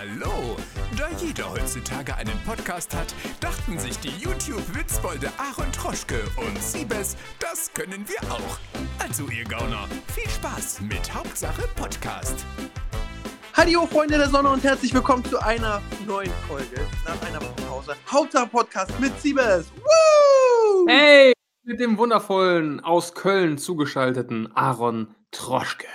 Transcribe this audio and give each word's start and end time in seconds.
Hallo! 0.00 0.56
Da 0.96 1.10
jeder 1.18 1.50
heutzutage 1.50 2.16
einen 2.16 2.38
Podcast 2.46 2.96
hat, 2.96 3.14
dachten 3.38 3.78
sich 3.78 3.98
die 3.98 4.08
YouTube-Witzbolde 4.08 5.28
Aaron 5.36 5.70
Troschke 5.72 6.22
und 6.38 6.56
Siebes, 6.58 7.18
das 7.38 7.70
können 7.74 8.06
wir 8.08 8.32
auch. 8.32 8.58
Also 8.98 9.28
ihr 9.28 9.44
Gauner, 9.44 9.86
viel 10.14 10.26
Spaß 10.26 10.80
mit 10.80 11.12
Hauptsache 11.12 11.68
Podcast. 11.76 12.46
Hallo 13.52 13.84
Freunde 13.84 14.16
der 14.16 14.30
Sonne 14.30 14.48
und 14.48 14.64
herzlich 14.64 14.94
willkommen 14.94 15.22
zu 15.26 15.38
einer 15.38 15.82
neuen 16.06 16.32
Folge 16.48 16.80
nach 17.04 17.20
einer 17.28 17.40
Pause. 17.68 17.94
Hauptsache 18.10 18.46
Podcast 18.46 18.98
mit 19.00 19.20
Siebes. 19.20 19.70
Woo! 19.76 20.86
Hey, 20.88 21.34
mit 21.64 21.78
dem 21.78 21.98
wundervollen, 21.98 22.80
aus 22.80 23.12
Köln 23.12 23.58
zugeschalteten 23.58 24.50
Aaron 24.56 25.14
Troschke. 25.30 25.88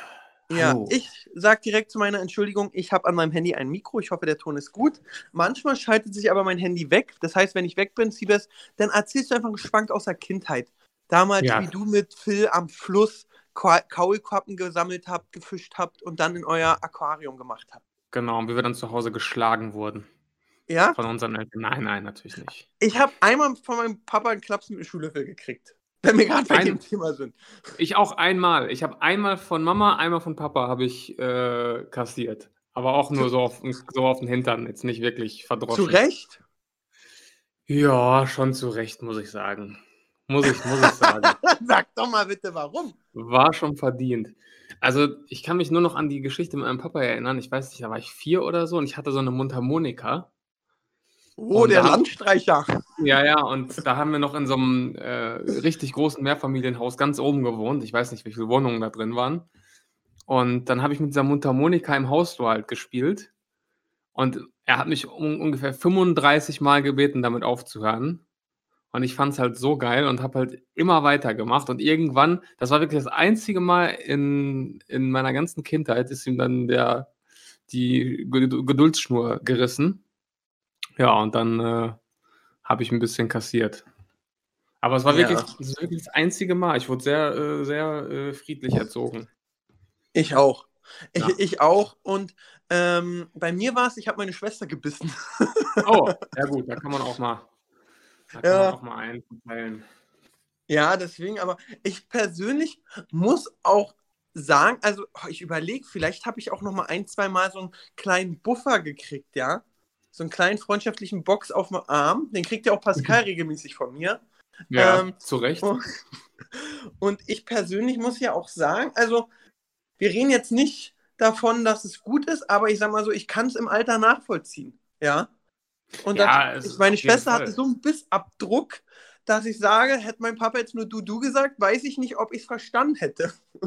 Ja, 0.52 0.70
Hallo. 0.70 0.88
ich 0.92 1.10
sag 1.34 1.64
direkt 1.64 1.90
zu 1.90 1.98
meiner 1.98 2.20
Entschuldigung, 2.20 2.70
ich 2.74 2.92
habe 2.92 3.08
an 3.08 3.16
meinem 3.16 3.32
Handy 3.32 3.56
ein 3.56 3.68
Mikro. 3.70 4.00
Ich 4.00 4.12
hoffe, 4.12 4.26
der 4.28 4.38
Ton 4.38 4.58
ist 4.58 4.72
gut. 4.72 5.02
Manchmal 5.32 5.76
schaltet 5.76 6.14
sich 6.14 6.30
aber 6.30 6.44
mein 6.44 6.60
Handy 6.60 6.92
weg. 6.92 7.16
Das 7.22 7.36
heißt, 7.36 7.56
wenn 7.56 7.66
ich 7.66 7.78
weg 7.78 7.96
bin, 7.96 8.12
Siebes, 8.12 8.48
dann 8.76 8.90
erzählst 8.92 9.32
du 9.32 9.36
einfach 9.36 9.50
einen 9.50 9.58
Schwank 9.58 9.90
aus 9.90 10.06
der 10.06 10.14
Kindheit. 10.14 10.72
Damals, 11.08 11.48
Ja. 11.48 11.62
wie 11.62 11.68
du 11.68 11.86
mit 11.86 12.14
Phil 12.14 12.48
am 12.52 12.70
Fluss 12.70 13.28
Ka- 13.56 13.82
Kaulquappen 13.82 14.56
gesammelt 14.56 15.08
habt, 15.08 15.32
gefischt 15.32 15.76
habt 15.78 16.04
und 16.04 16.20
dann 16.20 16.36
in 16.36 16.46
euer 16.46 16.78
Aquarium 16.82 17.38
gemacht 17.38 17.68
habt. 17.72 17.86
Genau, 18.12 18.38
und 18.40 18.48
wie 18.48 18.56
wir 18.56 18.62
dann 18.64 18.76
zu 18.76 18.92
Hause 18.92 19.12
geschlagen 19.12 19.74
wurden. 19.74 20.06
Ja? 20.68 20.94
Von 20.94 21.06
unseren 21.06 21.36
Eltern. 21.36 21.62
Nein, 21.62 21.84
nein, 21.84 22.04
natürlich 22.04 22.38
nicht. 22.38 22.70
Ich 22.80 22.98
habe 23.00 23.14
einmal 23.20 23.56
von 23.56 23.78
meinem 23.78 24.06
Papa 24.06 24.30
einen 24.30 24.42
Klaps 24.42 24.70
mit 24.70 24.80
dem 24.80 24.84
Schuhlöffel 24.86 25.26
gekriegt. 25.26 25.75
Wenn 26.06 26.18
wir 26.18 26.26
gerade 26.26 26.48
bei 26.48 26.56
Ein- 26.58 26.66
dem 26.66 26.80
Thema 26.80 27.14
sind. 27.14 27.34
Ich 27.78 27.96
auch 27.96 28.14
einmal. 28.14 28.72
Ich 28.72 28.84
habe 28.84 29.02
einmal 29.02 29.38
von 29.38 29.64
Mama, 29.64 29.96
einmal 29.96 30.22
von 30.22 30.36
Papa 30.36 30.68
habe 30.68 30.86
ich 30.86 31.18
äh, 31.20 31.86
kassiert. 31.92 32.50
Aber 32.74 32.96
auch 32.96 33.10
nur 33.10 33.30
so 33.30 33.40
auf, 33.40 33.62
so 33.94 34.06
auf 34.06 34.20
den 34.20 34.28
Hintern, 34.28 34.68
jetzt 34.68 34.84
nicht 34.84 35.02
wirklich 35.02 35.46
verdroschen. 35.46 35.86
Zu 35.86 35.92
Recht? 35.92 36.44
Ja, 37.68 38.28
schon 38.28 38.54
zu 38.54 38.70
Recht, 38.70 39.02
muss 39.02 39.18
ich 39.18 39.32
sagen. 39.32 39.78
Muss 40.28 40.46
ich, 40.46 40.66
muss 40.66 40.80
ich 40.82 40.92
sagen. 40.92 41.24
Sag 41.66 41.94
doch 41.96 42.10
mal 42.10 42.26
bitte, 42.26 42.54
warum. 42.54 42.94
War 43.14 43.54
schon 43.54 43.78
verdient. 43.78 44.34
Also, 44.82 45.08
ich 45.28 45.42
kann 45.44 45.58
mich 45.58 45.72
nur 45.72 45.82
noch 45.82 45.96
an 45.96 46.10
die 46.10 46.22
Geschichte 46.22 46.58
mit 46.58 46.66
meinem 46.66 46.80
Papa 46.80 47.02
erinnern. 47.02 47.38
Ich 47.38 47.50
weiß 47.50 47.70
nicht, 47.70 47.82
da 47.82 47.90
war 47.90 47.98
ich 47.98 48.12
vier 48.12 48.44
oder 48.44 48.68
so 48.68 48.78
und 48.78 48.86
ich 48.86 48.98
hatte 48.98 49.12
so 49.12 49.20
eine 49.20 49.32
Mundharmonika. 49.32 50.32
Oh, 51.38 51.64
Und 51.64 51.70
der 51.70 51.84
Landstreicher. 51.84 52.66
Ja, 53.04 53.24
ja, 53.26 53.42
und 53.44 53.86
da 53.86 53.98
haben 53.98 54.12
wir 54.12 54.20
noch 54.20 54.36
in 54.36 54.48
so 54.48 54.54
einem 54.56 54.96
äh, 54.96 55.10
richtig 55.62 55.92
großen 55.92 56.24
Mehrfamilienhaus 56.24 56.98
ganz 56.98 57.20
oben 57.20 57.44
gewohnt. 57.44 57.84
Ich 57.84 57.92
weiß 57.92 58.12
nicht, 58.14 58.26
wie 58.26 58.32
viele 58.32 58.48
Wohnungen 58.48 58.80
da 58.80 58.90
drin 58.90 59.16
waren. 59.16 59.42
Und 60.26 60.66
dann 60.70 60.82
habe 60.82 60.94
ich 60.94 61.00
mit 61.00 61.10
dieser 61.10 61.24
Mundharmonika 61.24 61.96
im 61.96 62.10
Hausflur 62.10 62.50
halt 62.50 62.68
gespielt. 62.70 63.34
Und 64.14 64.40
er 64.66 64.78
hat 64.78 64.88
mich 64.88 65.08
un 65.10 65.42
ungefähr 65.42 65.74
35 65.74 66.62
Mal 66.62 66.82
gebeten, 66.82 67.22
damit 67.22 67.44
aufzuhören. 67.44 68.26
Und 68.94 69.04
ich 69.04 69.14
fand 69.14 69.34
es 69.34 69.40
halt 69.40 69.58
so 69.58 69.78
geil 69.78 70.08
und 70.08 70.22
habe 70.22 70.40
halt 70.40 70.64
immer 70.74 71.04
weitergemacht. 71.04 71.70
Und 71.70 71.82
irgendwann, 71.82 72.42
das 72.58 72.70
war 72.72 72.80
wirklich 72.80 73.04
das 73.04 73.12
einzige 73.12 73.60
Mal 73.60 73.88
in, 73.90 74.80
in 74.88 75.12
meiner 75.12 75.34
ganzen 75.34 75.64
Kindheit, 75.64 76.10
ist 76.12 76.26
ihm 76.28 76.38
dann 76.38 76.70
der, 76.70 77.10
die 77.74 78.26
Ged- 78.32 78.66
Geduldsschnur 78.66 79.42
gerissen. 79.44 80.05
Ja, 80.98 81.14
und 81.22 81.36
dann 81.36 81.60
äh, 81.60 81.94
habe 82.64 82.84
ich 82.84 82.92
ein 82.92 83.00
bisschen 83.00 83.30
kassiert. 83.30 83.86
Aber 84.82 84.96
es 84.98 85.06
war 85.06 85.16
Ja. 85.16 85.18
wirklich, 85.18 85.58
das 85.58 85.76
wirklich 85.82 86.06
das 86.06 86.14
einzige 86.16 86.56
Mal. 86.56 86.78
Ich 86.78 86.90
wurde 86.90 87.04
sehr, 87.04 87.36
äh, 87.36 87.66
sehr 87.66 87.86
äh, 88.10 88.34
friedlich 88.34 88.78
erzogen. 88.78 89.30
Ich 90.14 90.36
auch. 90.36 90.68
Ich, 91.14 91.28
Ja. 91.28 91.40
ich 91.40 91.62
auch. 91.62 91.98
Und 92.04 92.36
ähm, 92.70 93.30
bei 93.34 93.52
mir 93.52 93.76
war 93.76 93.88
es, 93.88 93.98
ich 93.98 94.08
habe 94.08 94.18
meine 94.18 94.34
Schwester 94.34 94.66
gebissen. 94.68 95.14
Oh, 95.86 96.14
ja 96.36 96.46
gut, 96.46 96.68
da 96.70 96.76
kann 96.76 96.92
man 96.92 97.02
auch 97.02 97.18
mal, 97.18 97.42
da 98.34 98.42
kann 98.44 98.58
Ja. 98.58 98.60
man 98.60 98.70
auch 98.70 98.82
mal 98.84 98.98
einteilen. 98.98 99.84
Ja, 100.68 100.98
deswegen, 100.98 101.40
aber 101.40 101.58
ich 101.84 102.10
persönlich 102.10 102.82
muss 103.12 103.54
auch 103.64 103.96
sagen, 104.34 104.80
also 104.82 105.06
ich 105.30 105.42
überlege, 105.42 105.86
vielleicht 105.88 106.26
habe 106.26 106.40
ich 106.40 106.52
auch 106.52 106.62
noch 106.64 106.72
mal 106.74 106.86
ein, 106.88 107.06
zwei 107.08 107.30
Mal 107.30 107.52
so 107.52 107.60
einen 107.60 107.76
kleinen 107.96 108.40
Buffer 108.42 108.80
gekriegt, 108.82 109.36
ja? 109.36 109.64
So 110.16 110.24
einen 110.24 110.30
kleinen 110.30 110.58
freundschaftlichen 110.58 111.26
Box 111.26 111.52
auf 111.52 111.68
dem 111.68 111.82
Arm. 111.88 112.30
Den 112.32 112.46
kriegt 112.46 112.66
ja 112.66 112.72
auch 112.72 112.80
Pascal 112.80 113.24
regelmäßig 113.24 113.76
von 113.76 113.94
mir. 113.94 114.22
Ja, 114.70 115.02
Ähm, 115.02 115.20
zu 115.20 115.36
Recht. 115.36 115.62
Oh. 115.62 115.78
Und 117.00 117.20
ich 117.28 117.46
persönlich 117.46 117.98
muss 117.98 118.22
ja 118.22 118.32
auch 118.32 118.48
sagen, 118.48 118.94
also 118.96 119.28
wir 119.98 120.12
reden 120.12 120.30
jetzt 120.30 120.54
nicht 120.54 120.96
davon, 121.18 121.66
dass 121.66 121.84
es 121.84 122.00
gut 122.00 122.30
ist, 122.30 122.50
aber 122.50 122.70
ich 122.70 122.80
sag 122.80 122.94
mal 122.94 123.04
so, 123.04 123.12
ich 123.12 123.28
kann 123.28 123.48
es 123.48 123.58
im 123.58 123.68
Alter 123.68 123.98
nachvollziehen, 123.98 124.80
ja. 125.02 125.28
Und 126.06 126.16
Ja, 126.16 126.54
das, 126.54 126.66
ist 126.66 126.80
meine 126.80 126.96
Schwester 126.96 127.34
hatte 127.34 127.52
so 127.52 127.64
einen 127.64 127.82
Bissabdruck, 127.82 128.84
dass 129.26 129.46
ich 129.46 129.60
sage, 129.60 129.98
hätte 129.98 130.22
mein 130.22 130.38
Papa 130.38 130.60
jetzt 130.60 130.76
nur 130.76 130.86
du 130.86 131.02
du 131.02 131.20
gesagt, 131.20 131.60
weiß 131.60 131.84
ich 131.84 131.98
nicht, 131.98 132.16
ob 132.16 132.34
ich 132.34 132.40
es 132.40 132.48
verstanden 132.48 132.96
hätte. 132.96 133.34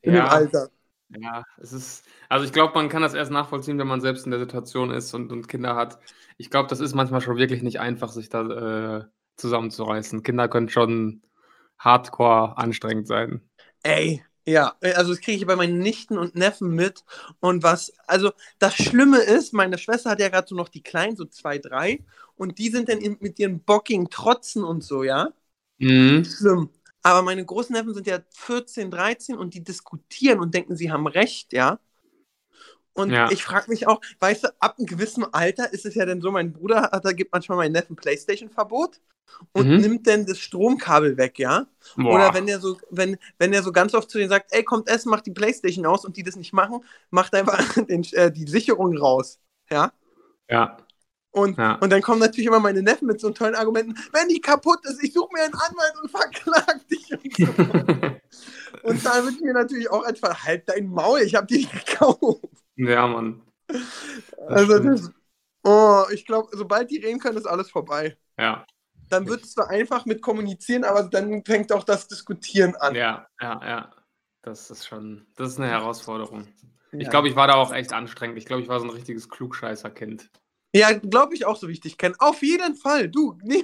In 0.00 0.12
dem 0.12 0.14
Ja, 0.14 0.28
Alter. 0.28 0.70
Ja, 1.18 1.44
es 1.58 1.72
ist, 1.72 2.04
also 2.28 2.44
ich 2.44 2.52
glaube, 2.52 2.74
man 2.74 2.88
kann 2.88 3.02
das 3.02 3.14
erst 3.14 3.30
nachvollziehen, 3.30 3.78
wenn 3.78 3.86
man 3.86 4.00
selbst 4.00 4.24
in 4.24 4.30
der 4.30 4.40
Situation 4.40 4.90
ist 4.90 5.12
und, 5.14 5.32
und 5.32 5.48
Kinder 5.48 5.76
hat. 5.76 5.98
Ich 6.38 6.50
glaube, 6.50 6.68
das 6.68 6.80
ist 6.80 6.94
manchmal 6.94 7.20
schon 7.20 7.36
wirklich 7.36 7.62
nicht 7.62 7.80
einfach, 7.80 8.10
sich 8.10 8.28
da 8.28 8.98
äh, 8.98 9.04
zusammenzureißen. 9.36 10.22
Kinder 10.22 10.48
können 10.48 10.68
schon 10.68 11.22
hardcore 11.78 12.56
anstrengend 12.56 13.06
sein. 13.06 13.42
Ey, 13.82 14.24
ja, 14.46 14.74
also 14.80 15.12
das 15.12 15.20
kriege 15.20 15.38
ich 15.38 15.46
bei 15.46 15.56
meinen 15.56 15.78
Nichten 15.78 16.18
und 16.18 16.34
Neffen 16.34 16.74
mit. 16.74 17.04
Und 17.40 17.62
was, 17.62 17.92
also 18.06 18.32
das 18.58 18.74
Schlimme 18.74 19.18
ist, 19.18 19.52
meine 19.52 19.78
Schwester 19.78 20.10
hat 20.10 20.20
ja 20.20 20.28
gerade 20.28 20.48
so 20.48 20.54
noch 20.54 20.68
die 20.68 20.82
Kleinen, 20.82 21.16
so 21.16 21.24
zwei, 21.24 21.58
drei, 21.58 22.00
und 22.36 22.58
die 22.58 22.70
sind 22.70 22.88
dann 22.88 22.98
mit 23.20 23.38
ihren 23.38 23.62
Bocking 23.62 24.08
Trotzen 24.10 24.64
und 24.64 24.82
so, 24.82 25.02
ja. 25.04 25.28
Mhm. 25.78 26.24
Schlimm. 26.24 26.70
Aber 27.02 27.22
meine 27.22 27.44
Großneffen 27.44 27.94
sind 27.94 28.06
ja 28.06 28.20
14, 28.30 28.90
13 28.90 29.36
und 29.36 29.54
die 29.54 29.62
diskutieren 29.64 30.40
und 30.40 30.54
denken, 30.54 30.76
sie 30.76 30.90
haben 30.92 31.06
recht, 31.06 31.52
ja. 31.52 31.80
Und 32.94 33.10
Ja. 33.12 33.30
ich 33.30 33.42
frage 33.42 33.70
mich 33.70 33.86
auch, 33.86 34.00
weißt 34.20 34.44
du, 34.44 34.48
ab 34.60 34.76
einem 34.78 34.86
gewissen 34.86 35.24
Alter 35.32 35.72
ist 35.72 35.86
es 35.86 35.94
ja 35.94 36.04
dann 36.04 36.20
so, 36.20 36.30
mein 36.30 36.52
Bruder 36.52 36.90
hat, 36.92 37.04
da 37.04 37.12
gibt 37.12 37.32
manchmal 37.32 37.56
meinen 37.56 37.72
Neffen 37.72 37.96
Playstation-Verbot 37.96 39.00
und 39.52 39.66
Mhm. 39.68 39.80
nimmt 39.80 40.06
dann 40.06 40.26
das 40.26 40.38
Stromkabel 40.38 41.16
weg, 41.16 41.38
ja. 41.38 41.66
Boah. 41.96 42.14
Oder 42.14 42.34
wenn 42.34 42.46
der 42.46 42.60
so, 42.60 42.78
wenn, 42.90 43.16
wenn 43.38 43.52
der 43.52 43.62
so 43.62 43.72
ganz 43.72 43.94
oft 43.94 44.10
zu 44.10 44.18
denen 44.18 44.28
sagt, 44.30 44.52
ey, 44.52 44.62
kommt 44.62 44.90
essen, 44.90 45.08
macht 45.10 45.24
die 45.26 45.30
Playstation 45.32 45.86
aus 45.86 46.04
und 46.04 46.16
die 46.18 46.22
das 46.22 46.36
nicht 46.36 46.52
machen, 46.52 46.84
macht 47.10 47.34
einfach 47.34 47.58
den, 47.88 48.04
äh, 48.12 48.30
die 48.30 48.46
Sicherung 48.46 48.96
raus. 48.98 49.40
Ja. 49.70 49.92
Ja, 50.48 50.76
Und, 51.32 51.56
Ja. 51.58 51.76
und 51.76 51.90
dann 51.90 52.02
kommen 52.02 52.20
natürlich 52.20 52.46
immer 52.46 52.60
meine 52.60 52.82
Neffen 52.82 53.06
mit 53.08 53.20
so 53.20 53.30
tollen 53.30 53.54
Argumenten, 53.54 53.94
wenn 54.12 54.28
die 54.28 54.40
kaputt 54.40 54.80
ist, 54.84 55.02
ich 55.02 55.12
suche 55.14 55.32
mir 55.32 55.42
einen 55.44 55.54
Anwalt 55.54 55.94
und 56.02 56.10
verklag 56.10 56.88
dich. 56.90 57.10
Und, 57.12 57.36
so. 58.30 58.88
und 58.88 59.04
da 59.06 59.24
wird 59.24 59.40
mir 59.40 59.54
natürlich 59.54 59.90
auch 59.90 60.04
einfach, 60.04 60.44
halt 60.44 60.68
dein 60.68 60.86
Maul, 60.88 61.20
ich 61.20 61.34
habe 61.34 61.46
die 61.46 61.66
gekauft. 61.86 62.44
ja, 62.76 63.06
Mann. 63.06 63.42
Das 63.66 63.80
Also 64.48 64.78
das, 64.78 65.10
oh, 65.64 66.04
ich 66.12 66.26
glaube, 66.26 66.50
sobald 66.52 66.90
die 66.90 66.98
reden 66.98 67.18
können, 67.18 67.38
ist 67.38 67.46
alles 67.46 67.70
vorbei. 67.70 68.16
Ja, 68.38 68.66
Dann 69.08 69.26
wird 69.26 69.42
es 69.44 69.52
zwar 69.52 69.70
einfach 69.70 70.04
mit 70.04 70.20
kommunizieren, 70.20 70.84
aber 70.84 71.04
dann 71.04 71.42
fängt 71.44 71.72
auch 71.72 71.84
das 71.84 72.08
Diskutieren 72.08 72.76
an. 72.76 72.94
ja, 72.94 73.26
ja, 73.40 73.60
ja. 73.66 73.94
Das 74.42 74.70
ist 74.70 74.86
schon, 74.88 75.26
das 75.36 75.50
ist 75.52 75.58
eine 75.60 75.68
Herausforderung. 75.68 76.48
Ich 76.90 77.04
Ja. 77.04 77.10
glaube, 77.10 77.28
ich 77.28 77.36
war 77.36 77.46
da 77.46 77.54
auch 77.54 77.72
echt 77.72 77.92
anstrengend. 77.92 78.36
Ich 78.38 78.44
glaube, 78.44 78.60
ich 78.62 78.68
war 78.68 78.80
so 78.80 78.86
ein 78.86 78.90
richtiges 78.90 79.28
Klugscheißer-Kind. 79.30 80.28
Ja, 80.74 80.92
glaube 80.92 81.34
ich 81.34 81.44
auch, 81.44 81.56
so 81.56 81.68
wie 81.68 81.72
ich 81.72 81.80
dich 81.80 81.98
kenne. 81.98 82.14
Auf 82.18 82.42
jeden 82.42 82.74
Fall. 82.74 83.08
Du, 83.08 83.38
nee, 83.42 83.62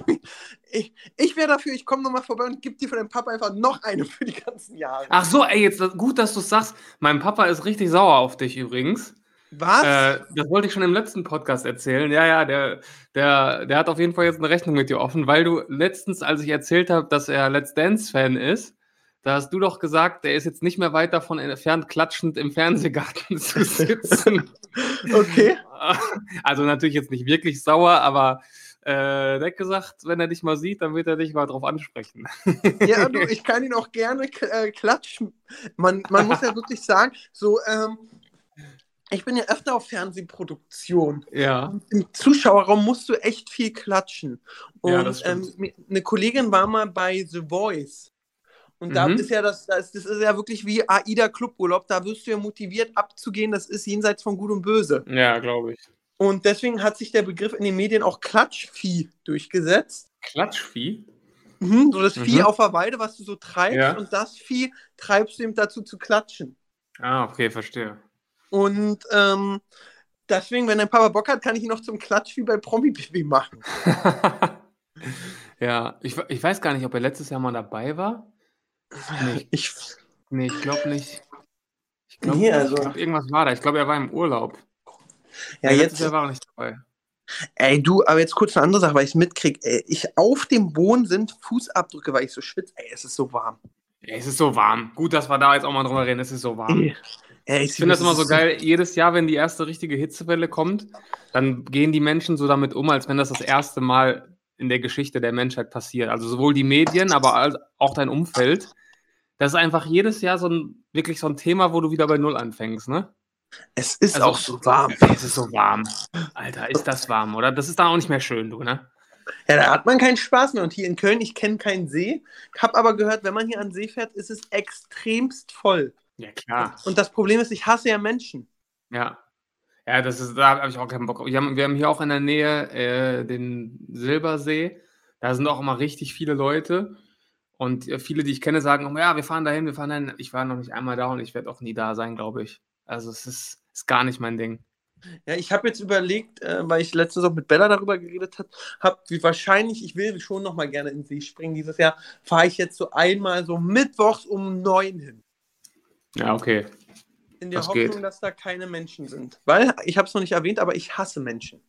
ich, 0.71 0.93
ich 1.17 1.35
wäre 1.35 1.47
dafür, 1.47 1.73
ich 1.73 1.85
komme 1.85 2.03
nochmal 2.03 2.21
vorbei 2.21 2.45
und 2.45 2.61
gebe 2.61 2.75
dir 2.75 2.87
von 2.87 2.99
deinem 2.99 3.09
Papa 3.09 3.31
einfach 3.31 3.53
noch 3.55 3.81
eine 3.83 4.05
für 4.05 4.25
die 4.25 4.33
ganzen 4.33 4.77
Jahre. 4.77 5.07
Ach 5.09 5.25
so, 5.25 5.43
ey, 5.43 5.61
jetzt 5.61 5.81
gut, 5.97 6.19
dass 6.19 6.33
du 6.33 6.39
es 6.39 6.49
sagst. 6.49 6.75
Mein 6.99 7.19
Papa 7.19 7.45
ist 7.45 7.65
richtig 7.65 7.89
sauer 7.89 8.17
auf 8.17 8.37
dich 8.37 8.57
übrigens. 8.57 9.15
Was? 9.51 9.83
Äh, 9.83 10.19
das 10.35 10.49
wollte 10.49 10.67
ich 10.67 10.73
schon 10.73 10.83
im 10.83 10.93
letzten 10.93 11.23
Podcast 11.23 11.65
erzählen. 11.65 12.11
Ja, 12.11 12.27
ja, 12.27 12.45
der, 12.45 12.81
der, 13.15 13.65
der 13.65 13.77
hat 13.77 13.89
auf 13.89 13.97
jeden 13.97 14.13
Fall 14.13 14.25
jetzt 14.25 14.37
eine 14.37 14.49
Rechnung 14.49 14.75
mit 14.75 14.91
dir 14.91 14.99
offen, 14.99 15.25
weil 15.25 15.43
du 15.43 15.63
letztens, 15.67 16.21
als 16.21 16.41
ich 16.41 16.49
erzählt 16.49 16.91
habe, 16.91 17.07
dass 17.09 17.29
er 17.29 17.49
Let's 17.49 17.73
Dance-Fan 17.73 18.37
ist, 18.37 18.75
da 19.23 19.33
hast 19.33 19.49
du 19.49 19.59
doch 19.59 19.79
gesagt, 19.79 20.23
der 20.23 20.35
ist 20.35 20.45
jetzt 20.45 20.63
nicht 20.63 20.77
mehr 20.77 20.93
weit 20.93 21.13
davon 21.13 21.39
entfernt, 21.39 21.89
klatschend 21.89 22.37
im 22.37 22.51
Fernsehgarten 22.51 23.37
zu 23.39 23.63
sitzen. 23.63 24.49
Okay. 25.11 25.57
Also 26.43 26.63
natürlich 26.63 26.95
jetzt 26.95 27.11
nicht 27.11 27.25
wirklich 27.25 27.63
sauer, 27.63 28.01
aber 28.01 28.41
äh, 28.81 29.39
der 29.39 29.47
hat 29.47 29.57
gesagt, 29.57 29.95
wenn 30.05 30.19
er 30.19 30.27
dich 30.27 30.43
mal 30.43 30.57
sieht, 30.57 30.81
dann 30.81 30.95
wird 30.95 31.07
er 31.07 31.17
dich 31.17 31.33
mal 31.33 31.45
drauf 31.45 31.63
ansprechen. 31.63 32.25
Ja, 32.85 33.09
du, 33.09 33.19
ich 33.29 33.43
kann 33.43 33.63
ihn 33.63 33.73
auch 33.73 33.91
gerne 33.91 34.29
äh, 34.41 34.71
klatschen. 34.71 35.33
Man, 35.75 36.03
man 36.09 36.27
muss 36.27 36.41
ja 36.41 36.55
wirklich 36.55 36.81
sagen, 36.81 37.13
so, 37.31 37.59
ähm, 37.67 37.97
ich 39.11 39.25
bin 39.25 39.35
ja 39.35 39.43
öfter 39.45 39.75
auf 39.75 39.87
Fernsehproduktion. 39.87 41.25
Ja. 41.31 41.73
Im 41.89 42.05
Zuschauerraum 42.13 42.85
musst 42.85 43.09
du 43.09 43.15
echt 43.15 43.49
viel 43.49 43.73
klatschen. 43.73 44.39
Und 44.81 44.91
Ja, 44.91 45.31
ähm, 45.31 45.73
eine 45.89 46.01
Kollegin 46.01 46.51
war 46.51 46.67
mal 46.67 46.87
bei 46.87 47.23
The 47.27 47.41
Voice. 47.47 48.11
Und 48.79 48.95
da 48.95 49.07
Mhm. 49.07 49.15
ist 49.17 49.29
ja 49.29 49.41
das, 49.41 49.65
das, 49.65 49.91
das 49.91 50.05
ist 50.05 50.21
ja 50.21 50.35
wirklich 50.35 50.65
wie 50.65 50.87
AIDA 50.87 51.27
Cluburlaub, 51.29 51.87
da 51.87 52.03
wirst 52.05 52.25
du 52.25 52.31
ja 52.31 52.37
motiviert 52.37 52.91
abzugehen, 52.95 53.51
das 53.51 53.67
ist 53.67 53.85
jenseits 53.85 54.23
von 54.23 54.37
Gut 54.37 54.51
und 54.51 54.61
Böse. 54.61 55.03
Ja, 55.07 55.37
glaube 55.39 55.73
ich. 55.73 55.79
Und 56.17 56.45
deswegen 56.45 56.81
hat 56.81 56.97
sich 56.97 57.11
der 57.11 57.21
Begriff 57.23 57.53
in 57.53 57.63
den 57.63 57.75
Medien 57.75 58.03
auch 58.03 58.19
Klatschvieh 58.19 59.09
durchgesetzt. 59.23 60.09
Klatschvieh? 60.21 61.05
Mhm, 61.59 61.91
so 61.91 62.01
das 62.01 62.15
Mhm. 62.15 62.23
Vieh 62.23 62.43
auf 62.43 62.57
der 62.57 62.71
Weide, 62.73 62.99
was 62.99 63.17
du 63.17 63.23
so 63.23 63.35
treibst, 63.35 63.77
Ja. 63.77 63.97
und 63.97 64.11
das 64.13 64.37
Vieh 64.37 64.73
treibst 64.97 65.39
du 65.39 65.43
eben 65.43 65.55
dazu 65.55 65.81
zu 65.81 65.97
klatschen. 65.97 66.55
Ah, 66.99 67.25
okay, 67.25 67.49
verstehe. 67.49 67.97
Und 68.49 69.03
ähm, 69.11 69.61
deswegen, 70.27 70.67
wenn 70.67 70.77
dein 70.77 70.89
Papa 70.89 71.09
Bock 71.09 71.27
hat, 71.27 71.41
kann 71.41 71.55
ich 71.55 71.63
ihn 71.63 71.69
noch 71.69 71.81
zum 71.81 71.99
Klatschvieh 71.99 72.43
bei 72.43 72.57
Promi 72.57 72.91
Baby 72.91 73.23
machen. 73.23 73.59
ja, 75.59 75.99
ich, 76.01 76.17
ich 76.29 76.41
weiß 76.43 76.61
gar 76.61 76.73
nicht, 76.73 76.85
ob 76.85 76.93
er 76.93 76.99
letztes 76.99 77.29
Jahr 77.29 77.39
mal 77.39 77.51
dabei 77.51 77.97
war. 77.97 78.31
Nee, 79.23 79.47
Ich, 79.51 79.73
nee 80.29 80.47
ich 80.47 80.61
glaube 80.61 80.89
nicht. 80.89 81.21
Ich 82.07 82.19
glaube, 82.19 82.37
Nee, 82.39 82.51
also- 82.51 82.75
glaub, 82.75 82.95
irgendwas 82.95 83.31
war 83.31 83.45
da. 83.45 83.53
Ich 83.53 83.61
glaube, 83.61 83.79
er 83.79 83.87
war 83.87 83.97
im 83.97 84.11
Urlaub. 84.11 84.57
ja, 85.61 85.71
jetzt, 85.71 85.99
Jahr 85.99 86.11
war 86.11 86.23
er 86.25 86.29
nicht 86.31 86.43
dabei. 86.55 86.77
ey, 87.55 87.81
du, 87.81 88.03
aber 88.05 88.19
jetzt 88.19 88.35
kurz 88.35 88.57
eine 88.57 88.65
andere 88.65 88.81
Sache, 88.81 88.93
weil 88.95 89.03
ich 89.03 89.11
es 89.11 89.15
mitkriege. 89.15 89.59
Ey, 89.63 89.83
ich, 89.87 90.17
auf 90.17 90.45
dem 90.47 90.73
Boden 90.73 91.05
sind 91.05 91.35
Fußabdrücke, 91.41 92.11
weil 92.13 92.25
ich 92.25 92.33
so 92.33 92.41
schwitze. 92.41 92.73
Ey, 92.75 92.89
es 92.93 93.05
ist 93.05 93.15
so 93.15 93.31
warm. 93.31 93.57
Ja, 94.01 94.15
es 94.15 94.27
ist 94.27 94.37
so 94.37 94.55
warm. 94.55 94.91
Gut, 94.95 95.13
dass 95.13 95.29
wir 95.29 95.37
da 95.37 95.53
jetzt 95.55 95.65
auch 95.65 95.71
mal 95.73 95.83
drüber 95.83 96.05
reden. 96.05 96.19
Es 96.19 96.31
ist 96.31 96.41
so 96.41 96.57
warm. 96.57 96.91
Ey, 97.45 97.63
Ich 97.65 97.73
finde 97.73 97.89
das 97.93 98.01
immer 98.01 98.15
so 98.15 98.25
geil. 98.25 98.57
Jedes 98.61 98.95
Jahr, 98.95 99.13
wenn 99.13 99.27
die 99.27 99.35
erste 99.35 99.67
richtige 99.67 99.95
Hitzewelle 99.95 100.47
kommt, 100.47 100.87
dann 101.33 101.65
gehen 101.65 101.91
die 101.91 101.99
Menschen 101.99 102.37
so 102.37 102.47
damit 102.47 102.73
um, 102.73 102.89
als 102.89 103.07
wenn 103.07 103.17
das 103.17 103.29
das 103.29 103.41
erste 103.41 103.81
Mal 103.81 104.35
in 104.57 104.69
der 104.69 104.79
Geschichte 104.79 105.21
der 105.21 105.31
Menschheit 105.31 105.69
passiert. 105.71 106.09
Also 106.09 106.27
sowohl 106.27 106.53
die 106.53 106.63
Medien, 106.63 107.11
aber 107.11 107.57
auch 107.77 107.93
dein 107.93 108.09
Umfeld. 108.09 108.69
Das 109.39 109.53
ist 109.53 109.55
einfach 109.55 109.85
jedes 109.87 110.21
Jahr 110.21 110.37
so 110.37 110.47
ein, 110.49 110.83
wirklich 110.93 111.19
so 111.19 111.27
ein 111.27 111.37
Thema, 111.37 111.73
wo 111.73 111.81
du 111.81 111.89
wieder 111.91 112.05
bei 112.07 112.17
Null 112.17 112.37
anfängst, 112.37 112.87
ne? 112.89 113.11
Es 113.73 113.95
ist 113.95 114.15
Also- 114.15 114.27
auch 114.27 114.37
so 114.37 114.63
warm. 114.65 114.93
Es 115.01 115.23
ist 115.23 115.33
so 115.35 115.51
warm. 115.51 115.83
Alter, 116.35 116.69
ist 116.69 116.83
das 116.87 117.09
warm, 117.09 117.33
oder? 117.35 117.51
Das 117.51 117.67
ist 117.67 117.79
dann 117.79 117.87
auch 117.87 117.95
nicht 117.95 118.09
mehr 118.09 118.19
schön, 118.19 118.49
du, 118.51 118.61
ne? 118.63 118.87
Ja, 119.47 119.55
da 119.57 119.71
hat 119.71 119.85
man 119.85 119.97
keinen 119.97 120.17
Spaß 120.17 120.53
mehr. 120.53 120.63
Und 120.63 120.73
hier 120.73 120.87
in 120.87 120.95
Köln, 120.95 121.21
ich 121.21 121.35
kenne 121.35 121.57
keinen 121.57 121.87
See. 121.87 122.23
Hab 122.57 122.75
aber 122.75 122.95
gehört, 122.95 123.23
wenn 123.23 123.33
man 123.33 123.47
hier 123.47 123.59
an 123.59 123.71
See 123.71 123.87
fährt, 123.87 124.13
ist 124.13 124.29
es 124.31 124.41
extremst 124.49 125.51
voll. 125.51 125.93
Ja, 126.17 126.31
klar. 126.31 126.75
Und 126.85 126.97
das 126.97 127.11
Problem 127.11 127.39
ist, 127.39 127.51
ich 127.51 127.65
hasse 127.65 127.89
ja 127.89 127.97
Menschen. 127.97 128.47
Ja. 128.91 129.19
Ja, 129.87 130.01
das 130.01 130.19
ist, 130.19 130.35
da 130.35 130.59
habe 130.61 130.69
ich 130.69 130.77
auch 130.77 130.87
keinen 130.87 131.05
Bock. 131.05 131.25
Wir 131.25 131.37
haben, 131.37 131.55
wir 131.55 131.63
haben 131.63 131.75
hier 131.75 131.89
auch 131.89 132.01
in 132.01 132.09
der 132.09 132.19
Nähe 132.19 132.69
äh, 132.71 133.25
den 133.25 133.85
Silbersee. 133.91 134.81
Da 135.19 135.33
sind 135.33 135.47
auch 135.47 135.59
immer 135.59 135.79
richtig 135.79 136.13
viele 136.13 136.33
Leute. 136.33 136.97
Und 137.59 137.89
äh, 137.89 137.99
viele, 137.99 138.23
die 138.23 138.31
ich 138.31 138.39
kenne, 138.39 138.61
sagen 138.61 138.85
immer, 138.85 139.01
ja, 139.01 139.17
wir 139.17 139.23
fahren 139.23 139.43
dahin, 139.43 139.65
wir 139.65 139.73
fahren 139.73 139.89
dahin. 139.89 140.13
Ich 140.17 140.31
war 140.31 140.45
noch 140.45 140.55
nicht 140.55 140.71
einmal 140.71 140.95
da 140.95 141.07
und 141.07 141.19
ich 141.19 141.33
werde 141.33 141.49
auch 141.49 141.59
nie 141.59 141.73
da 141.73 141.93
sein, 141.93 142.15
glaube 142.15 142.41
ich. 142.41 142.61
Also 142.85 143.11
es 143.11 143.25
ist, 143.25 143.59
ist 143.73 143.85
gar 143.85 144.05
nicht 144.05 144.21
mein 144.21 144.37
Ding. 144.37 144.63
Ja, 145.25 145.35
ich 145.35 145.51
habe 145.51 145.67
jetzt 145.67 145.81
überlegt, 145.81 146.41
äh, 146.41 146.61
weil 146.63 146.81
ich 146.81 146.93
letztens 146.93 147.25
auch 147.25 147.33
mit 147.33 147.49
Bella 147.49 147.67
darüber 147.67 147.97
geredet 147.97 148.39
habe, 148.39 148.49
hab, 148.79 149.09
wie 149.09 149.21
wahrscheinlich, 149.21 149.83
ich 149.83 149.97
will 149.97 150.21
schon 150.21 150.41
noch 150.41 150.55
mal 150.55 150.69
gerne 150.69 150.89
in 150.91 151.03
See 151.03 151.19
springen. 151.19 151.53
Dieses 151.53 151.77
Jahr 151.77 151.97
fahre 152.23 152.47
ich 152.47 152.57
jetzt 152.57 152.77
so 152.77 152.91
einmal 152.91 153.45
so 153.45 153.57
mittwochs 153.57 154.25
um 154.25 154.61
neun 154.61 154.97
hin. 154.99 155.23
Ja, 156.15 156.33
okay. 156.33 156.65
In 157.41 157.51
der 157.51 157.59
Das 157.59 157.67
Hoffnung, 157.67 157.91
geht. 157.91 158.03
dass 158.03 158.21
da 158.21 158.31
keine 158.31 158.67
Menschen 158.67 159.09
sind. 159.09 159.41
Weil, 159.43 159.73
ich 159.83 159.97
habe 159.97 160.07
es 160.07 160.13
noch 160.13 160.21
nicht 160.21 160.31
erwähnt, 160.31 160.59
aber 160.59 160.75
ich 160.75 160.97
hasse 160.97 161.19
Menschen. 161.19 161.61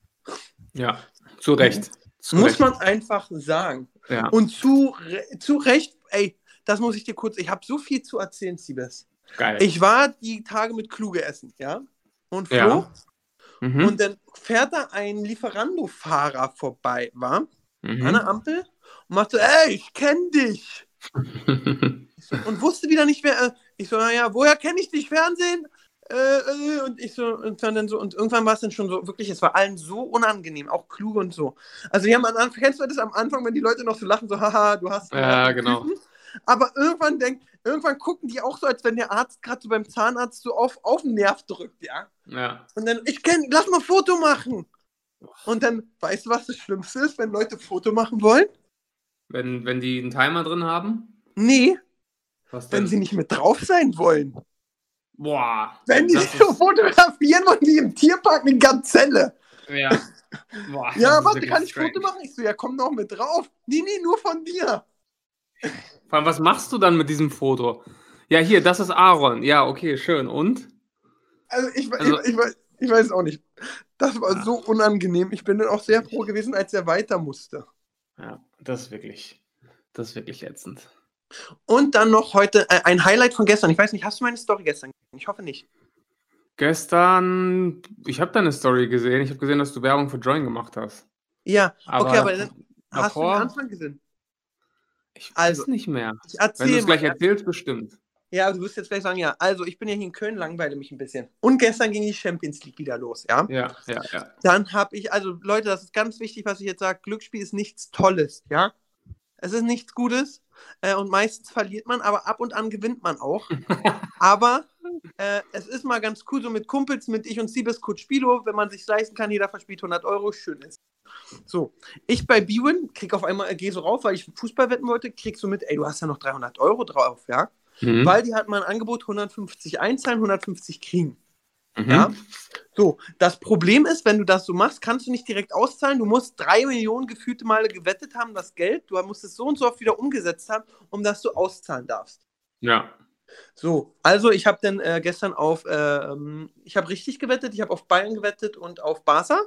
Ja, 0.72 1.00
zu 1.40 1.54
Recht. 1.54 1.90
Muss 2.32 2.44
Recht. 2.52 2.60
man 2.60 2.74
einfach 2.74 3.28
sagen. 3.30 3.88
Ja. 4.08 4.28
Und 4.28 4.48
zu, 4.50 4.94
zu 5.38 5.56
Recht, 5.58 5.96
ey, 6.10 6.38
das 6.64 6.80
muss 6.80 6.96
ich 6.96 7.04
dir 7.04 7.14
kurz, 7.14 7.38
ich 7.38 7.48
habe 7.48 7.64
so 7.64 7.78
viel 7.78 8.02
zu 8.02 8.18
erzählen, 8.18 8.56
Siebes. 8.58 9.06
Geil. 9.36 9.62
Ich 9.62 9.80
war 9.80 10.08
die 10.08 10.42
Tage 10.42 10.74
mit 10.74 10.90
Kluge 10.90 11.24
essen, 11.24 11.52
ja? 11.58 11.80
Und 12.28 12.48
Flo, 12.48 12.56
Ja. 12.56 12.92
mhm. 13.60 13.84
und 13.86 14.00
dann 14.00 14.16
fährt 14.34 14.72
da 14.72 14.88
ein 14.92 15.24
Lieferando-Fahrer 15.24 16.52
vorbei, 16.56 17.10
war? 17.14 17.46
mhm. 17.82 18.06
an 18.06 18.12
der 18.14 18.28
Ampel 18.28 18.58
und 19.08 19.14
macht 19.14 19.30
so, 19.30 19.38
ey, 19.38 19.72
ich 19.74 19.92
kenn 19.94 20.30
dich. 20.30 20.86
Und 22.46 22.60
wusste 22.60 22.88
wieder 22.90 23.06
nicht 23.06 23.24
mehr, 23.24 23.40
äh, 23.40 23.50
ich 23.78 23.88
so, 23.88 23.96
naja, 23.96 24.32
woher 24.34 24.54
kenne 24.56 24.78
ich 24.80 24.90
dich? 24.90 25.08
Fernsehen? 25.08 25.66
Äh, 26.10 26.76
äh, 26.76 26.80
und 26.82 27.00
ich 27.00 27.14
so, 27.14 27.36
und 27.36 27.62
dann, 27.62 27.76
dann 27.76 27.88
so, 27.88 28.00
und 28.00 28.14
irgendwann 28.14 28.44
war 28.44 28.54
es 28.54 28.60
dann 28.60 28.72
schon 28.72 28.88
so, 28.88 29.06
wirklich, 29.06 29.30
es 29.30 29.40
war 29.42 29.54
allen 29.54 29.78
so 29.78 30.00
unangenehm, 30.02 30.68
auch 30.68 30.88
kluge 30.88 31.20
und 31.20 31.32
so. 31.32 31.54
Also, 31.90 32.06
die 32.06 32.14
haben 32.14 32.24
am 32.24 32.36
Anfang, 32.36 32.62
kennst 32.62 32.80
du 32.80 32.86
das 32.86 32.98
am 32.98 33.12
Anfang, 33.12 33.44
wenn 33.44 33.54
die 33.54 33.60
Leute 33.60 33.84
noch 33.84 33.96
so 33.96 34.06
lachen, 34.06 34.28
so, 34.28 34.40
haha, 34.40 34.76
du 34.76 34.90
hast. 34.90 35.12
Ja, 35.12 35.52
genau. 35.52 35.86
Aber 36.46 36.72
irgendwann 36.76 37.18
denk, 37.18 37.42
irgendwann 37.64 37.98
gucken 37.98 38.28
die 38.28 38.40
auch 38.40 38.58
so, 38.58 38.66
als 38.66 38.82
wenn 38.82 38.96
der 38.96 39.12
Arzt 39.12 39.40
gerade 39.42 39.62
so 39.62 39.68
beim 39.68 39.88
Zahnarzt 39.88 40.42
so 40.42 40.54
auf, 40.56 40.78
auf 40.82 41.02
den 41.02 41.14
Nerv 41.14 41.44
drückt, 41.44 41.82
ja. 41.82 42.08
ja. 42.26 42.66
Und 42.74 42.86
dann, 42.86 43.00
ich 43.04 43.22
kenn, 43.22 43.46
lass 43.50 43.68
mal 43.68 43.78
ein 43.78 43.82
Foto 43.82 44.16
machen. 44.18 44.66
Und 45.44 45.62
dann, 45.62 45.92
weißt 46.00 46.26
du, 46.26 46.30
was 46.30 46.46
das 46.46 46.56
Schlimmste 46.56 47.00
ist, 47.00 47.18
wenn 47.18 47.30
Leute 47.30 47.58
Foto 47.58 47.92
machen 47.92 48.20
wollen? 48.22 48.46
Wenn, 49.28 49.64
wenn 49.64 49.80
die 49.80 50.00
einen 50.00 50.10
Timer 50.10 50.42
drin 50.42 50.64
haben? 50.64 51.22
Nee, 51.36 51.78
Was 52.50 52.70
wenn 52.72 52.80
denn? 52.80 52.86
sie 52.86 52.98
nicht 52.98 53.12
mit 53.12 53.30
drauf 53.30 53.60
sein 53.60 53.96
wollen. 53.96 54.34
Boah. 55.22 55.78
Wenn 55.86 56.08
die 56.08 56.14
so 56.14 56.20
ist- 56.20 56.56
fotografieren 56.56 57.44
wollen, 57.44 57.58
wie 57.60 57.76
im 57.78 57.94
Tierpark 57.94 58.40
eine 58.42 58.56
Gazelle. 58.56 59.36
Ja. 59.68 59.90
Boah, 60.72 60.90
Ja, 60.96 61.22
warte, 61.24 61.46
kann 61.46 61.62
ich. 61.62 61.74
Foto 61.74 62.00
machen? 62.00 62.20
Ich 62.22 62.34
so, 62.34 62.40
ja, 62.42 62.54
komm 62.54 62.76
noch 62.76 62.90
mit 62.90 63.12
drauf. 63.12 63.50
Nee, 63.66 63.82
nee, 63.84 64.00
nur 64.02 64.16
von 64.16 64.44
dir. 64.44 64.84
Vor 66.08 66.16
allem, 66.18 66.24
was 66.24 66.38
machst 66.38 66.72
du 66.72 66.78
dann 66.78 66.96
mit 66.96 67.08
diesem 67.10 67.30
Foto? 67.30 67.84
Ja, 68.28 68.38
hier, 68.38 68.62
das 68.62 68.80
ist 68.80 68.90
Aaron. 68.90 69.42
Ja, 69.42 69.66
okay, 69.66 69.98
schön. 69.98 70.26
Und? 70.26 70.68
Also 71.48 71.68
ich, 71.74 71.92
Also- 71.92 72.18
ich, 72.20 72.28
ich, 72.28 72.36
weiß- 72.36 72.56
ich 72.78 72.90
weiß 72.90 73.12
auch 73.12 73.22
nicht. 73.22 73.42
Das 73.98 74.18
war 74.20 74.36
Ja. 74.36 74.42
so 74.42 74.54
unangenehm. 74.54 75.32
Ich 75.32 75.44
bin 75.44 75.58
dann 75.58 75.68
auch 75.68 75.82
sehr 75.82 76.02
froh 76.02 76.20
gewesen, 76.20 76.54
als 76.54 76.72
er 76.72 76.86
weiter 76.86 77.18
musste. 77.18 77.66
Ja, 78.18 78.42
das 78.60 78.82
ist 78.82 78.90
wirklich, 78.90 79.42
das 79.92 80.08
ist 80.10 80.14
wirklich 80.14 80.42
ätzend. 80.44 80.88
Und 81.66 81.94
dann 81.94 82.10
noch 82.10 82.32
heute 82.34 82.66
äh, 82.70 82.80
ein 82.84 83.04
Highlight 83.04 83.34
von 83.34 83.44
gestern. 83.44 83.70
Ich 83.70 83.78
weiß 83.78 83.92
nicht, 83.92 84.04
hast 84.04 84.20
du 84.20 84.24
meine 84.24 84.36
Story 84.38 84.64
gestern? 84.64 84.90
Ich 85.16 85.26
hoffe 85.28 85.42
nicht. 85.42 85.68
Gestern, 86.56 87.80
ich 88.06 88.20
habe 88.20 88.32
deine 88.32 88.52
Story 88.52 88.88
gesehen. 88.88 89.22
Ich 89.22 89.30
habe 89.30 89.40
gesehen, 89.40 89.58
dass 89.58 89.72
du 89.72 89.82
Werbung 89.82 90.10
für 90.10 90.18
Join 90.18 90.44
gemacht 90.44 90.76
hast. 90.76 91.08
Ja, 91.44 91.74
Aber 91.86 92.08
okay, 92.10 92.18
aber 92.18 92.32
dann 92.36 92.50
hast 92.92 93.16
du 93.16 93.20
den 93.20 93.28
davor- 93.28 93.36
Anfang 93.36 93.68
gesehen? 93.68 94.00
Ich 95.14 95.30
weiß 95.30 95.60
Also, 95.60 95.70
nicht 95.70 95.88
mehr. 95.88 96.12
Ich 96.26 96.34
Wenn 96.58 96.68
du 96.70 96.76
es 96.78 96.86
gleich 96.86 97.02
erzählst, 97.02 97.44
bestimmt. 97.44 97.98
Ja, 98.30 98.52
du 98.52 98.60
wirst 98.60 98.76
jetzt 98.76 98.88
gleich 98.90 99.02
sagen, 99.02 99.18
ja. 99.18 99.34
Also, 99.38 99.64
ich 99.64 99.78
bin 99.78 99.88
ja 99.88 99.94
hier 99.94 100.04
in 100.04 100.12
Köln, 100.12 100.36
langweile 100.36 100.76
mich 100.76 100.92
ein 100.92 100.98
bisschen. 100.98 101.28
Und 101.40 101.58
gestern 101.58 101.90
ging 101.90 102.02
die 102.02 102.14
Champions 102.14 102.62
League 102.64 102.78
wieder 102.78 102.96
los, 102.96 103.24
ja. 103.28 103.46
Ja, 103.50 103.74
ja, 103.88 104.02
ja. 104.12 104.30
Dann 104.42 104.72
habe 104.72 104.96
ich, 104.96 105.12
also 105.12 105.38
Leute, 105.42 105.68
das 105.68 105.82
ist 105.82 105.92
ganz 105.92 106.20
wichtig, 106.20 106.44
was 106.46 106.60
ich 106.60 106.66
jetzt 106.66 106.78
sage. 106.80 107.00
Glücksspiel 107.02 107.42
ist 107.42 107.54
nichts 107.54 107.90
Tolles, 107.90 108.44
ja. 108.48 108.72
Es 109.38 109.52
ist 109.52 109.62
nichts 109.62 109.94
Gutes 109.94 110.42
äh, 110.82 110.94
und 110.94 111.10
meistens 111.10 111.50
verliert 111.50 111.86
man, 111.86 112.02
aber 112.02 112.26
ab 112.28 112.40
und 112.40 112.52
an 112.52 112.68
gewinnt 112.70 113.02
man 113.02 113.18
auch. 113.18 113.48
aber 114.20 114.64
äh, 115.16 115.40
es 115.52 115.66
ist 115.66 115.84
mal 115.84 116.00
ganz 116.00 116.24
cool, 116.30 116.42
so 116.42 116.50
mit 116.50 116.66
Kumpels, 116.66 117.08
mit 117.08 117.26
ich 117.26 117.38
und 117.40 117.48
Siebes 117.48 117.80
Coach 117.80 118.02
Spilo, 118.02 118.44
wenn 118.44 118.54
man 118.54 118.70
sich 118.70 118.86
leisten 118.86 119.14
kann, 119.14 119.30
jeder 119.30 119.48
verspielt 119.48 119.82
100 119.82 120.04
Euro, 120.04 120.32
schön 120.32 120.60
ist. 120.62 120.80
So, 121.44 121.74
ich 122.06 122.26
bei 122.26 122.40
Bwin 122.40 122.90
krieg 122.94 123.14
auf 123.14 123.24
einmal, 123.24 123.54
gehe 123.56 123.72
so 123.72 123.80
rauf, 123.80 124.04
weil 124.04 124.14
ich 124.14 124.30
Fußball 124.34 124.70
wetten 124.70 124.86
wollte, 124.86 125.10
krieg 125.10 125.36
so 125.36 125.48
mit, 125.48 125.62
ey, 125.64 125.76
du 125.76 125.86
hast 125.86 126.00
ja 126.00 126.06
noch 126.06 126.18
300 126.18 126.58
Euro 126.58 126.84
drauf, 126.84 127.24
ja. 127.28 127.50
Mhm. 127.80 128.04
Weil 128.04 128.22
die 128.22 128.34
hat 128.34 128.48
mal 128.48 128.62
ein 128.62 128.68
Angebot 128.68 129.02
150 129.02 129.80
einzahlen, 129.80 130.18
150 130.18 130.80
kriegen. 130.80 131.16
Mhm. 131.76 131.90
Ja. 131.90 132.12
So, 132.76 132.98
das 133.18 133.38
Problem 133.38 133.86
ist, 133.86 134.04
wenn 134.04 134.18
du 134.18 134.24
das 134.24 134.46
so 134.46 134.52
machst, 134.52 134.80
kannst 134.80 135.06
du 135.06 135.10
nicht 135.10 135.28
direkt 135.28 135.52
auszahlen. 135.54 135.98
Du 135.98 136.04
musst 136.04 136.38
drei 136.38 136.64
Millionen 136.66 137.06
gefühlte 137.06 137.44
Male 137.44 137.68
gewettet 137.68 138.14
haben, 138.14 138.34
das 138.34 138.54
Geld. 138.54 138.84
Du 138.88 139.00
musst 139.02 139.24
es 139.24 139.36
so 139.36 139.44
und 139.44 139.58
so 139.58 139.66
oft 139.66 139.80
wieder 139.80 139.98
umgesetzt 139.98 140.48
haben, 140.48 140.64
um 140.88 141.02
dass 141.02 141.22
du 141.22 141.30
auszahlen 141.30 141.86
darfst. 141.86 142.26
Ja. 142.60 142.92
So, 143.54 143.94
also 144.02 144.30
ich 144.30 144.46
habe 144.46 144.58
dann 144.62 144.80
äh, 144.80 145.00
gestern 145.02 145.32
auf, 145.32 145.64
ähm, 145.68 146.50
ich 146.64 146.76
habe 146.76 146.88
richtig 146.88 147.18
gewettet, 147.18 147.54
ich 147.54 147.60
habe 147.60 147.72
auf 147.72 147.86
Bayern 147.86 148.14
gewettet 148.14 148.56
und 148.56 148.82
auf 148.82 149.04
Barca. 149.04 149.40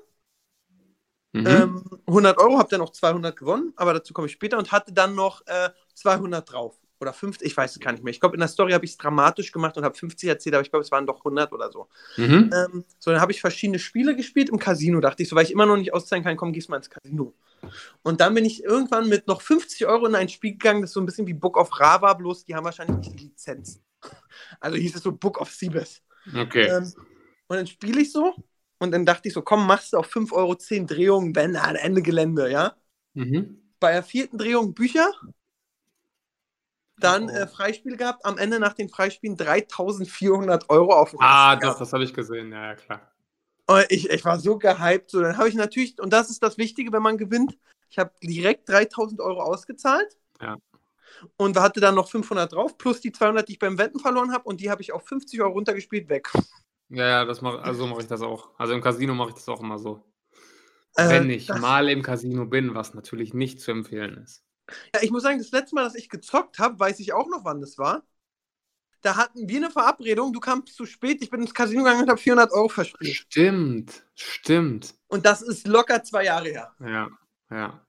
Mhm. 1.33 1.47
Ähm, 1.47 1.83
100 2.07 2.37
Euro, 2.37 2.59
habe 2.59 2.69
dann 2.69 2.79
noch 2.79 2.91
200 2.91 3.35
gewonnen, 3.35 3.73
aber 3.75 3.93
dazu 3.93 4.13
komme 4.13 4.27
ich 4.27 4.33
später 4.33 4.57
und 4.57 4.71
hatte 4.71 4.93
dann 4.93 5.15
noch 5.15 5.41
äh, 5.47 5.69
200 5.95 6.51
drauf. 6.51 6.79
Oder 6.99 7.11
50, 7.11 7.45
ich 7.45 7.57
weiß 7.57 7.71
es 7.71 7.79
gar 7.79 7.91
nicht 7.91 8.03
mehr. 8.03 8.11
Ich 8.11 8.19
glaube, 8.19 8.35
in 8.35 8.39
der 8.39 8.47
Story 8.47 8.71
habe 8.71 8.85
ich 8.85 8.91
es 8.91 8.97
dramatisch 8.97 9.51
gemacht 9.51 9.75
und 9.75 9.83
habe 9.83 9.95
50 9.95 10.29
erzählt, 10.29 10.55
aber 10.55 10.61
ich 10.61 10.69
glaube, 10.69 10.85
es 10.85 10.91
waren 10.91 11.05
doch 11.05 11.19
100 11.19 11.51
oder 11.51 11.71
so. 11.71 11.87
Mhm. 12.17 12.51
Ähm, 12.53 12.85
so, 12.99 13.11
dann 13.11 13.19
habe 13.19 13.31
ich 13.31 13.41
verschiedene 13.41 13.79
Spiele 13.79 14.15
gespielt 14.15 14.49
im 14.49 14.59
Casino, 14.59 15.01
dachte 15.01 15.23
ich 15.23 15.29
so, 15.29 15.35
weil 15.35 15.43
ich 15.43 15.51
immer 15.51 15.65
noch 15.65 15.75
nicht 15.75 15.93
auszahlen 15.93 16.23
kann, 16.23 16.37
komm, 16.37 16.53
gehst 16.53 16.69
mal 16.69 16.77
ins 16.77 16.89
Casino. 16.89 17.33
Und 18.03 18.21
dann 18.21 18.33
bin 18.33 18.45
ich 18.45 18.63
irgendwann 18.63 19.07
mit 19.09 19.27
noch 19.27 19.41
50 19.41 19.85
Euro 19.87 20.05
in 20.07 20.15
ein 20.15 20.29
Spiel 20.29 20.51
gegangen, 20.53 20.81
das 20.81 20.91
ist 20.91 20.93
so 20.95 21.01
ein 21.01 21.05
bisschen 21.05 21.27
wie 21.27 21.33
Book 21.33 21.57
of 21.57 21.79
Rava, 21.79 22.13
bloß 22.13 22.45
die 22.45 22.55
haben 22.55 22.65
wahrscheinlich 22.65 22.97
nicht 22.97 23.19
die 23.19 23.25
Lizenz. 23.27 23.81
Also 24.59 24.77
hieß 24.77 24.95
es 24.95 25.03
so 25.03 25.11
Book 25.13 25.39
of 25.39 25.51
Siebes. 25.51 26.01
Okay. 26.35 26.67
Ähm, 26.67 26.93
und 27.47 27.57
dann 27.57 27.67
spiele 27.67 28.01
ich 28.01 28.11
so 28.11 28.33
und 28.79 28.91
dann 28.91 29.05
dachte 29.05 29.27
ich 29.27 29.33
so, 29.33 29.41
komm, 29.41 29.65
machst 29.67 29.93
du 29.93 29.97
auf 29.97 30.07
5 30.07 30.31
Euro 30.33 30.55
10 30.55 30.87
Drehungen, 30.87 31.35
wenn 31.35 31.55
an 31.55 31.75
Ende 31.75 32.01
Gelände, 32.01 32.49
ja? 32.51 32.75
Mhm. 33.13 33.61
Bei 33.79 33.93
der 33.93 34.03
vierten 34.03 34.37
Drehung 34.37 34.73
Bücher 34.73 35.09
Dann 36.97 37.25
Oh. 37.25 37.29
äh, 37.29 37.47
Freispiel 37.47 37.97
gehabt, 37.97 38.25
am 38.25 38.37
Ende 38.37 38.59
nach 38.59 38.73
den 38.73 38.89
Freispielen 38.89 39.35
3400 39.37 40.69
Euro 40.69 40.93
auf 40.93 41.11
dem 41.11 41.19
Ah, 41.21 41.55
gehabt. 41.55 41.81
das 41.81 41.91
habe 41.93 42.03
ich 42.03 42.13
gesehen. 42.13 42.51
Ja, 42.51 42.67
ja, 42.67 42.75
klar. 42.75 43.12
Und 43.65 43.85
ich, 43.89 44.09
ich 44.09 44.25
war 44.25 44.39
so 44.39 44.57
gehypt. 44.57 45.11
So, 45.11 45.21
dann 45.21 45.37
habe 45.37 45.49
ich 45.49 45.55
natürlich, 45.55 45.99
und 46.01 46.11
das 46.11 46.29
ist 46.29 46.43
das 46.43 46.57
Wichtige, 46.57 46.91
wenn 46.91 47.03
man 47.03 47.17
gewinnt, 47.17 47.57
ich 47.89 47.99
habe 47.99 48.11
direkt 48.21 48.67
3000 48.69 49.21
Euro 49.21 49.41
ausgezahlt. 49.41 50.17
Ja. 50.41 50.57
Und 51.37 51.57
hatte 51.57 51.79
dann 51.79 51.95
noch 51.95 52.09
500 52.09 52.51
drauf, 52.51 52.77
plus 52.77 52.99
die 52.99 53.11
200, 53.11 53.47
die 53.47 53.53
ich 53.53 53.59
beim 53.59 53.77
Wetten 53.77 53.99
verloren 53.99 54.31
habe. 54.33 54.43
Und 54.45 54.59
die 54.59 54.69
habe 54.69 54.81
ich 54.81 54.91
auf 54.91 55.07
50 55.07 55.41
Euro 55.41 55.53
runtergespielt, 55.53 56.09
weg. 56.09 56.29
Ja, 56.89 57.07
ja, 57.07 57.25
das 57.25 57.41
mach, 57.41 57.61
also 57.61 57.81
so 57.81 57.87
mache 57.87 58.01
ich 58.01 58.07
das 58.07 58.21
auch. 58.21 58.49
Also 58.57 58.73
im 58.73 58.81
Casino 58.81 59.13
mache 59.13 59.29
ich 59.29 59.35
das 59.35 59.47
auch 59.47 59.61
immer 59.61 59.79
so. 59.79 60.03
Äh, 60.95 61.09
Wenn 61.09 61.29
ich 61.29 61.49
mal 61.49 61.89
im 61.89 62.01
Casino 62.01 62.45
bin, 62.45 62.75
was 62.75 62.93
natürlich 62.93 63.33
nicht 63.33 63.61
zu 63.61 63.71
empfehlen 63.71 64.17
ist. 64.17 64.43
Ja, 64.93 65.01
ich 65.01 65.11
muss 65.11 65.23
sagen, 65.23 65.39
das 65.39 65.51
letzte 65.51 65.75
Mal, 65.75 65.83
dass 65.83 65.95
ich 65.95 66.09
gezockt 66.09 66.59
habe, 66.59 66.79
weiß 66.79 66.99
ich 66.99 67.13
auch 67.13 67.27
noch, 67.27 67.45
wann 67.45 67.61
das 67.61 67.77
war. 67.77 68.03
Da 69.03 69.17
hatten 69.17 69.47
wir 69.49 69.57
eine 69.57 69.69
Verabredung, 69.69 70.31
du 70.33 70.39
kamst 70.39 70.75
zu 70.75 70.85
spät, 70.85 71.21
ich 71.21 71.29
bin 71.29 71.41
ins 71.41 71.53
Casino 71.53 71.83
gegangen 71.83 72.03
und 72.03 72.09
habe 72.09 72.19
400 72.19 72.51
Euro 72.53 72.69
verspielt. 72.69 73.13
Stimmt, 73.15 74.03
stimmt. 74.15 74.95
Und 75.07 75.25
das 75.25 75.41
ist 75.41 75.67
locker 75.67 76.01
zwei 76.03 76.23
Jahre 76.23 76.47
her. 76.47 76.71
Ja, 76.79 77.09
ja. 77.51 77.85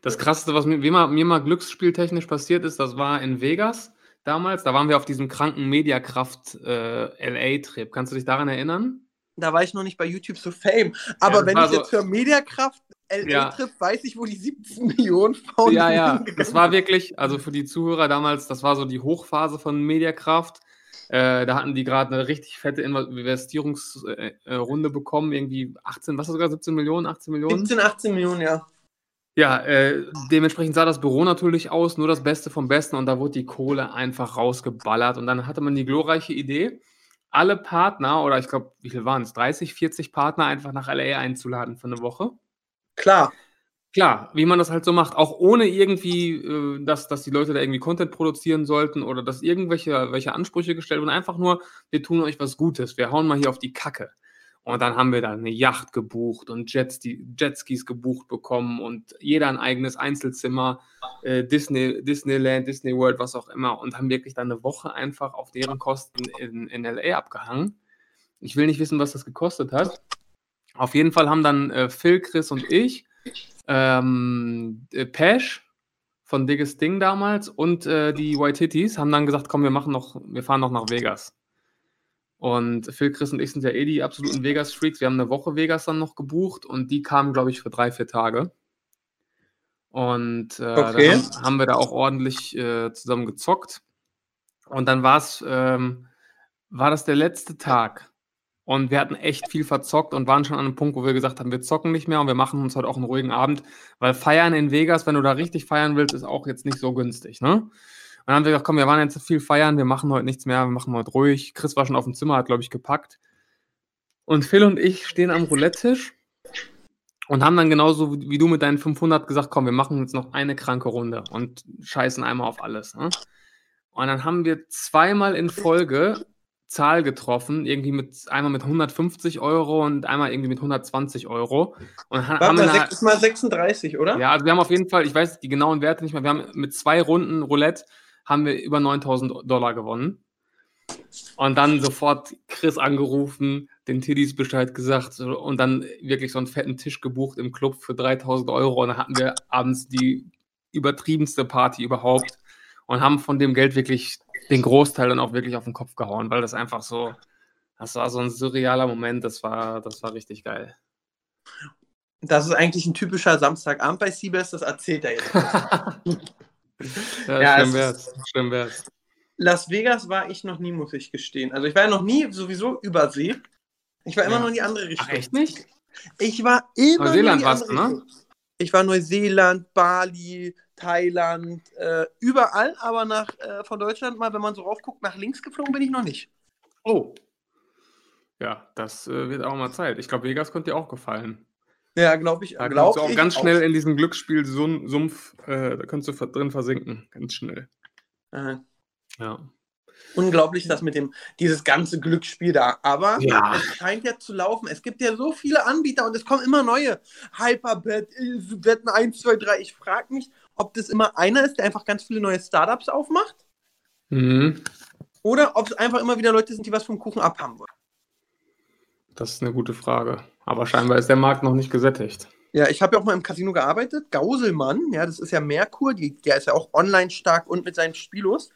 Das 0.00 0.18
Krasseste, 0.18 0.54
was 0.54 0.64
mir, 0.66 0.78
mal, 0.90 1.06
mir 1.08 1.24
mal 1.24 1.38
glücksspieltechnisch 1.44 2.26
passiert 2.26 2.64
ist, 2.64 2.80
das 2.80 2.96
war 2.96 3.20
in 3.22 3.40
Vegas 3.40 3.92
damals. 4.24 4.64
Da 4.64 4.72
waren 4.74 4.88
wir 4.88 4.96
auf 4.96 5.04
diesem 5.04 5.28
kranken 5.28 5.66
Mediakraft 5.68 6.54
äh, 6.64 7.56
LA-Trip. 7.56 7.92
Kannst 7.92 8.12
du 8.12 8.16
dich 8.16 8.24
daran 8.24 8.48
erinnern? 8.48 9.00
Da 9.36 9.52
war 9.52 9.62
ich 9.62 9.74
noch 9.74 9.82
nicht 9.82 9.96
bei 9.98 10.06
YouTube 10.06 10.38
so 10.38 10.50
fame. 10.50 10.94
Aber 11.20 11.42
das 11.42 11.46
wenn 11.46 11.58
ich 11.64 11.70
so- 11.70 11.76
jetzt 11.76 11.90
für 11.90 12.04
Mediakraft 12.04 12.82
LA-Trip 13.22 13.70
weiß 13.78 14.04
ich, 14.04 14.16
wo 14.16 14.24
die 14.24 14.36
17 14.36 14.86
Millionen 14.86 15.34
Frauen 15.34 15.72
Ja, 15.72 15.90
ja. 15.90 16.24
Das 16.36 16.54
war 16.54 16.72
wirklich, 16.72 17.18
also 17.18 17.38
für 17.38 17.50
die 17.50 17.64
Zuhörer 17.64 18.08
damals, 18.08 18.46
das 18.46 18.62
war 18.62 18.76
so 18.76 18.84
die 18.84 19.00
Hochphase 19.00 19.58
von 19.58 19.80
Mediakraft. 19.80 20.60
Äh, 21.08 21.46
da 21.46 21.56
hatten 21.56 21.74
die 21.74 21.84
gerade 21.84 22.14
eine 22.14 22.28
richtig 22.28 22.58
fette 22.58 22.82
Investierungsrunde 22.82 24.90
bekommen, 24.90 25.32
irgendwie 25.32 25.74
18, 25.84 26.16
was 26.16 26.28
sogar 26.28 26.48
17 26.48 26.74
Millionen, 26.74 27.06
18 27.06 27.32
Millionen. 27.32 27.66
17, 27.66 27.80
18 27.80 28.14
Millionen, 28.14 28.40
ja. 28.40 28.66
Ja, 29.36 29.58
äh, 29.58 30.04
dementsprechend 30.30 30.76
sah 30.76 30.84
das 30.84 31.00
Büro 31.00 31.24
natürlich 31.24 31.70
aus, 31.70 31.98
nur 31.98 32.06
das 32.06 32.22
Beste 32.22 32.50
vom 32.50 32.68
Besten 32.68 32.94
und 32.94 33.06
da 33.06 33.18
wurde 33.18 33.32
die 33.32 33.46
Kohle 33.46 33.92
einfach 33.92 34.36
rausgeballert 34.36 35.18
und 35.18 35.26
dann 35.26 35.48
hatte 35.48 35.60
man 35.60 35.74
die 35.74 35.84
glorreiche 35.84 36.32
Idee, 36.32 36.80
alle 37.30 37.56
Partner, 37.56 38.22
oder 38.22 38.38
ich 38.38 38.46
glaube, 38.46 38.72
wie 38.80 38.90
viel 38.90 39.04
waren 39.04 39.22
es, 39.22 39.32
30, 39.32 39.74
40 39.74 40.12
Partner 40.12 40.44
einfach 40.44 40.72
nach 40.72 40.86
LA 40.86 41.18
einzuladen 41.18 41.76
für 41.76 41.88
eine 41.88 41.98
Woche. 41.98 42.30
Klar. 42.96 43.32
Klar, 43.92 44.30
wie 44.34 44.44
man 44.44 44.58
das 44.58 44.72
halt 44.72 44.84
so 44.84 44.92
macht, 44.92 45.14
auch 45.14 45.38
ohne 45.38 45.68
irgendwie, 45.68 46.32
äh, 46.32 46.84
dass, 46.84 47.06
dass 47.06 47.22
die 47.22 47.30
Leute 47.30 47.54
da 47.54 47.60
irgendwie 47.60 47.78
Content 47.78 48.10
produzieren 48.10 48.66
sollten 48.66 49.04
oder 49.04 49.22
dass 49.22 49.42
irgendwelche 49.42 50.10
welche 50.10 50.34
Ansprüche 50.34 50.74
gestellt 50.74 51.00
wurden. 51.00 51.10
Einfach 51.10 51.38
nur, 51.38 51.62
wir 51.90 52.02
tun 52.02 52.20
euch 52.20 52.40
was 52.40 52.56
Gutes, 52.56 52.96
wir 52.96 53.12
hauen 53.12 53.28
mal 53.28 53.38
hier 53.38 53.50
auf 53.50 53.60
die 53.60 53.72
Kacke. 53.72 54.10
Und 54.64 54.80
dann 54.80 54.96
haben 54.96 55.12
wir 55.12 55.20
da 55.20 55.32
eine 55.32 55.50
Yacht 55.50 55.92
gebucht 55.92 56.48
und 56.48 56.72
Jetski, 56.72 57.22
Jetskis 57.38 57.84
gebucht 57.84 58.28
bekommen 58.28 58.80
und 58.80 59.14
jeder 59.20 59.46
ein 59.48 59.58
eigenes 59.58 59.96
Einzelzimmer, 59.96 60.80
äh, 61.22 61.44
Disney, 61.44 62.02
Disneyland, 62.02 62.66
Disney 62.66 62.96
World, 62.96 63.18
was 63.18 63.34
auch 63.34 63.48
immer. 63.50 63.78
Und 63.78 63.96
haben 63.96 64.08
wirklich 64.08 64.32
dann 64.32 64.50
eine 64.50 64.64
Woche 64.64 64.94
einfach 64.94 65.34
auf 65.34 65.50
deren 65.50 65.78
Kosten 65.78 66.24
in, 66.38 66.66
in 66.68 66.84
LA 66.84 67.16
abgehangen. 67.16 67.78
Ich 68.40 68.56
will 68.56 68.66
nicht 68.66 68.80
wissen, 68.80 68.98
was 68.98 69.12
das 69.12 69.26
gekostet 69.26 69.70
hat. 69.70 70.02
Auf 70.76 70.94
jeden 70.94 71.12
Fall 71.12 71.28
haben 71.28 71.42
dann 71.42 71.70
äh, 71.70 71.88
Phil, 71.88 72.20
Chris 72.20 72.50
und 72.50 72.64
ich 72.70 73.06
ähm, 73.68 74.86
äh, 74.92 75.06
Pesh 75.06 75.66
von 76.22 76.46
Diggest 76.46 76.80
Ding 76.80 77.00
damals 77.00 77.48
und 77.48 77.86
äh, 77.86 78.12
die 78.12 78.38
White 78.38 78.58
Hitties 78.58 78.98
haben 78.98 79.12
dann 79.12 79.26
gesagt, 79.26 79.48
komm, 79.48 79.62
wir 79.62 79.70
machen 79.70 79.92
noch, 79.92 80.20
wir 80.26 80.42
fahren 80.42 80.60
noch 80.60 80.70
nach 80.70 80.88
Vegas. 80.88 81.34
Und 82.38 82.92
Phil, 82.92 83.12
Chris 83.12 83.32
und 83.32 83.40
ich 83.40 83.52
sind 83.52 83.62
ja 83.62 83.70
eh 83.70 83.84
die 83.84 84.02
absoluten 84.02 84.42
Vegas-Freaks. 84.42 85.00
Wir 85.00 85.06
haben 85.06 85.18
eine 85.18 85.30
Woche 85.30 85.56
Vegas 85.56 85.84
dann 85.84 85.98
noch 85.98 86.14
gebucht 86.14 86.66
und 86.66 86.90
die 86.90 87.02
kamen, 87.02 87.32
glaube 87.32 87.50
ich, 87.50 87.62
für 87.62 87.70
drei, 87.70 87.90
vier 87.90 88.06
Tage. 88.06 88.52
Und 89.90 90.58
äh, 90.58 90.74
Okay. 90.74 91.12
dann 91.12 91.32
haben, 91.34 91.44
haben 91.44 91.56
wir 91.58 91.66
da 91.66 91.76
auch 91.76 91.92
ordentlich 91.92 92.56
äh, 92.56 92.92
zusammen 92.92 93.26
gezockt. 93.26 93.82
Und 94.66 94.86
dann 94.86 95.02
war 95.02 95.18
es, 95.18 95.42
ähm, 95.46 96.08
war 96.68 96.90
das 96.90 97.04
der 97.04 97.16
letzte 97.16 97.56
Tag. 97.56 98.12
Und 98.64 98.90
wir 98.90 98.98
hatten 98.98 99.14
echt 99.14 99.50
viel 99.50 99.64
verzockt 99.64 100.14
und 100.14 100.26
waren 100.26 100.44
schon 100.44 100.56
an 100.56 100.64
einem 100.64 100.74
Punkt, 100.74 100.96
wo 100.96 101.04
wir 101.04 101.12
gesagt 101.12 101.38
haben, 101.38 101.52
wir 101.52 101.60
zocken 101.60 101.92
nicht 101.92 102.08
mehr 102.08 102.20
und 102.20 102.26
wir 102.26 102.34
machen 102.34 102.62
uns 102.62 102.76
heute 102.76 102.88
auch 102.88 102.96
einen 102.96 103.04
ruhigen 103.04 103.30
Abend, 103.30 103.62
weil 103.98 104.14
feiern 104.14 104.54
in 104.54 104.70
Vegas, 104.70 105.06
wenn 105.06 105.16
du 105.16 105.22
da 105.22 105.32
richtig 105.32 105.66
feiern 105.66 105.96
willst, 105.96 106.14
ist 106.14 106.24
auch 106.24 106.46
jetzt 106.46 106.64
nicht 106.64 106.78
so 106.78 106.94
günstig, 106.94 107.42
ne? 107.42 107.68
Und 108.26 108.28
dann 108.30 108.36
haben 108.36 108.44
wir 108.46 108.52
gesagt, 108.52 108.64
komm, 108.64 108.78
wir 108.78 108.86
waren 108.86 109.00
jetzt 109.00 109.20
viel 109.22 109.38
feiern, 109.38 109.76
wir 109.76 109.84
machen 109.84 110.10
heute 110.10 110.24
nichts 110.24 110.46
mehr, 110.46 110.64
wir 110.64 110.70
machen 110.70 110.94
heute 110.94 111.10
ruhig. 111.10 111.52
Chris 111.52 111.76
war 111.76 111.84
schon 111.84 111.94
auf 111.94 112.04
dem 112.04 112.14
Zimmer, 112.14 112.36
hat, 112.36 112.46
glaube 112.46 112.62
ich, 112.62 112.70
gepackt. 112.70 113.20
Und 114.24 114.46
Phil 114.46 114.64
und 114.64 114.78
ich 114.78 115.06
stehen 115.06 115.30
am 115.30 115.42
Roulette-Tisch 115.42 116.14
und 117.28 117.44
haben 117.44 117.56
dann 117.56 117.68
genauso 117.68 118.14
wie 118.14 118.30
wie 118.30 118.38
du 118.38 118.48
mit 118.48 118.62
deinen 118.62 118.78
500 118.78 119.26
gesagt, 119.26 119.50
komm, 119.50 119.66
wir 119.66 119.72
machen 119.72 119.98
jetzt 119.98 120.14
noch 120.14 120.32
eine 120.32 120.56
kranke 120.56 120.88
Runde 120.88 121.24
und 121.30 121.64
scheißen 121.82 122.24
einmal 122.24 122.48
auf 122.48 122.62
alles. 122.62 122.94
Ne? 122.94 123.10
Und 123.90 124.06
dann 124.06 124.24
haben 124.24 124.46
wir 124.46 124.68
zweimal 124.68 125.36
in 125.36 125.50
Folge 125.50 126.24
Zahl 126.74 127.04
getroffen, 127.04 127.66
irgendwie 127.66 127.92
mit 127.92 128.16
einmal 128.28 128.50
mit 128.50 128.62
150 128.62 129.38
Euro 129.40 129.84
und 129.86 130.06
einmal 130.06 130.32
irgendwie 130.32 130.48
mit 130.48 130.58
120 130.58 131.28
Euro. 131.28 131.76
Und 132.08 132.28
Warte 132.28 132.46
haben 132.46 132.58
wir 132.58 132.64
mal, 132.66 132.70
eine- 132.70 132.80
6 132.88 133.02
mal 133.02 133.16
36, 133.16 133.98
oder? 133.98 134.18
ja, 134.18 134.32
also 134.32 134.44
wir 134.44 134.52
haben 134.52 134.58
auf 134.58 134.70
jeden 134.70 134.88
Fall, 134.88 135.06
ich 135.06 135.14
weiß 135.14 135.38
die 135.38 135.48
genauen 135.48 135.80
Werte 135.82 136.02
nicht 136.02 136.12
mehr, 136.14 136.24
wir 136.24 136.30
haben 136.30 136.44
mit 136.54 136.74
zwei 136.74 137.00
Runden 137.00 137.42
Roulette 137.42 137.84
haben 138.24 138.44
wir 138.44 138.60
über 138.60 138.80
9000 138.80 139.32
Dollar 139.44 139.74
gewonnen. 139.74 140.24
Und 141.36 141.56
dann 141.56 141.80
sofort 141.80 142.34
Chris 142.48 142.76
angerufen, 142.76 143.68
den 143.86 144.00
Tiddies 144.00 144.34
Bescheid 144.34 144.74
gesagt 144.74 145.20
und 145.20 145.58
dann 145.58 145.84
wirklich 146.02 146.32
so 146.32 146.38
einen 146.38 146.46
fetten 146.48 146.76
Tisch 146.76 147.00
gebucht 147.00 147.38
im 147.38 147.52
Club 147.52 147.76
für 147.82 147.94
3000 147.94 148.50
Euro. 148.50 148.82
Und 148.82 148.88
dann 148.88 148.96
hatten 148.96 149.16
wir 149.16 149.34
abends 149.48 149.86
die 149.88 150.26
übertriebenste 150.72 151.44
Party 151.44 151.84
überhaupt 151.84 152.38
und 152.86 153.00
haben 153.00 153.18
von 153.18 153.38
dem 153.38 153.54
Geld 153.54 153.76
wirklich 153.76 154.18
den 154.50 154.62
Großteil 154.62 155.08
dann 155.08 155.20
auch 155.20 155.32
wirklich 155.32 155.56
auf 155.56 155.64
den 155.64 155.72
Kopf 155.72 155.94
gehauen, 155.96 156.30
weil 156.30 156.40
das 156.40 156.54
einfach 156.54 156.82
so, 156.82 157.14
das 157.78 157.94
war 157.94 158.10
so 158.10 158.20
ein 158.20 158.30
surrealer 158.30 158.86
Moment, 158.86 159.24
das 159.24 159.42
war, 159.42 159.80
das 159.80 160.02
war 160.02 160.12
richtig 160.14 160.44
geil. 160.44 160.76
Das 162.20 162.46
ist 162.46 162.52
eigentlich 162.52 162.86
ein 162.86 162.94
typischer 162.94 163.38
Samstagabend 163.38 164.00
bei 164.00 164.10
Seabass, 164.10 164.50
das 164.50 164.62
erzählt 164.62 165.04
er 165.04 165.12
jetzt. 165.12 165.34
ja, 167.28 167.40
Ja, 167.40 167.58
schlimm 167.58 167.74
wär's. 167.74 168.12
Schlimm 168.30 168.50
wär's. 168.50 168.84
Las 169.36 169.68
Vegas 169.68 170.08
war 170.08 170.30
ich 170.30 170.44
noch 170.44 170.58
nie, 170.58 170.72
muss 170.72 170.92
ich 170.92 171.10
gestehen. 171.10 171.52
Also 171.52 171.66
ich 171.66 171.74
war 171.74 171.82
ja 171.82 171.90
noch 171.90 172.02
nie 172.02 172.32
sowieso 172.32 172.80
übersee. 172.80 173.36
Ich 174.04 174.16
war 174.16 174.24
immer 174.24 174.34
Ja. 174.34 174.40
nur 174.40 174.48
in 174.48 174.54
die 174.54 174.62
andere 174.62 174.88
Richtung. 174.88 175.08
Ach, 175.10 175.14
echt 175.14 175.32
nicht? 175.32 175.66
Ich 176.18 176.42
war 176.44 176.70
immer 176.76 177.04
Neuseeland 177.04 177.24
nur 177.24 177.32
in 177.32 177.38
die 177.38 177.44
warst 177.44 177.68
du, 177.68 177.72
ne? 177.74 178.02
Ich 178.58 178.72
war 178.72 178.84
Neuseeland, 178.84 179.72
Bali, 179.74 180.54
Thailand, 180.76 181.62
äh, 181.76 182.06
überall, 182.20 182.74
aber 182.80 183.04
nach, 183.04 183.28
äh, 183.38 183.64
von 183.64 183.78
Deutschland 183.78 184.18
mal, 184.18 184.32
wenn 184.32 184.40
man 184.40 184.54
so 184.54 184.62
raufguckt, 184.62 185.02
nach 185.02 185.16
links 185.16 185.42
geflogen 185.42 185.72
bin 185.72 185.82
ich 185.82 185.90
noch 185.90 186.02
nicht. 186.02 186.30
Oh. 186.84 187.14
Ja, 188.40 188.68
das 188.74 189.06
äh, 189.06 189.30
wird 189.30 189.44
auch 189.44 189.54
mal 189.54 189.72
Zeit. 189.72 189.98
Ich 189.98 190.08
glaube, 190.08 190.24
Vegas 190.28 190.52
könnte 190.52 190.70
dir 190.70 190.76
auch 190.76 190.88
gefallen. 190.88 191.46
Ja, 191.96 192.16
glaube 192.16 192.44
ich. 192.44 192.56
Da 192.58 192.66
glaub 192.68 192.94
kannst 192.96 193.08
du 193.08 193.12
auch 193.12 193.16
ganz 193.16 193.34
schnell 193.36 193.62
in 193.62 193.72
diesem 193.72 193.96
Glücksspiel-Sumpf, 193.96 195.36
äh, 195.46 195.76
da 195.76 195.86
kannst 195.86 196.08
du 196.08 196.12
drin 196.12 196.50
versinken. 196.50 197.08
Ganz 197.12 197.34
schnell. 197.34 197.68
Äh, 198.32 198.56
Ja. 199.18 199.38
unglaublich, 200.16 200.66
das 200.66 200.82
mit 200.82 200.96
dem, 200.96 201.14
dieses 201.38 201.62
ganze 201.62 202.00
Glücksspiel 202.00 202.52
da. 202.52 202.78
Aber 202.82 203.18
Ja. 203.20 203.54
es 203.54 203.76
scheint 203.76 204.04
ja 204.04 204.18
zu 204.18 204.32
laufen. 204.32 204.66
Es 204.66 204.82
gibt 204.82 205.00
ja 205.00 205.14
so 205.14 205.32
viele 205.32 205.64
Anbieter 205.66 206.04
und 206.06 206.16
es 206.16 206.24
kommen 206.24 206.44
immer 206.44 206.64
neue. 206.64 207.00
Hyperbet, 207.38 208.10
äh, 208.12 208.64
Wetten 208.64 208.88
1, 208.88 209.20
2, 209.20 209.36
3. 209.36 209.60
Ich 209.60 209.74
frage 209.74 210.12
mich, 210.12 210.30
ob 210.56 210.74
das 210.74 210.88
immer 210.88 211.16
einer 211.18 211.44
ist, 211.44 211.58
der 211.58 211.66
einfach 211.66 211.84
ganz 211.84 212.04
viele 212.04 212.20
neue 212.20 212.40
Startups 212.40 212.88
aufmacht. 212.88 213.36
Mhm. 214.08 214.62
Oder 215.22 215.56
ob 215.56 215.66
es 215.68 215.72
einfach 215.74 216.00
immer 216.00 216.18
wieder 216.18 216.32
Leute 216.32 216.54
sind, 216.54 216.66
die 216.66 216.72
was 216.72 216.84
vom 216.84 216.98
Kuchen 216.98 217.22
abhaben 217.22 217.58
wollen. 217.58 217.70
Das 219.14 219.30
ist 219.32 219.42
eine 219.42 219.52
gute 219.52 219.74
Frage. 219.74 220.22
Aber 220.44 220.66
scheinbar 220.66 220.98
ist 220.98 221.08
der 221.08 221.16
Markt 221.16 221.42
noch 221.42 221.54
nicht 221.54 221.70
gesättigt. 221.70 222.28
Ja, 222.52 222.68
ich 222.68 222.82
habe 222.82 222.94
ja 222.94 223.00
auch 223.00 223.04
mal 223.04 223.14
im 223.14 223.22
Casino 223.22 223.52
gearbeitet. 223.52 224.10
Gauselmann, 224.10 224.92
ja, 224.92 225.06
das 225.06 225.18
ist 225.18 225.30
ja 225.30 225.40
Merkur, 225.40 225.94
die, 225.94 226.16
der 226.18 226.36
ist 226.36 226.46
ja 226.46 226.52
auch 226.52 226.68
online 226.72 227.10
stark 227.10 227.46
und 227.48 227.64
mit 227.64 227.74
seinen 227.74 227.94
Spielos. 227.94 228.50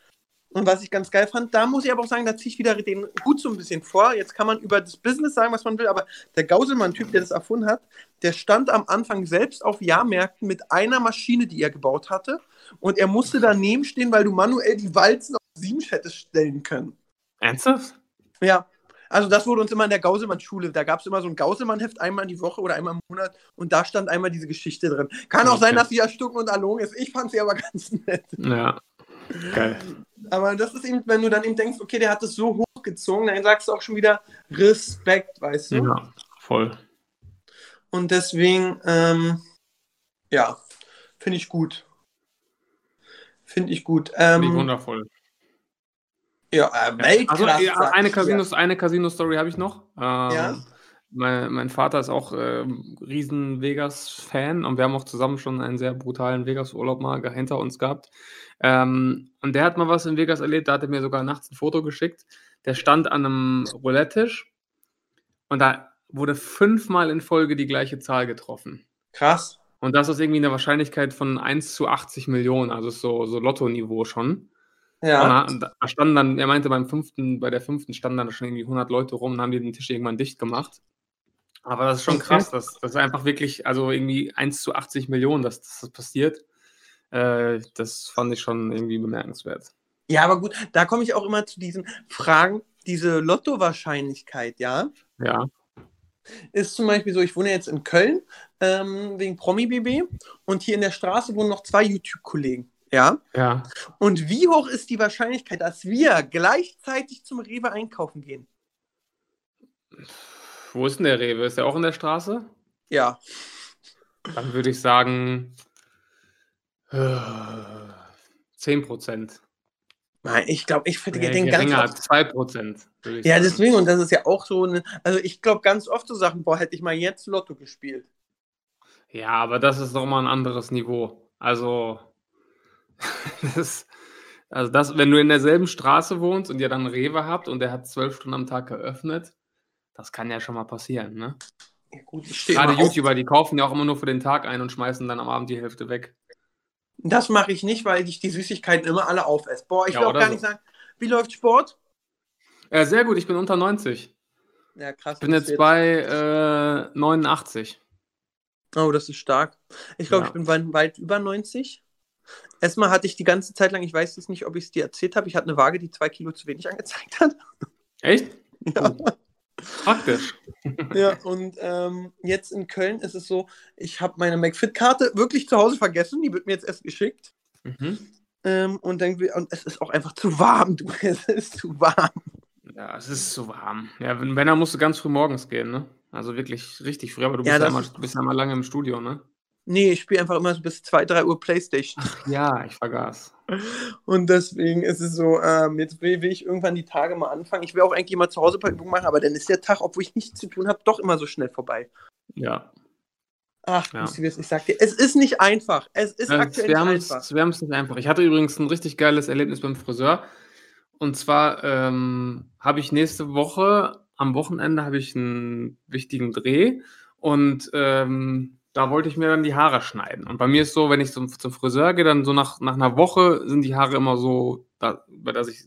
Und 0.51 0.67
was 0.67 0.83
ich 0.83 0.91
ganz 0.91 1.11
geil 1.11 1.27
fand, 1.27 1.53
da 1.55 1.67
muss 1.67 1.85
ich 1.85 1.93
aber 1.93 2.03
auch 2.03 2.07
sagen, 2.07 2.25
da 2.25 2.37
ziehe 2.37 2.53
ich 2.53 2.59
wieder 2.59 2.75
den 2.75 3.07
Hut 3.25 3.39
so 3.39 3.51
ein 3.51 3.57
bisschen 3.57 3.83
vor. 3.83 4.15
Jetzt 4.15 4.35
kann 4.35 4.47
man 4.47 4.59
über 4.61 4.81
das 4.81 4.97
Business 4.97 5.35
sagen, 5.35 5.53
was 5.53 5.65
man 5.65 5.79
will, 5.79 5.87
aber 5.87 6.07
der 6.37 6.45
Gauselmann-Typ, 6.45 7.13
der 7.13 7.21
das 7.21 7.31
erfunden 7.33 7.67
hat, 7.67 7.83
der 8.23 8.33
stand 8.33 8.71
am 8.71 8.85
Anfang 8.87 9.27
selbst 9.27 9.63
auf 9.65 9.83
Jahrmärkten 9.83 10.49
mit 10.49 10.71
einer 10.73 11.01
Maschine, 11.01 11.47
die 11.47 11.61
er 11.63 11.71
gebaut 11.71 12.09
hatte. 12.09 12.41
Und 12.81 12.99
er 12.99 13.07
musste 13.07 13.41
daneben 13.41 13.85
stehen, 13.85 14.11
weil 14.11 14.25
du 14.25 14.33
manuell 14.33 14.77
die 14.77 14.95
Walzen 14.95 15.37
auf 15.37 15.41
sieben 15.55 15.81
hättest 15.81 16.17
stellen 16.17 16.63
können. 16.63 16.97
Ernsthaft? 17.41 17.95
Ja, 18.43 18.67
also 19.11 19.29
das 19.29 19.47
wurde 19.47 19.63
uns 19.63 19.73
immer 19.73 19.85
in 19.85 19.91
der 19.91 19.99
Gauselmann-Schule. 20.01 20.71
Da 20.71 20.85
gab 20.85 21.01
es 21.01 21.07
immer 21.07 21.21
so 21.23 21.29
ein 21.29 21.37
Gauselmann-Heft 21.37 22.01
einmal 22.01 22.27
die 22.27 22.41
Woche 22.41 22.61
oder 22.61 22.75
einmal 22.75 22.95
im 22.95 23.01
Monat 23.09 23.37
und 23.55 23.73
da 23.73 23.85
stand 23.85 24.09
einmal 24.09 24.31
diese 24.31 24.47
Geschichte 24.47 24.89
drin. 24.89 25.09
Kann 25.29 25.49
auch 25.49 25.59
Okay. 25.59 25.61
sein, 25.61 25.77
dass 25.77 25.89
sie 25.91 25.97
ja 25.97 26.09
Stucken 26.09 26.39
und 26.39 26.49
Erlogen 26.49 26.85
ist. 26.85 26.95
Ich 26.97 27.13
fand 27.13 27.31
sie 27.31 27.41
aber 27.41 27.55
ganz 27.73 27.93
nett. 27.93 28.25
Ja. 28.37 28.79
Geil. 29.51 29.79
Aber 30.31 30.57
das 30.57 30.75
ist 30.75 30.85
eben, 30.85 31.03
wenn 31.07 31.23
du 31.23 31.31
dann 31.31 31.45
eben 31.45 31.57
denkst, 31.57 31.79
okay, 31.81 31.99
der 31.99 32.11
hat 32.11 32.23
es 32.23 32.35
so 32.35 32.65
hochgezogen, 32.77 33.27
dann 33.29 33.43
sagst 33.43 33.69
du 33.69 33.73
auch 33.73 33.83
schon 33.83 33.97
wieder 33.97 34.23
Respekt, 34.51 35.41
weißt 35.41 35.73
du? 35.73 35.77
Ja, 35.77 36.13
voll. 36.41 36.77
Und 37.91 38.11
deswegen, 38.11 38.81
ähm, 38.85 39.43
ja, 40.31 40.59
finde 41.19 41.37
ich 41.37 41.49
gut. 41.49 41.87
Finde 43.45 43.73
ich 43.73 43.83
gut. 43.85 44.11
Finde 44.11 44.47
ich 44.47 44.53
Ähm, 44.53 44.55
wundervoll. 44.55 45.09
ja, 46.53 46.69
äh, 46.69 46.99
Weltklasse. 46.99 47.45
Also 47.47 47.65
ja, 47.65 47.75
sag 47.79 47.95
eine 47.95 48.09
ich 48.09 48.15
dir. 48.15 48.21
Casino, 48.21 48.77
Casino-Story 48.77 49.37
habe 49.37 49.49
ich 49.49 49.57
noch. 49.57 49.83
Ähm, 49.97 50.31
Ja? 50.33 50.59
Mein, 51.11 51.53
mein 51.53 51.69
Vater 51.69 52.01
ist 52.01 52.09
auch 52.09 52.33
ähm, 52.37 52.97
riesen 53.01 53.61
Vegas-Fan 53.61 54.65
und 54.65 54.77
wir 54.77 54.85
haben 54.85 54.95
auch 54.95 55.05
zusammen 55.05 55.39
schon 55.39 55.61
einen 55.61 55.79
sehr 55.79 55.95
brutalen 55.95 56.47
Vegas-Urlaub 56.47 57.01
mal 57.01 57.23
hinter 57.33 57.59
uns 57.59 57.79
gehabt. 57.79 58.11
Ähm, 58.61 59.31
und 59.43 59.55
der 59.55 59.65
hat 59.65 59.79
mal 59.79 59.89
was 59.89 60.07
in 60.07 60.17
Vegas 60.17 60.41
erlebt, 60.41 60.69
da 60.69 60.75
hat 60.75 60.83
er 60.83 60.89
mir 60.89 61.01
sogar 61.01 61.23
nachts 61.23 61.51
ein 61.51 61.57
Foto 61.57 61.83
geschickt. 61.83 62.27
Der 62.65 62.75
stand 62.75 63.11
an 63.11 63.25
einem 63.25 63.65
Roulette-Tisch 63.73 64.53
und 65.49 65.61
da 65.61 65.93
wurde 66.09 66.35
fünfmal 66.35 67.11
in 67.11 67.21
Folge 67.21 67.57
die 67.57 67.67
gleiche 67.67 67.99
Zahl 67.99 68.27
getroffen. 68.27 68.87
Krass. 69.13 69.59
Und 69.81 69.95
das 69.95 70.09
ist 70.09 70.21
irgendwie 70.21 70.39
eine 70.39 70.51
Wahrscheinlichkeit 70.51 71.15
von 71.15 71.39
1 71.39 71.75
zu 71.75 71.87
80 71.87 72.29
Millionen, 72.29 72.71
also 72.71 72.91
so, 72.91 73.27
so 73.27 73.39
Lotto-Niveau 73.39 74.05
schon. 74.05 74.51
Ja. 75.03 75.45
Und 75.45 75.61
da, 75.63 75.73
da 75.81 75.89
standen 75.89 76.17
dann, 76.17 76.39
er 76.39 76.49
meinte, 76.49 76.69
beim 76.69 76.89
fünften, 76.89 77.39
bei 77.39 77.51
der 77.51 77.61
fünften 77.61 77.95
standen 77.95 78.19
dann 78.19 78.31
schon 78.33 78.49
irgendwie 78.49 78.65
100 78.65 78.91
Leute 78.91 79.15
rum 79.15 79.33
und 79.33 79.41
haben 79.41 79.53
die 79.53 79.61
den 79.61 79.73
Tisch 79.73 79.89
irgendwann 79.91 80.17
dicht 80.17 80.39
gemacht. 80.39 80.83
Aber 81.63 81.87
das 81.87 81.99
ist 81.99 82.05
schon 82.05 82.19
krass, 82.19 82.51
das, 82.51 82.79
das 82.81 82.97
einfach 82.97 83.25
wirklich, 83.25 83.67
also 83.67 83.91
irgendwie 83.91 84.33
1 84.35 84.63
zu 84.63 84.75
80 84.75 85.09
Millionen, 85.09 85.43
dass, 85.43 85.61
dass 85.61 85.81
das 85.81 85.91
passiert. 85.91 86.45
Äh, 87.11 87.61
das 87.75 88.09
fand 88.09 88.33
ich 88.33 88.41
schon 88.41 88.73
irgendwie 88.73 88.99
bemerkenswert. 88.99 89.73
Ja, 90.11 90.25
aber 90.25 90.41
gut, 90.41 90.55
da 90.73 90.85
komme 90.87 91.03
ich 91.03 91.15
auch 91.15 91.25
immer 91.25 91.45
zu 91.45 91.61
diesen 91.61 91.87
Fragen. 92.09 92.63
Diese 92.87 93.19
Lottowahrscheinlichkeit, 93.19 94.59
ja, 94.61 94.89
Ja, 95.19 95.47
ist 96.53 96.75
zum 96.75 96.87
Beispiel 96.87 97.13
so, 97.13 97.21
ich 97.21 97.35
wohne 97.37 97.51
jetzt 97.51 97.69
in 97.69 97.85
Köln 97.85 98.23
ähm, 98.61 99.19
wegen 99.19 99.37
Promi-BB 99.37 100.05
und 100.45 100.63
hier 100.63 100.75
in 100.75 100.81
der 100.81 100.91
Straße 100.91 101.35
wohnen 101.35 101.49
noch 101.49 101.63
zwei 101.63 101.83
YouTube-Kollegen, 101.85 102.71
ja. 102.93 103.19
ja. 103.35 103.63
Und 103.99 104.29
wie 104.29 104.49
hoch 104.49 104.69
ist 104.69 104.91
die 104.91 104.99
Wahrscheinlichkeit, 104.99 105.61
dass 105.61 105.85
wir 105.85 106.23
gleichzeitig 106.23 107.25
zum 107.25 107.41
Rewe 107.41 107.73
einkaufen 107.73 108.21
gehen? 108.21 108.47
Wo 110.73 110.87
ist 110.87 110.99
denn 110.99 111.05
der 111.05 111.19
Rewe? 111.21 111.45
Ist 111.45 111.59
der 111.59 111.67
auch 111.67 111.77
in 111.77 111.83
der 111.83 111.93
Straße? 111.93 112.45
Ja, 112.91 113.19
Dann 114.35 114.53
würde 114.53 114.71
ich 114.71 114.81
sagen 114.81 115.55
äh, 116.91 117.19
10 118.57 118.83
Prozent. 118.83 119.41
Nein, 120.23 120.45
ich 120.49 120.67
glaube, 120.67 120.89
ich 120.89 120.99
finde 120.99 121.21
Nee, 121.21 121.31
den 121.31 121.47
ganz 121.49 121.73
oft. 121.73 122.03
2 122.03 122.25
Prozent. 122.25 122.87
Ja, 123.23 123.35
sagen. 123.35 123.45
deswegen, 123.45 123.75
und 123.75 123.87
das 123.87 124.01
ist 124.01 124.11
ja 124.11 124.27
auch 124.27 124.45
so 124.45 124.65
eine, 124.65 124.83
also 125.05 125.19
ich 125.21 125.41
glaube 125.43 125.61
ganz 125.63 125.89
oft 125.89 126.07
so 126.07 126.15
Sachen, 126.15 126.43
boah, 126.45 126.59
hätte 126.59 126.75
ich 126.75 126.83
mal 126.83 126.95
jetzt 126.95 127.27
Lotto 127.27 127.55
gespielt. 127.55 128.07
Ja, 129.11 129.29
aber 129.31 129.59
das 129.59 129.79
ist 129.79 129.95
doch 129.95 130.07
mal 130.07 130.21
ein 130.21 130.27
anderes 130.27 130.71
Niveau. 130.71 131.31
Also, 131.39 131.99
das, 133.55 133.87
also 134.51 134.73
das, 134.73 134.97
wenn 134.99 135.11
du 135.11 135.21
in 135.21 135.29
derselben 135.29 135.67
Straße 135.67 136.21
wohnst 136.21 136.51
und 136.51 136.61
ihr 136.61 136.69
dann 136.69 136.87
Rewe 136.87 137.25
habt 137.25 137.49
und 137.49 137.61
der 137.61 137.73
hat 137.73 137.87
zwölf 137.89 138.17
Stunden 138.17 138.35
am 138.35 138.47
Tag 138.47 138.69
geöffnet, 138.69 139.35
das 139.99 140.13
kann 140.13 140.31
ja 140.31 140.41
schon 140.41 140.55
mal 140.55 140.65
passieren, 140.65 141.15
ne? 141.15 141.37
Ja, 141.93 142.01
gut, 142.05 142.27
ich 142.27 142.41
stehe 142.41 142.57
Gerade 142.57 142.75
immer 142.75 142.83
auf. 142.85 142.95
YouTuber, 142.95 143.15
die 143.15 143.25
kaufen 143.25 143.59
ja 143.59 143.67
auch 143.67 143.73
immer 143.73 143.85
nur 143.85 143.97
für 143.97 144.07
den 144.07 144.21
Tag 144.21 144.47
ein 144.47 144.61
und 144.61 144.71
schmeißen 144.73 145.07
dann 145.09 145.21
am 145.21 145.29
Abend 145.29 145.51
die 145.51 145.61
Hälfte 145.61 145.89
weg. 145.89 146.15
Das 146.99 147.29
mache 147.29 147.53
ich 147.53 147.63
nicht, 147.65 147.85
weil 147.85 148.09
ich 148.09 148.21
die 148.21 148.31
Süßigkeiten 148.31 148.87
immer 148.89 149.09
alle 149.09 149.27
aufesse. 149.27 149.65
Boah, 149.69 149.89
ich 149.89 149.95
Ja, 149.95 150.01
will 150.01 150.07
auch 150.09 150.13
gar 150.13 150.27
so. 150.27 150.33
nicht 150.35 150.41
sagen, 150.43 150.59
wie 150.99 151.07
läuft 151.07 151.33
Sport? 151.33 151.79
Ja, 152.71 152.85
sehr 152.87 153.05
gut, 153.05 153.17
ich 153.19 153.27
bin 153.27 153.37
unter 153.37 153.57
90. 153.57 154.15
Ja, 154.75 154.93
krass. 154.93 155.17
Ich 155.17 155.21
bin 155.21 155.33
jetzt 155.33 155.57
bei 155.57 156.91
äh, 156.95 156.99
89. 156.99 157.81
Oh, 158.77 158.93
das 158.93 159.09
ist 159.09 159.17
stark. 159.17 159.57
Ich 159.97 160.09
glaube, 160.09 160.25
Ja. 160.25 160.29
ich 160.29 160.33
bin 160.33 160.47
weit, 160.47 160.73
weit 160.73 160.99
über 160.99 161.19
90. 161.19 161.83
Erstmal 162.61 162.91
hatte 162.91 163.07
ich 163.07 163.17
die 163.17 163.25
ganze 163.25 163.55
Zeit 163.55 163.73
lang, 163.73 163.83
ich 163.83 163.93
weiß 163.93 164.17
jetzt 164.17 164.29
nicht, 164.29 164.47
ob 164.47 164.57
ich 164.57 164.65
es 164.65 164.71
dir 164.73 164.85
erzählt 164.85 165.17
habe, 165.17 165.29
ich 165.29 165.37
hatte 165.37 165.49
eine 165.49 165.57
Waage, 165.57 165.79
die 165.79 165.91
zwei 165.91 166.09
Kilo 166.11 166.33
zu 166.33 166.47
wenig 166.47 166.69
angezeigt 166.71 167.21
hat. 167.21 167.37
Echt? 168.03 168.37
Ja. 168.75 168.97
Praktisch. 169.85 170.35
Ja, 170.95 171.17
und 171.25 171.57
ähm, 171.61 172.13
jetzt 172.23 172.53
in 172.53 172.67
Köln 172.67 173.01
ist 173.01 173.15
es 173.15 173.27
so, 173.27 173.49
ich 173.77 174.01
habe 174.01 174.15
meine 174.19 174.37
McFit-Karte 174.37 175.13
wirklich 175.15 175.49
zu 175.49 175.57
Hause 175.57 175.77
vergessen, 175.77 176.23
die 176.23 176.33
wird 176.33 176.47
mir 176.47 176.53
jetzt 176.53 176.67
erst 176.67 176.83
geschickt. 176.83 177.33
Mhm. 177.65 177.99
Ähm, 178.45 178.77
und, 178.79 179.01
dann, 179.01 179.15
und 179.35 179.53
es 179.53 179.65
ist 179.65 179.81
auch 179.83 179.91
einfach 179.91 180.13
zu 180.15 180.39
warm, 180.39 180.77
du. 180.77 180.87
Es 181.03 181.25
ist 181.29 181.59
zu 181.59 181.79
warm. 181.81 182.11
Ja, 182.75 182.97
es 182.97 183.09
ist 183.09 183.33
so 183.33 183.49
warm. 183.49 183.89
Ja, 183.99 184.21
wenn, 184.21 184.37
wenn 184.37 184.47
dann 184.47 184.59
musst 184.59 184.75
du 184.75 184.79
ganz 184.79 184.99
früh 184.99 185.09
morgens 185.09 185.49
gehen, 185.49 185.71
ne? 185.71 185.87
Also 186.11 186.37
wirklich 186.37 186.81
richtig 186.85 187.13
früh, 187.13 187.25
aber 187.25 187.37
du 187.37 187.45
Ja, 187.45 187.59
bist 187.59 187.73
ja, 187.73 187.79
ist- 187.81 187.97
du 187.97 188.01
bist 188.01 188.15
ja 188.15 188.21
immer 188.23 188.35
lange 188.35 188.53
im 188.53 188.63
Studio, 188.63 189.01
ne? 189.01 189.21
Nee, 189.71 189.93
ich 189.93 190.01
spiele 190.01 190.21
einfach 190.23 190.37
immer 190.37 190.55
so 190.55 190.63
bis 190.63 190.83
2, 190.83 191.05
3 191.05 191.25
Uhr 191.27 191.39
Playstation. 191.39 192.03
Ja, 192.27 192.65
ich 192.65 192.75
vergaß. 192.77 193.35
Und 194.07 194.31
deswegen 194.31 194.83
ist 194.83 195.01
es 195.01 195.15
so, 195.15 195.43
ähm, 195.43 195.79
jetzt 195.79 196.01
will, 196.01 196.23
will 196.23 196.33
ich 196.33 196.47
irgendwann 196.47 196.75
die 196.75 196.85
Tage 196.87 197.17
mal 197.17 197.29
anfangen. 197.29 197.65
Ich 197.65 197.75
will 197.75 197.83
auch 197.83 197.93
eigentlich 197.93 198.17
mal 198.17 198.31
zu 198.31 198.41
Hause 198.41 198.57
ein 198.57 198.61
paar 198.61 198.71
Übungen 198.71 198.91
machen, 198.91 199.05
aber 199.07 199.21
dann 199.21 199.35
ist 199.35 199.49
der 199.49 199.61
Tag, 199.61 199.83
obwohl 199.83 200.03
ich 200.03 200.15
nichts 200.15 200.41
zu 200.41 200.47
tun 200.47 200.69
habe, 200.69 200.79
doch 200.85 200.99
immer 200.99 201.19
so 201.19 201.27
schnell 201.27 201.51
vorbei. 201.51 201.91
Ja. 202.35 202.73
Ach, 203.65 203.93
Ja. 203.93 204.05
ich 204.05 204.47
sag 204.47 204.65
dir, 204.65 204.77
es 204.81 204.95
ist 204.95 205.17
nicht 205.17 205.41
einfach. 205.43 205.87
Es 205.93 206.13
ist 206.13 206.31
Ja, 206.31 206.39
aktuell 206.39 206.69
wir 206.69 206.85
nicht 206.87 207.11
einfach. 207.13 207.31
wir 207.35 207.43
haben 207.43 207.51
es 207.51 207.61
nicht 207.61 207.73
einfach. 207.73 207.97
Ich 207.97 208.09
hatte 208.09 208.23
übrigens 208.23 208.59
ein 208.59 208.69
richtig 208.69 208.97
geiles 208.97 209.29
Erlebnis 209.29 209.61
beim 209.61 209.77
Friseur. 209.77 210.25
Und 210.99 211.17
zwar 211.17 211.63
ähm, 211.63 212.51
habe 212.59 212.81
ich 212.81 212.91
nächste 212.93 213.35
Woche, 213.35 214.01
am 214.17 214.35
Wochenende, 214.35 214.85
habe 214.85 214.97
ich 214.97 215.15
einen 215.15 215.79
wichtigen 215.87 216.33
Dreh. 216.33 216.81
Und 217.17 217.71
ähm, 217.75 218.58
da 218.79 218.91
wollte 218.91 219.09
ich 219.09 219.17
mir 219.17 219.27
dann 219.27 219.43
die 219.43 219.57
Haare 219.57 219.81
schneiden. 219.81 220.25
Und 220.29 220.39
bei 220.39 220.47
mir 220.47 220.63
ist 220.63 220.73
so, 220.73 220.89
wenn 220.89 221.01
ich 221.01 221.11
zum, 221.11 221.29
zum 221.29 221.51
Friseur 221.51 221.95
gehe, 221.95 222.05
dann 222.05 222.25
so 222.25 222.33
nach, 222.33 222.61
nach 222.61 222.75
einer 222.75 222.97
Woche 222.97 223.43
sind 223.49 223.63
die 223.63 223.75
Haare 223.75 223.97
immer 223.97 224.17
so, 224.17 224.69
da, 224.79 225.03
bei 225.09 225.33
der 225.33 225.49
ich 225.49 225.65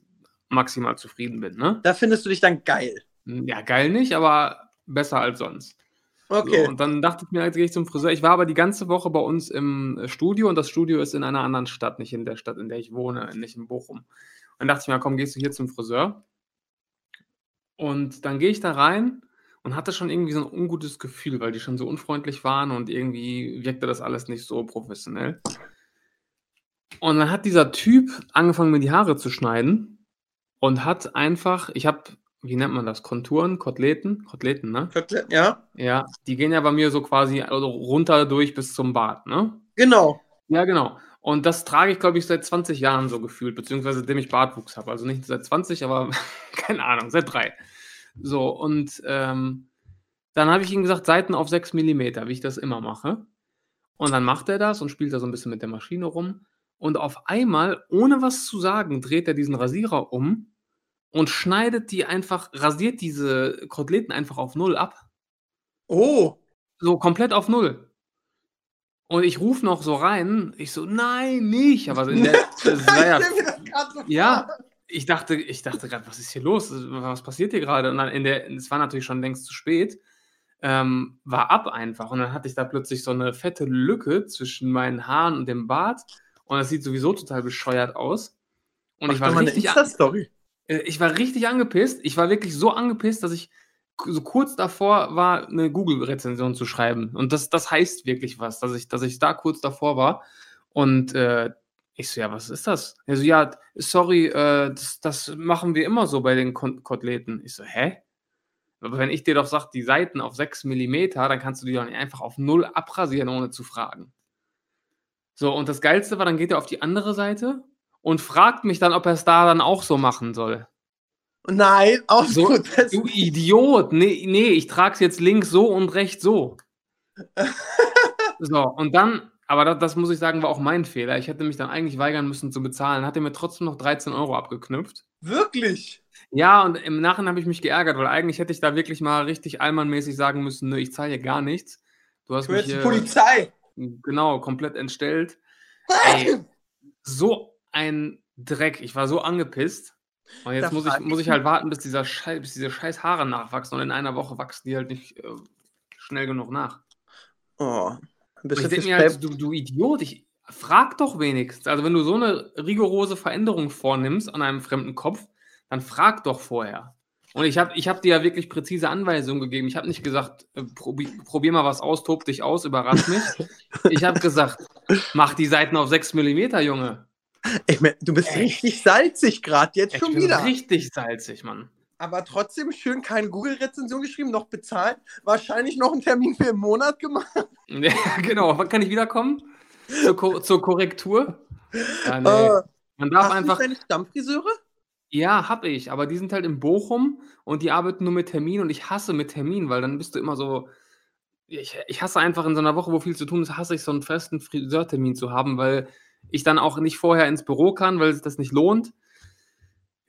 maximal 0.48 0.98
zufrieden 0.98 1.42
bin. 1.42 1.58
Ne? 1.58 1.82
Da 1.84 1.94
findest 1.94 2.26
du 2.26 2.30
dich 2.30 2.40
dann 2.40 2.64
geil. 2.64 2.96
Ja, 3.26 3.60
geil 3.64 3.90
nicht, 3.90 4.14
aber 4.14 4.70
besser 4.86 5.20
als 5.20 5.40
sonst. 5.40 5.76
Okay. 6.30 6.64
So, 6.64 6.70
und 6.70 6.80
dann 6.80 7.02
dachte 7.02 7.26
ich 7.26 7.32
mir, 7.32 7.44
jetzt 7.44 7.56
gehe 7.56 7.66
ich 7.66 7.74
zum 7.74 7.86
Friseur. 7.86 8.12
Ich 8.12 8.24
war 8.24 8.32
aber 8.32 8.46
die 8.46 8.54
ganze 8.54 8.88
Woche 8.88 9.10
bei 9.10 9.20
uns 9.20 9.50
im 9.50 9.98
äh, 9.98 10.08
Studio 10.08 10.48
und 10.48 10.56
das 10.56 10.70
Studio 10.70 11.02
ist 11.02 11.14
in 11.14 11.26
einer 11.26 11.42
anderen 11.42 11.68
Stadt, 11.68 12.00
nicht 12.00 12.14
in 12.14 12.24
der 12.24 12.38
Stadt, 12.38 12.58
in 12.60 12.70
der 12.70 12.80
ich 12.80 12.94
wohne, 12.94 13.30
nicht 13.36 13.58
in 13.58 13.68
Bochum. 13.68 13.98
Und 13.98 14.06
dann 14.60 14.70
dachte 14.70 14.84
ich 14.84 14.88
mir, 14.88 15.02
komm, 15.02 15.18
gehst 15.18 15.36
du 15.36 15.42
hier 15.42 15.52
zum 15.52 15.68
Friseur. 15.68 16.24
Und 17.76 18.24
dann 18.24 18.40
gehe 18.40 18.52
ich 18.52 18.62
da 18.62 18.72
rein 18.72 19.22
und 19.64 19.76
hatte 19.76 19.92
schon 19.92 20.10
irgendwie 20.10 20.34
so 20.34 20.40
ein 20.40 20.52
ungutes 20.52 21.00
Gefühl, 21.00 21.40
weil 21.40 21.52
die 21.52 21.60
schon 21.60 21.78
so 21.78 21.88
unfreundlich 21.88 22.44
waren 22.44 22.72
und 22.72 22.90
irgendwie 22.90 23.64
wirkte 23.64 23.88
das 23.88 24.02
alles 24.02 24.28
nicht 24.28 24.46
so 24.46 24.64
professionell. 24.64 25.42
Und 27.00 27.18
dann 27.18 27.32
hat 27.32 27.46
dieser 27.46 27.72
Typ 27.72 28.10
angefangen, 28.34 28.72
mir 28.72 28.80
die 28.80 28.92
Haare 28.92 29.16
zu 29.16 29.30
schneiden 29.30 30.06
und 30.60 30.84
hat 30.86 31.16
einfach, 31.16 31.70
ich 31.74 31.86
habe, 31.86 32.04
wie 32.42 32.56
nennt 32.56 32.74
man 32.74 32.86
das, 32.86 33.04
Konturen, 33.04 33.60
Koteletten, 33.60 34.26
Koteletten, 34.26 34.72
ne? 34.72 34.90
Kotelett, 34.94 35.32
Ja, 35.32 35.68
Ja, 35.76 36.06
die 36.28 36.36
gehen 36.36 36.52
ja 36.52 36.62
bei 36.62 36.72
mir 36.72 36.92
so 36.92 37.02
quasi 37.02 37.42
also 37.42 37.68
runter 37.68 38.26
durch 38.26 38.54
bis 38.54 38.74
zum 38.74 38.94
Bart, 38.94 39.26
ne? 39.28 39.60
genau. 39.76 40.22
Ja, 40.48 40.66
genau. 40.66 40.98
Und 41.22 41.46
das 41.46 41.66
trage 41.66 41.92
ich, 41.92 42.00
glaube 42.00 42.18
ich, 42.18 42.26
seit 42.26 42.44
20 42.44 42.80
Jahren 42.80 43.08
so 43.08 43.22
gefühlt, 43.22 43.56
beziehungsweise 43.56 44.00
seitdem 44.00 44.18
ich 44.18 44.28
Bartwuchs 44.28 44.76
habe. 44.76 44.92
Also 44.92 45.06
nicht 45.06 45.26
seit 45.26 45.46
20, 45.46 45.84
aber 45.84 46.10
keine 46.52 46.84
Ahnung, 46.84 47.10
seit 47.10 47.32
drei. 47.32 47.54
So, 48.20 48.50
und 48.50 49.02
ähm, 49.06 49.70
dann 50.34 50.50
habe 50.50 50.64
ich 50.64 50.72
ihm 50.72 50.82
gesagt, 50.82 51.06
Seiten 51.06 51.36
auf 51.36 51.50
6 51.50 51.74
mm, 51.74 52.00
wie 52.00 52.32
ich 52.32 52.40
das 52.40 52.58
immer 52.58 52.82
mache. 52.82 53.26
Und 53.98 54.12
dann 54.12 54.24
macht 54.24 54.50
er 54.50 54.58
das 54.58 54.82
und 54.82 54.90
spielt 54.90 55.14
da 55.14 55.20
so 55.20 55.28
ein 55.28 55.32
bisschen 55.32 55.52
mit 55.52 55.62
der 55.62 55.70
Maschine 55.70 56.06
rum. 56.06 56.46
Und 56.78 56.98
auf 56.98 57.28
einmal, 57.28 57.84
ohne 57.90 58.22
was 58.22 58.46
zu 58.46 58.60
sagen, 58.60 59.02
dreht 59.02 59.28
er 59.28 59.36
diesen 59.36 59.54
Rasierer 59.54 60.12
um 60.12 60.54
und 61.12 61.30
schneidet 61.30 61.92
die 61.92 62.06
einfach, 62.06 62.50
rasiert 62.54 63.02
diese 63.02 63.68
Koteletten 63.68 64.12
einfach 64.12 64.38
auf 64.38 64.56
Null 64.56 64.76
ab. 64.76 64.96
Oh, 65.88 66.38
So 66.80 66.98
komplett 66.98 67.34
auf 67.34 67.50
Null. 67.50 67.92
Und 69.08 69.24
ich 69.24 69.40
rufe 69.42 69.66
noch 69.66 69.84
so 69.84 69.94
rein, 69.94 70.56
ich 70.58 70.72
so, 70.72 70.86
nein, 70.86 71.50
nicht. 71.50 71.90
Aber 71.90 72.10
in 72.10 72.24
der, 72.24 72.32
das 72.64 72.88
war 72.88 73.06
ja, 73.06 73.20
ja. 74.08 74.48
Ich 74.92 75.06
dachte, 75.06 75.36
ich 75.36 75.62
dachte 75.62 75.88
gerade, 75.88 76.06
was 76.06 76.20
ist 76.20 76.32
hier 76.32 76.42
los? 76.42 76.72
Was 76.72 77.24
passiert 77.24 77.52
hier 77.52 77.62
gerade? 77.62 77.90
Und 77.90 77.98
dann 77.98 78.10
in 78.10 78.24
der, 78.24 78.50
es 78.52 78.70
war 78.70 78.78
natürlich 78.78 79.06
schon 79.06 79.22
längst 79.22 79.46
zu 79.46 79.54
spät, 79.54 80.00
ähm, 80.62 81.20
war 81.24 81.50
ab 81.50 81.68
einfach. 81.68 82.12
Und 82.12 82.20
dann 82.20 82.34
hatte 82.34 82.48
ich 82.48 82.56
da 82.56 82.66
plötzlich 82.66 83.04
so 83.04 83.12
eine 83.12 83.34
fette 83.34 83.66
Lücke 83.66 84.26
zwischen 84.26 84.72
meinen 84.72 85.08
Haaren 85.08 85.36
und 85.36 85.48
dem 85.48 85.68
Bart. 85.68 86.02
Und 86.44 86.58
das 86.58 86.70
sieht 86.70 86.84
sowieso 86.84 87.14
total 87.14 87.42
bescheuert 87.42 87.96
aus. 87.96 88.38
Und 89.00 89.08
Mach 89.08 89.16
ich 89.16 89.22
war 89.22 89.40
richtig, 89.40 89.66
Insta-Story. 89.66 90.30
äh, 90.68 90.80
ich 90.80 91.00
war 91.00 91.18
richtig 91.18 91.48
angepisst. 91.48 92.00
Ich 92.04 92.18
war 92.18 92.30
wirklich 92.30 92.56
so 92.56 92.72
angepisst, 92.72 93.24
dass 93.24 93.32
ich 93.32 93.50
so 94.06 94.22
kurz 94.22 94.56
davor 94.56 95.16
war, 95.16 95.48
eine 95.48 95.72
Google-Rezension 95.72 96.56
zu 96.56 96.66
schreiben. 96.66 97.12
Und 97.16 97.32
das, 97.32 97.50
das 97.50 97.72
heißt 97.72 98.06
wirklich 98.06 98.40
was, 98.40 98.60
dass 98.60 98.76
ich, 98.76 98.88
dass 98.88 99.04
ich 99.04 99.20
da 99.20 99.34
kurz 99.34 99.62
davor 99.62 99.96
war. 99.96 100.24
Und 100.70 101.14
äh, 101.16 101.52
Ich 102.02 102.10
so, 102.10 102.20
ja, 102.22 102.32
was 102.32 102.50
ist 102.50 102.66
das? 102.66 102.96
Er 103.06 103.16
so, 103.16 103.24
ja, 103.24 103.52
sorry, 103.76 104.26
äh, 104.26 104.74
das, 104.74 105.00
das 105.02 105.36
machen 105.36 105.76
wir 105.76 105.86
immer 105.86 106.08
so 106.08 106.22
bei 106.22 106.36
den 106.36 106.54
Kon 106.54 106.84
Koteletten. 106.84 107.42
Ich 107.46 107.56
so, 107.56 107.64
hä? 107.64 107.98
Aber 108.80 108.98
wenn 108.98 109.12
ich 109.12 109.24
dir 109.24 109.36
doch 109.36 109.46
sage, 109.46 109.70
die 109.74 109.84
Seiten 109.84 110.20
auf 110.20 110.36
6 110.36 110.64
mm, 110.64 111.12
dann 111.14 111.40
kannst 111.40 111.62
du 111.62 111.68
die 111.68 111.74
doch 111.74 111.86
nicht 111.86 111.96
einfach 111.96 112.22
auf 112.22 112.40
0 112.40 112.66
abrasieren, 112.66 113.30
ohne 113.30 113.52
zu 113.52 113.64
fragen. 113.64 114.12
So, 115.36 115.54
und 115.54 115.70
das 115.70 115.80
Geilste 115.80 116.18
war, 116.18 116.26
dann 116.26 116.38
geht 116.38 116.50
er 116.52 116.58
auf 116.58 116.66
die 116.66 116.82
andere 116.82 117.14
Seite 117.14 117.64
und 118.02 118.20
fragt 118.20 118.64
mich 118.64 118.80
dann, 118.80 118.94
ob 118.94 119.06
er 119.06 119.14
es 119.14 119.24
da 119.24 119.46
dann 119.46 119.62
auch 119.62 119.84
so 119.84 119.98
machen 119.98 120.34
soll. 120.34 120.68
Nein, 121.48 122.02
auch 122.08 122.26
So. 122.26 122.58
Das, 122.76 122.92
du 122.92 123.06
Idiot! 123.06 123.94
Nee, 123.94 124.26
nee, 124.28 124.50
ich 124.50 124.66
trage 124.66 124.96
es 124.96 125.00
jetzt 125.00 125.20
links 125.20 125.52
so 125.52 125.68
und 125.68 125.94
rechts 125.94 126.24
so. 126.24 126.58
So, 128.44 128.64
und 128.64 128.96
dann, 128.96 129.31
aber 129.52 129.66
das, 129.66 129.80
das 129.80 129.96
muss 129.98 130.10
ich 130.10 130.18
sagen, 130.18 130.42
war 130.42 130.50
auch 130.50 130.60
mein 130.60 130.86
Fehler. 130.86 131.18
Ich 131.18 131.28
hätte 131.28 131.44
mich 131.44 131.58
dann 131.58 131.70
eigentlich 131.70 131.98
weigern 131.98 132.26
müssen 132.26 132.54
zu 132.54 132.64
bezahlen, 132.64 133.06
hat 133.06 133.18
er 133.18 133.22
mir 133.22 133.34
trotzdem 133.34 133.66
noch 133.66 133.76
13 133.76 134.14
Euro 134.14 134.34
abgeknüpft. 134.34 135.04
wirklich. 135.20 136.02
Ja, 136.32 136.64
und 136.64 136.78
im 136.78 137.02
Nachhinein 137.02 137.32
habe 137.32 137.42
ich 137.42 137.46
mich 137.46 137.62
geärgert, 137.62 137.98
weil 137.98 138.08
eigentlich 138.08 138.40
hätte 138.40 138.54
ich 138.54 138.62
da 138.62 138.76
wirklich 138.76 139.02
mal 139.02 139.24
richtig 139.24 139.60
allmannmäßig 139.60 140.16
sagen 140.16 140.42
müssen, 140.42 140.70
nö, 140.70 140.78
ich 140.78 140.94
zahle 140.94 141.10
hier 141.10 141.20
gar 141.20 141.42
nichts. 141.42 141.84
Du 142.28 142.36
hast 142.36 142.48
will 142.48 142.56
mich 142.58 142.68
jetzt 142.68 142.78
die 142.78 142.82
Polizei. 142.82 143.52
genau 143.76 144.40
komplett 144.40 144.78
entstellt. 144.78 145.38
Ey, 146.06 146.40
so 147.04 147.60
ein 147.74 148.24
Dreck. 148.38 148.80
Ich 148.80 148.96
war 148.96 149.10
so 149.10 149.20
angepisst. 149.20 149.98
Und 150.46 150.54
jetzt 150.54 150.72
muss 150.72 150.86
ich, 150.86 151.00
muss 151.02 151.20
ich 151.20 151.30
halt 151.30 151.44
warten, 151.44 151.70
bis, 151.70 151.80
dieser 151.80 152.06
Schei 152.06 152.40
bis 152.40 152.54
diese 152.54 152.72
scheiß 152.72 153.04
Haare 153.04 153.26
nachwachsen. 153.26 153.76
Und 153.76 153.82
in 153.82 153.92
einer 153.92 154.16
Woche 154.16 154.38
wachsen 154.38 154.70
die 154.70 154.78
halt 154.78 154.88
nicht 154.88 155.18
äh, 155.18 155.36
schnell 155.98 156.26
genug 156.26 156.52
nach. 156.52 156.80
Oh. 157.58 157.98
Ich 158.44 158.50
du 158.62 158.68
denke 158.68 158.88
mir 158.88 158.98
halt, 158.98 159.24
du, 159.24 159.30
du 159.30 159.52
Idiot, 159.52 160.02
ich 160.02 160.26
frag 160.44 160.98
doch 160.98 161.20
wenigstens. 161.20 161.68
Also 161.68 161.84
wenn 161.84 161.94
du 161.94 162.04
so 162.04 162.16
eine 162.16 162.52
rigorose 162.58 163.16
Veränderung 163.16 163.70
vornimmst 163.70 164.34
an 164.34 164.42
einem 164.42 164.62
fremden 164.62 164.96
Kopf, 164.96 165.28
dann 165.70 165.82
frag 165.82 166.24
doch 166.24 166.40
vorher. 166.40 166.96
Und 167.34 167.46
ich 167.46 167.58
habe 167.58 167.72
ich 167.76 167.88
hab 167.88 168.02
dir 168.02 168.18
ja 168.18 168.24
wirklich 168.24 168.50
präzise 168.50 168.90
Anweisungen 168.90 169.40
gegeben. 169.40 169.68
Ich 169.68 169.78
habe 169.78 169.88
nicht 169.88 170.04
gesagt, 170.04 170.48
äh, 170.54 170.64
probi 170.64 171.08
probier 171.24 171.54
mal 171.54 171.64
was 171.64 171.80
aus, 171.80 172.04
tob 172.04 172.26
dich 172.26 172.44
aus, 172.44 172.66
überrasch 172.66 173.08
mich. 173.08 173.22
ich 173.90 174.04
habe 174.04 174.20
gesagt, 174.20 174.66
mach 175.14 175.34
die 175.34 175.46
Seiten 175.46 175.78
auf 175.78 175.88
6 175.88 176.14
mm, 176.14 176.58
Junge. 176.60 177.08
Ich 177.68 177.80
mein, 177.80 177.96
du 178.02 178.14
bist 178.14 178.36
richtig 178.36 178.84
salzig 178.84 179.42
gerade, 179.42 179.72
jetzt 179.76 179.96
Ich 179.96 180.00
schon 180.00 180.16
wieder. 180.16 180.44
richtig 180.44 180.90
salzig, 180.94 181.44
Mann. 181.44 181.70
Aber 182.02 182.26
trotzdem 182.26 182.72
schön 182.72 183.04
keine 183.04 183.30
Google-Rezension 183.30 184.02
geschrieben, 184.02 184.32
noch 184.32 184.46
bezahlt. 184.46 184.98
Wahrscheinlich 185.24 185.78
noch 185.78 185.92
einen 185.92 186.02
Termin 186.02 186.34
für 186.34 186.46
im 186.46 186.58
Monat 186.58 186.98
gemacht. 186.98 187.28
Ja, 187.68 187.94
genau. 188.24 188.58
Wann 188.58 188.68
kann 188.70 188.82
ich 188.82 188.90
wiederkommen? 188.90 189.44
Zur, 189.88 190.16
Ko 190.16 190.40
zur 190.40 190.64
Korrektur? 190.64 191.38
Ja, 192.06 192.20
nee. 192.20 192.28
Äh, 192.28 192.62
Man 192.98 193.12
darf 193.12 193.26
hast 193.26 193.32
einfach. 193.34 193.58
du 193.58 193.64
deine 193.64 193.76
Stammfriseure? 193.76 194.50
Ja, 195.12 195.48
hab 195.48 195.64
ich, 195.64 195.92
aber 195.92 196.08
die 196.08 196.18
sind 196.18 196.34
halt 196.34 196.44
in 196.44 196.60
Bochum 196.60 197.22
und 197.44 197.62
die 197.62 197.70
arbeiten 197.70 198.04
nur 198.06 198.14
mit 198.14 198.30
Termin 198.30 198.62
und 198.62 198.72
ich 198.72 198.90
hasse 198.90 199.14
mit 199.14 199.30
Termin, 199.30 199.70
weil 199.70 199.82
dann 199.82 200.00
bist 200.00 200.16
du 200.16 200.20
immer 200.20 200.36
so. 200.36 200.70
Ich, 201.46 201.78
ich 201.88 202.02
hasse 202.02 202.20
einfach 202.20 202.46
in 202.48 202.56
so 202.56 202.62
einer 202.62 202.76
Woche, 202.76 202.92
wo 202.92 203.00
viel 203.00 203.16
zu 203.16 203.26
tun 203.26 203.44
ist, 203.44 203.58
hasse 203.58 203.76
ich 203.76 203.84
so 203.84 203.92
einen 203.92 204.02
festen 204.02 204.40
Friseurtermin 204.40 205.14
zu 205.14 205.30
haben, 205.30 205.58
weil 205.58 205.88
ich 206.32 206.44
dann 206.44 206.58
auch 206.58 206.80
nicht 206.80 206.98
vorher 206.98 207.28
ins 207.28 207.46
Büro 207.46 207.74
kann, 207.74 208.00
weil 208.00 208.12
sich 208.14 208.24
das 208.24 208.40
nicht 208.40 208.54
lohnt. 208.54 208.92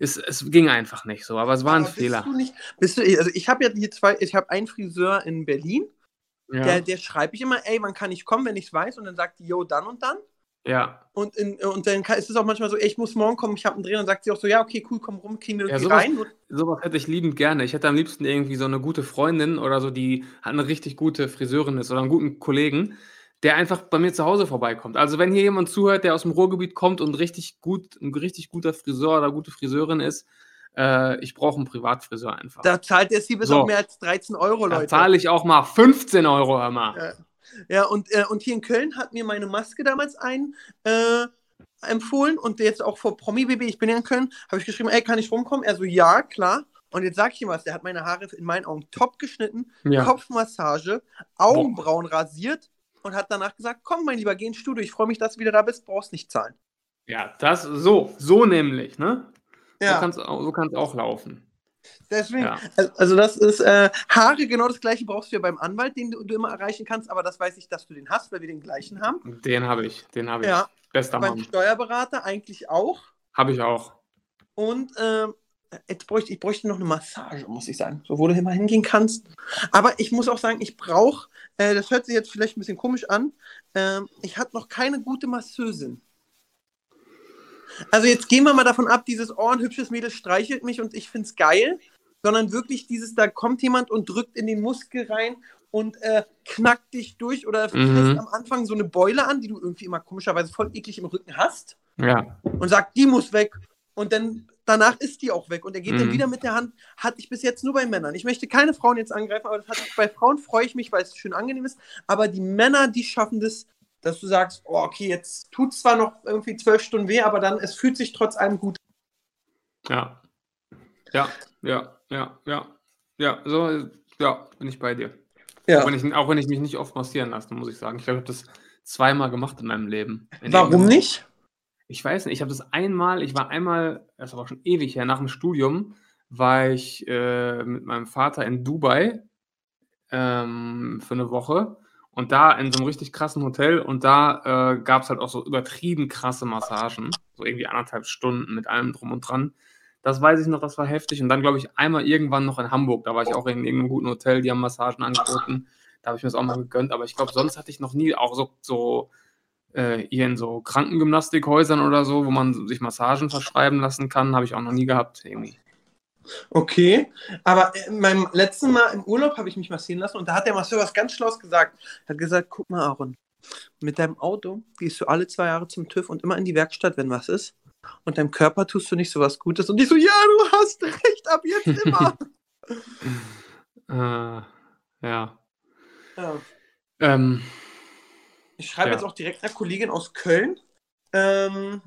Es, 0.02 0.16
es 0.16 0.50
ging 0.50 0.68
einfach 0.68 1.04
nicht 1.04 1.24
so, 1.24 1.38
aber 1.38 1.54
es 1.54 1.64
war 1.64 1.74
ein 1.76 1.82
Aber 1.82 1.88
bist 1.90 1.98
Fehler. 1.98 2.24
Du 2.24 2.32
nicht, 2.32 2.54
bist 2.78 2.96
du, 2.98 3.02
also 3.02 3.30
ich 3.34 3.48
habe 3.48 3.64
ja 3.64 3.70
hier 3.70 3.90
zwei, 3.90 4.16
ich 4.20 4.34
habe 4.34 4.50
einen 4.50 4.66
Friseur 4.66 5.24
in 5.24 5.44
Berlin, 5.46 5.86
Ja, 6.52 6.64
der, 6.64 6.80
der 6.82 6.96
schreibe 6.98 7.34
ich 7.36 7.40
immer, 7.42 7.66
ey, 7.66 7.80
wann 7.82 7.94
kann 7.94 8.12
ich 8.12 8.24
kommen, 8.24 8.44
wenn 8.46 8.56
ich 8.56 8.66
es 8.66 8.72
weiß? 8.72 8.98
Und 8.98 9.04
dann 9.04 9.16
sagt 9.16 9.38
die, 9.40 9.46
yo, 9.46 9.64
dann 9.64 9.86
und 9.86 10.02
dann. 10.02 10.18
ja. 10.64 11.08
Und, 11.14 11.36
in, 11.36 11.56
und 11.64 11.86
dann 11.86 12.02
kann, 12.02 12.18
ist 12.18 12.30
es 12.30 12.36
auch 12.36 12.44
manchmal 12.44 12.70
so, 12.70 12.76
ey, 12.76 12.86
ich 12.86 12.98
muss 12.98 13.14
morgen 13.14 13.36
kommen, 13.36 13.56
ich 13.56 13.66
habe 13.66 13.74
einen 13.76 13.84
Dreh. 13.84 13.92
Und 13.92 13.98
dann 14.00 14.06
sagt 14.06 14.24
sie 14.24 14.30
auch 14.30 14.36
so, 14.38 14.46
ja, 14.46 14.62
okay, 14.62 14.86
cool, 14.90 14.98
komm 15.00 15.16
rum, 15.16 15.38
kriegen 15.40 15.58
wir 15.58 15.68
Ja, 15.68 15.78
sowas- 15.78 16.04
rein. 16.04 16.18
Sowas 16.48 16.80
hätte 16.82 16.96
ich 16.98 17.06
liebend 17.06 17.36
gerne. 17.36 17.64
Ich 17.64 17.72
hätte 17.72 17.88
am 17.88 17.96
liebsten 17.96 18.24
irgendwie 18.26 18.56
so 18.56 18.66
eine 18.66 18.80
gute 18.80 19.02
Freundin 19.02 19.58
oder 19.58 19.80
so, 19.80 19.90
die 19.90 20.24
halt 20.42 20.54
eine 20.58 20.68
richtig 20.68 20.96
gute 20.96 21.28
Friseurin 21.28 21.78
ist 21.78 21.90
oder 21.90 22.00
einen 22.00 22.10
guten 22.10 22.38
Kollegen, 22.40 22.98
der 23.42 23.56
einfach 23.56 23.82
bei 23.82 23.98
mir 23.98 24.12
zu 24.12 24.24
Hause 24.24 24.46
vorbeikommt. 24.46 24.96
Also 24.96 25.18
wenn 25.18 25.32
hier 25.32 25.42
jemand 25.42 25.68
zuhört, 25.68 26.04
der 26.04 26.14
aus 26.14 26.22
dem 26.22 26.30
Ruhrgebiet 26.30 26.74
kommt 26.74 27.00
und 27.00 27.14
richtig 27.14 27.60
gut, 27.60 28.00
ein 28.00 28.14
richtig 28.14 28.48
guter 28.50 28.72
Friseur 28.72 29.18
oder 29.18 29.32
gute 29.32 29.50
Friseurin 29.50 30.00
ist, 30.00 30.26
äh, 30.76 31.18
ich 31.22 31.34
brauche 31.34 31.56
einen 31.56 31.66
Privatfriseur 31.66 32.36
einfach. 32.38 32.62
Da 32.62 32.80
zahlt 32.80 33.10
der 33.10 33.20
Siebes 33.20 33.48
So. 33.48 33.60
auch 33.60 33.66
mehr 33.66 33.78
als 33.78 33.98
13 33.98 34.36
Euro, 34.36 34.68
Da 34.68 34.76
Leute. 34.76 34.88
zahle 34.88 35.16
ich 35.16 35.28
auch 35.28 35.44
mal 35.44 35.62
15 35.64 36.24
Euro, 36.26 36.58
hör 36.58 36.70
mal. 36.70 36.96
Ja. 36.96 37.12
Ja, 37.68 37.84
und, 37.84 38.10
äh, 38.12 38.24
und 38.30 38.40
hier 38.42 38.54
in 38.54 38.62
Köln 38.62 38.96
hat 38.96 39.12
mir 39.12 39.24
meine 39.24 39.46
Maske 39.46 39.84
damals 39.84 40.16
ein 40.16 40.54
äh, 40.84 41.26
empfohlen 41.82 42.38
und 42.38 42.60
jetzt 42.60 42.82
auch 42.82 42.96
vor 42.96 43.16
Promi 43.16 43.44
BB, 43.44 43.62
ich 43.62 43.78
bin 43.78 43.88
ja 43.90 43.96
in 43.96 44.04
Köln, 44.04 44.32
habe 44.50 44.60
ich 44.60 44.64
geschrieben, 44.66 44.88
ey, 44.88 45.02
kann 45.02 45.18
ich 45.18 45.30
rumkommen? 45.30 45.64
Er 45.64 45.74
so, 45.76 45.84
ja, 45.84 46.22
klar. 46.22 46.64
Und 46.92 47.02
jetzt 47.02 47.16
sag 47.16 47.32
ich 47.34 47.42
ihm 47.42 47.48
was, 47.48 47.64
der 47.64 47.74
hat 47.74 47.82
meine 47.82 48.04
Haare 48.04 48.26
in 48.36 48.44
meinen 48.44 48.64
Augen 48.64 48.86
top 48.90 49.18
geschnitten, 49.18 49.70
Ja. 49.84 50.04
Kopfmassage, 50.04 51.02
Augenbrauen 51.36 52.06
rasiert 52.06 52.70
und 53.04 53.14
hat 53.14 53.26
danach 53.30 53.56
gesagt, 53.56 53.80
komm, 53.84 54.04
mein 54.04 54.18
Lieber, 54.18 54.34
geh 54.34 54.46
ins 54.46 54.56
Studio, 54.58 54.82
ich 54.84 54.92
freue 54.92 55.06
mich, 55.06 55.18
dass 55.18 55.34
du 55.34 55.40
wieder 55.40 55.52
da 55.52 55.62
bist, 55.62 55.84
brauchst 55.86 56.12
nicht 56.12 56.30
zahlen. 56.30 56.54
ja, 57.06 57.34
das 57.38 57.62
so, 57.62 58.14
so 58.18 58.44
nämlich, 58.46 58.98
ne? 58.98 59.32
So 59.80 59.86
Ja, 59.86 60.00
kann 60.00 60.10
es 60.10 60.16
so 60.16 60.52
kann's 60.52 60.74
auch 60.74 60.94
laufen. 60.94 61.46
deswegen, 62.10 62.44
Ja. 62.44 62.60
also 62.96 63.16
das 63.16 63.36
ist, 63.36 63.60
äh, 63.60 63.90
Haare, 64.08 64.46
genau 64.46 64.68
das 64.68 64.80
gleiche 64.80 65.04
brauchst 65.04 65.32
du 65.32 65.36
ja 65.36 65.42
beim 65.42 65.58
Anwalt, 65.58 65.96
den 65.96 66.10
du, 66.10 66.22
du 66.24 66.34
immer 66.34 66.50
erreichen 66.50 66.84
kannst, 66.86 67.10
aber 67.10 67.22
das 67.22 67.38
weiß 67.40 67.56
ich, 67.56 67.68
dass 67.68 67.86
du 67.86 67.94
den 67.94 68.08
hast, 68.08 68.32
weil 68.32 68.40
wir 68.40 68.48
den 68.48 68.60
gleichen 68.60 69.00
haben. 69.00 69.20
Den 69.42 69.64
habe 69.64 69.86
ich, 69.86 70.06
den 70.08 70.30
habe 70.30 70.44
ich. 70.44 70.50
Ja, 70.50 70.68
Bester 70.92 71.18
beim 71.18 71.36
Mann. 71.36 71.44
Steuerberater 71.44 72.24
eigentlich 72.24 72.68
auch. 72.68 73.02
Habe 73.34 73.52
ich 73.52 73.60
auch. 73.60 73.94
Und 74.54 74.92
ähm, 74.98 75.34
jetzt 75.88 76.06
bräuchte 76.06 76.32
ich 76.32 76.40
bräuchte 76.40 76.68
noch 76.68 76.76
eine 76.76 76.84
Massage, 76.84 77.46
muss 77.48 77.68
ich 77.68 77.76
sagen, 77.76 78.02
so 78.06 78.18
wo 78.18 78.28
du 78.28 78.40
mal 78.42 78.54
hingehen 78.54 78.82
kannst. 78.82 79.26
Aber 79.70 79.98
ich 79.98 80.12
muss 80.12 80.28
auch 80.28 80.38
sagen, 80.38 80.60
ich 80.60 80.76
brauche, 80.76 81.28
äh, 81.56 81.74
das 81.74 81.90
hört 81.90 82.06
sich 82.06 82.14
jetzt 82.14 82.30
vielleicht 82.30 82.56
ein 82.56 82.60
bisschen 82.60 82.76
komisch 82.76 83.08
an, 83.08 83.32
ähm, 83.74 84.08
ich 84.22 84.36
hatte 84.38 84.56
noch 84.56 84.68
keine 84.68 85.00
gute 85.00 85.26
Masseusin. 85.26 86.00
Also 87.90 88.06
jetzt 88.06 88.28
gehen 88.28 88.44
wir 88.44 88.54
mal 88.54 88.64
davon 88.64 88.86
ab, 88.88 89.06
dieses 89.06 89.36
oh, 89.36 89.48
ein 89.48 89.60
hübsches 89.60 89.90
Mädel 89.90 90.10
streichelt 90.10 90.62
mich 90.62 90.80
und 90.80 90.94
ich 90.94 91.08
finde 91.08 91.26
es 91.26 91.36
geil, 91.36 91.78
sondern 92.22 92.52
wirklich 92.52 92.86
dieses, 92.86 93.14
da 93.14 93.28
kommt 93.28 93.62
jemand 93.62 93.90
und 93.90 94.08
drückt 94.08 94.36
in 94.36 94.46
den 94.46 94.60
Muskel 94.60 95.10
rein 95.10 95.36
und 95.70 96.00
äh, 96.02 96.24
knackt 96.44 96.92
dich 96.94 97.16
durch 97.16 97.46
oder 97.46 97.74
Mhm. 97.74 98.18
am 98.18 98.28
Anfang 98.28 98.66
so 98.66 98.74
eine 98.74 98.84
Beule 98.84 99.26
an, 99.26 99.40
die 99.40 99.48
du 99.48 99.58
irgendwie 99.58 99.86
immer 99.86 100.00
komischerweise 100.00 100.52
voll 100.52 100.70
eklig 100.74 100.98
im 100.98 101.06
Rücken 101.06 101.36
hast 101.36 101.76
Ja. 101.96 102.38
und 102.42 102.68
sagt, 102.68 102.96
die 102.96 103.06
muss 103.06 103.32
weg. 103.32 103.54
Und 103.94 104.12
dann 104.12 104.48
danach 104.64 104.96
ist 105.00 105.22
die 105.22 105.30
auch 105.30 105.50
weg. 105.50 105.64
Und 105.64 105.74
er 105.74 105.80
geht 105.80 105.98
dann 106.00 106.08
Mhm. 106.08 106.12
wieder 106.12 106.26
mit 106.26 106.42
der 106.42 106.54
Hand. 106.54 106.74
Hatte 106.96 107.18
ich 107.18 107.28
bis 107.28 107.42
jetzt 107.42 107.64
nur 107.64 107.74
bei 107.74 107.86
Männern. 107.86 108.14
Ich 108.14 108.24
möchte 108.24 108.46
keine 108.46 108.74
Frauen 108.74 108.96
jetzt 108.96 109.12
angreifen, 109.12 109.46
aber 109.46 109.60
ich 109.60 109.96
bei 109.96 110.08
Frauen 110.08 110.38
freue 110.38 110.64
ich 110.66 110.74
mich, 110.74 110.92
weil 110.92 111.02
es 111.02 111.16
schön 111.16 111.32
angenehm 111.32 111.64
ist. 111.64 111.78
Aber 112.06 112.28
die 112.28 112.40
Männer, 112.40 112.88
die 112.88 113.04
schaffen 113.04 113.40
das, 113.40 113.66
dass 114.00 114.20
du 114.20 114.26
sagst, 114.26 114.62
oh, 114.64 114.78
okay, 114.78 115.08
jetzt 115.08 115.50
tut 115.52 115.72
zwar 115.74 115.96
noch 115.96 116.14
irgendwie 116.24 116.56
zwölf 116.56 116.82
Stunden 116.82 117.08
weh, 117.08 117.20
aber 117.20 117.38
dann 117.40 117.58
es 117.58 117.74
fühlt 117.74 117.96
sich 117.96 118.12
trotz 118.12 118.36
allem 118.36 118.58
gut. 118.58 118.76
Ja. 119.88 120.22
Ja, 121.12 121.28
ja, 121.62 121.96
ja, 122.10 122.38
ja. 122.46 122.66
Ja, 123.18 123.40
so, 123.44 123.88
ja, 124.18 124.48
bin 124.58 124.68
ich 124.68 124.78
bei 124.78 124.94
dir. 124.94 125.16
Auch, 125.68 125.86
wenn 125.86 125.94
ich, 125.94 126.14
auch 126.14 126.28
wenn 126.28 126.38
ich 126.38 126.48
mich 126.48 126.58
nicht 126.58 126.76
oft 126.76 126.94
massieren 126.96 127.30
lasse, 127.30 127.54
muss 127.54 127.68
ich 127.68 127.78
sagen. 127.78 127.98
Ich 127.98 128.04
glaube, 128.04 128.20
ich 128.20 128.26
habe 128.28 128.32
das 128.32 128.44
zweimal 128.82 129.30
gemacht 129.30 129.60
in 129.60 129.66
meinem 129.66 129.86
Leben. 129.86 130.28
In 130.40 130.52
Warum 130.52 130.86
nicht? 130.86 131.24
Ich 131.92 132.02
weiß 132.02 132.24
nicht, 132.24 132.32
ich 132.32 132.40
habe 132.40 132.48
das 132.48 132.72
einmal, 132.72 133.22
ich 133.22 133.34
war 133.34 133.50
einmal, 133.50 134.06
das 134.16 134.30
ist 134.30 134.34
aber 134.34 134.48
schon 134.48 134.62
ewig 134.64 134.96
her, 134.96 135.04
nach 135.04 135.18
dem 135.18 135.28
Studium, 135.28 135.94
war 136.30 136.70
ich 136.70 137.06
äh, 137.06 137.62
mit 137.64 137.84
meinem 137.84 138.06
Vater 138.06 138.46
in 138.46 138.64
Dubai 138.64 139.22
ähm, 140.10 141.02
für 141.06 141.12
eine 141.12 141.30
Woche 141.30 141.76
und 142.10 142.32
da 142.32 142.52
in 142.52 142.72
so 142.72 142.78
einem 142.78 142.86
richtig 142.86 143.12
krassen 143.12 143.42
Hotel 143.42 143.78
und 143.78 144.04
da 144.04 144.72
äh, 144.72 144.80
gab 144.80 145.02
es 145.02 145.10
halt 145.10 145.20
auch 145.20 145.28
so 145.28 145.44
übertrieben 145.44 146.08
krasse 146.08 146.46
Massagen, 146.46 147.10
so 147.34 147.44
irgendwie 147.44 147.66
anderthalb 147.66 148.06
Stunden 148.06 148.54
mit 148.54 148.68
allem 148.68 148.94
drum 148.94 149.12
und 149.12 149.20
dran. 149.20 149.52
Das 150.00 150.22
weiß 150.22 150.40
ich 150.40 150.46
noch, 150.46 150.60
das 150.60 150.78
war 150.78 150.86
heftig. 150.86 151.22
Und 151.22 151.28
dann, 151.28 151.42
glaube 151.42 151.58
ich, 151.58 151.76
einmal 151.76 152.08
irgendwann 152.08 152.46
noch 152.46 152.58
in 152.58 152.70
Hamburg, 152.70 153.04
da 153.04 153.14
war 153.14 153.22
ich 153.22 153.34
auch 153.34 153.46
in 153.46 153.64
irgendeinem 153.66 153.90
guten 153.90 154.08
Hotel, 154.08 154.40
die 154.40 154.50
haben 154.50 154.60
Massagen 154.60 155.04
angeboten. 155.04 155.68
Da 156.00 156.08
habe 156.08 156.16
ich 156.16 156.22
mir 156.22 156.28
das 156.28 156.34
auch 156.36 156.42
mal 156.42 156.56
gegönnt, 156.56 156.90
aber 156.90 157.04
ich 157.04 157.14
glaube, 157.14 157.32
sonst 157.32 157.58
hatte 157.58 157.70
ich 157.70 157.80
noch 157.80 157.92
nie 157.92 158.14
auch 158.14 158.34
so, 158.34 158.50
so 158.62 159.10
äh, 159.72 160.06
hier 160.10 160.26
in 160.26 160.36
so 160.36 160.60
Krankengymnastikhäusern 160.60 161.80
oder 161.80 162.04
so, 162.04 162.26
wo 162.26 162.30
man 162.30 162.66
sich 162.66 162.80
Massagen 162.80 163.30
verschreiben 163.30 163.80
lassen 163.80 164.08
kann, 164.08 164.34
habe 164.34 164.44
ich 164.44 164.54
auch 164.54 164.60
noch 164.60 164.72
nie 164.72 164.86
gehabt. 164.86 165.24
Irgendwie. 165.24 165.58
Okay, 166.50 167.12
aber 167.44 167.72
in 167.86 168.00
meinem 168.00 168.28
letzten 168.32 168.72
Mal 168.72 168.92
im 168.94 169.02
Urlaub 169.04 169.36
habe 169.36 169.48
ich 169.48 169.56
mich 169.56 169.70
massieren 169.70 169.98
lassen 169.98 170.18
und 170.18 170.28
da 170.28 170.34
hat 170.34 170.46
der 170.46 170.54
Masseur 170.54 170.78
was 170.78 170.94
ganz 170.94 171.12
Schlaues 171.12 171.38
gesagt. 171.38 171.76
Er 172.06 172.10
hat 172.10 172.18
gesagt, 172.18 172.48
guck 172.48 172.70
mal, 172.70 172.84
Aaron, 172.84 173.16
mit 173.80 173.98
deinem 173.98 174.18
Auto 174.18 174.62
gehst 174.78 175.00
du 175.00 175.06
alle 175.06 175.26
zwei 175.26 175.46
Jahre 175.46 175.68
zum 175.68 175.88
TÜV 175.88 176.08
und 176.08 176.22
immer 176.22 176.38
in 176.38 176.44
die 176.44 176.54
Werkstatt, 176.54 176.96
wenn 176.96 177.10
was 177.10 177.28
ist. 177.28 177.54
Und 178.04 178.18
deinem 178.18 178.30
Körper 178.30 178.66
tust 178.66 178.90
du 178.92 178.96
nicht 178.96 179.10
so 179.10 179.18
was 179.18 179.38
Gutes. 179.38 179.68
Und 179.68 179.80
ich 179.80 179.88
so, 179.88 179.96
ja, 179.96 180.06
du 180.06 180.56
hast 180.56 180.82
recht, 180.84 181.28
ab 181.28 181.42
jetzt 181.44 181.84
immer. 181.84 182.16
Äh, 183.88 183.94
ja. 183.94 185.38
ja. 186.16 186.40
Ähm, 187.00 187.42
Ich 188.62 188.70
schreibe 188.70 188.90
Ja. 188.90 188.94
jetzt 188.94 189.04
auch 189.04 189.12
direkt 189.14 189.42
einer 189.42 189.52
Kollegin 189.52 189.90
aus 189.90 190.12
Köln. 190.14 190.58
ähm, 191.12 191.82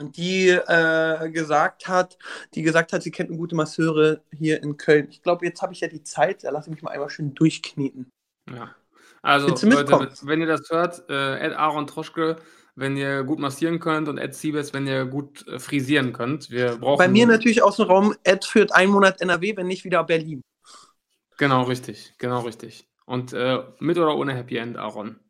die 0.00 0.48
äh, 0.48 1.30
gesagt 1.30 1.86
hat, 1.86 2.18
die 2.54 2.62
gesagt 2.62 2.92
hat, 2.92 3.02
sie 3.02 3.12
kennt 3.12 3.30
eine 3.30 3.38
gute 3.38 3.54
Masseure 3.54 4.22
hier 4.32 4.60
in 4.62 4.76
Köln. 4.76 5.06
Ich 5.08 5.22
glaube, 5.22 5.46
jetzt 5.46 5.62
habe 5.62 5.72
ich 5.72 5.80
ja 5.80 5.88
die 5.88 6.02
Zeit, 6.02 6.42
da 6.42 6.50
lasse 6.50 6.68
ich 6.68 6.74
mich 6.74 6.82
mal 6.82 6.90
einmal 6.90 7.08
schön 7.10 7.32
durchkneten. 7.34 8.10
Ja. 8.52 8.74
Also, 9.22 9.48
Leute, 9.66 10.10
wenn 10.22 10.40
ihr 10.40 10.46
das 10.48 10.68
hört, 10.68 11.08
äh, 11.08 11.38
Ed 11.38 11.54
Aaron 11.54 11.86
Troschke, 11.86 12.36
wenn 12.74 12.96
ihr 12.96 13.22
gut 13.22 13.38
massieren 13.38 13.78
könnt 13.78 14.08
und 14.08 14.18
Ed 14.18 14.34
Siebes, 14.34 14.74
wenn 14.74 14.86
ihr 14.86 15.06
gut 15.06 15.46
äh, 15.46 15.58
frisieren 15.60 16.12
könnt. 16.12 16.50
Wir 16.50 16.76
brauchen. 16.76 16.98
Bei 16.98 17.08
mir 17.08 17.26
natürlich 17.26 17.62
aus 17.62 17.76
dem 17.76 17.86
Raum, 17.86 18.14
Ed 18.24 18.44
führt 18.44 18.74
einen 18.74 18.90
Monat 18.90 19.20
NRW, 19.22 19.56
wenn 19.56 19.68
nicht 19.68 19.84
wieder 19.84 20.02
Berlin. 20.04 20.42
Genau, 21.38 21.62
richtig. 21.62 22.14
Genau, 22.18 22.40
richtig. 22.40 22.86
Und 23.06 23.32
äh, 23.32 23.62
mit 23.78 23.96
oder 23.96 24.16
ohne 24.16 24.34
Happy 24.34 24.56
End, 24.56 24.76
Aaron? 24.76 25.20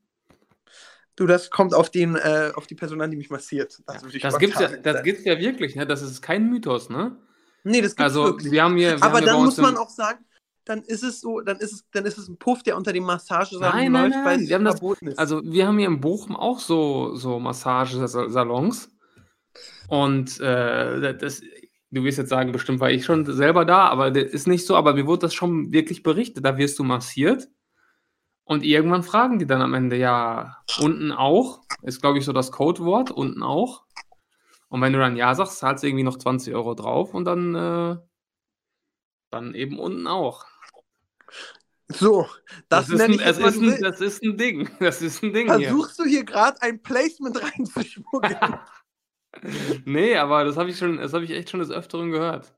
Du, 1.17 1.27
das 1.27 1.51
kommt 1.51 1.75
auf, 1.75 1.91
den, 1.91 2.17
äh, 2.17 2.51
auf 2.55 2.67
die 2.67 2.75
Person 2.75 3.01
an, 3.01 3.11
die 3.11 3.17
mich 3.17 3.31
massiert. 3.31 3.81
Das, 3.87 4.03
ich 4.13 4.21
das 4.21 4.39
gibt's 4.39 4.59
ja, 4.59 4.69
spontan 4.69 4.83
das 4.95 5.03
gibt's 5.05 5.25
ja 5.25 5.39
wirklich, 5.39 5.77
ne? 5.77 5.87
Das 5.87 6.03
ist 6.03 6.23
kein 6.23 6.49
Mythos, 6.51 6.91
ne? 6.91 7.17
Nee, 7.63 7.81
das 7.81 7.93
gibt's 7.93 8.03
Also, 8.03 8.25
wirklich. 8.25 8.51
wir 8.53 8.63
haben 8.65 8.77
hier. 8.77 8.97
Wir 8.97 9.03
Aber 9.03 9.19
haben 9.19 9.27
dann 9.27 9.45
muss 9.45 9.57
man 9.59 9.77
auch 9.77 9.91
sagen, 9.91 10.25
dann 10.65 10.83
ist 10.83 11.05
es 11.05 11.21
so, 11.21 11.41
dann 11.41 11.59
ist 11.59 11.73
es, 11.73 11.85
dann 11.93 12.05
ist 12.05 12.19
es 12.19 12.29
ein 12.29 12.37
Puff, 12.39 12.63
der 12.63 12.77
unter 12.77 12.93
dem 12.93 13.05
Massagesalon 13.05 13.71
Nein, 13.77 13.93
nein, 13.93 14.11
läuft, 14.11 14.25
nein, 14.25 14.41
es 14.41 14.49
wir 14.49 14.55
haben 14.57 14.65
das- 14.65 14.81
ist. 15.03 15.19
Also, 15.19 15.43
wir 15.45 15.67
haben 15.67 15.79
hier 15.79 15.89
in 15.89 16.01
Bochum 16.01 16.35
auch 16.37 16.59
so, 16.59 17.15
so 17.15 17.39
Massagesalons. 17.39 18.91
Und 19.89 20.41
äh, 20.41 21.15
das, 21.17 21.43
du 21.91 22.03
wirst 22.03 22.19
jetzt 22.19 22.31
sagen, 22.31 22.51
bestimmt 22.53 22.81
war 22.81 22.91
ich 22.91 23.05
schon 23.05 23.25
selber 23.27 23.65
da, 23.65 23.87
aber 23.89 24.11
das 24.11 24.25
ist 24.33 24.49
nicht 24.49 24.67
so. 24.67 24.75
Aber 24.77 24.95
mir 24.95 25.07
wurde 25.07 25.21
das 25.23 25.35
schon 25.35 25.73
wirklich 25.73 26.03
berichtet. 26.03 26.45
Da 26.45 26.57
wirst 26.57 26.79
du 26.79 26.83
massiert. 26.85 27.47
Und 28.45 28.63
irgendwann 28.63 29.03
fragen 29.03 29.39
die 29.39 29.47
dann 29.47 29.63
am 29.63 29.75
Ende, 29.75 29.97
ja, 29.97 30.59
unten 30.79 31.13
auch. 31.13 31.63
Ist, 31.83 32.01
glaube 32.01 32.19
ich, 32.19 32.25
so 32.25 32.33
das 32.33 32.53
Codewort, 32.53 33.11
unten 33.11 33.43
auch. 33.43 33.85
Und 34.69 34.83
wenn 34.83 34.93
du 34.93 34.99
dann 34.99 35.17
ja 35.17 35.35
sagst, 35.35 35.59
zahlst 35.59 35.83
du 35.83 35.89
irgendwie 35.89 36.05
noch 36.05 36.19
20 36.19 36.55
Euro 36.55 36.75
drauf 36.75 37.15
und 37.15 37.25
dann, 37.25 37.55
äh, 37.55 37.97
dann 39.31 39.55
eben 39.55 39.79
unten 39.79 40.07
auch. 40.07 40.45
so, 41.89 42.27
das, 42.69 42.89
ist 42.89 42.99
nenne 42.99 43.15
ein, 43.15 43.41
mal, 43.41 43.49
ist 43.49 43.61
ein, 43.61 43.81
das 43.81 44.01
ist 44.01 44.23
ein 44.23 44.37
Ding. 44.37 44.69
Das 44.81 45.01
ist 45.01 45.23
ein 45.23 45.33
Ding 45.33 45.47
hier. 45.57 45.69
Versuchst 45.69 45.99
du 45.99 46.05
hier 46.05 46.25
gerade 46.25 46.61
ein 46.61 46.83
Placement 46.83 47.43
reinzuschmuggeln? 47.43 48.37
Nee, 49.85 50.17
aber 50.17 50.45
das 50.45 50.57
habe 50.57 50.71
ich 50.71 50.79
schon, 50.79 50.99
das 50.99 51.13
habe 51.13 51.25
ich 51.25 51.33
echt 51.33 51.51
schon 51.51 51.59
des 51.59 51.73
Öfteren 51.73 52.13
gehört. 52.13 52.55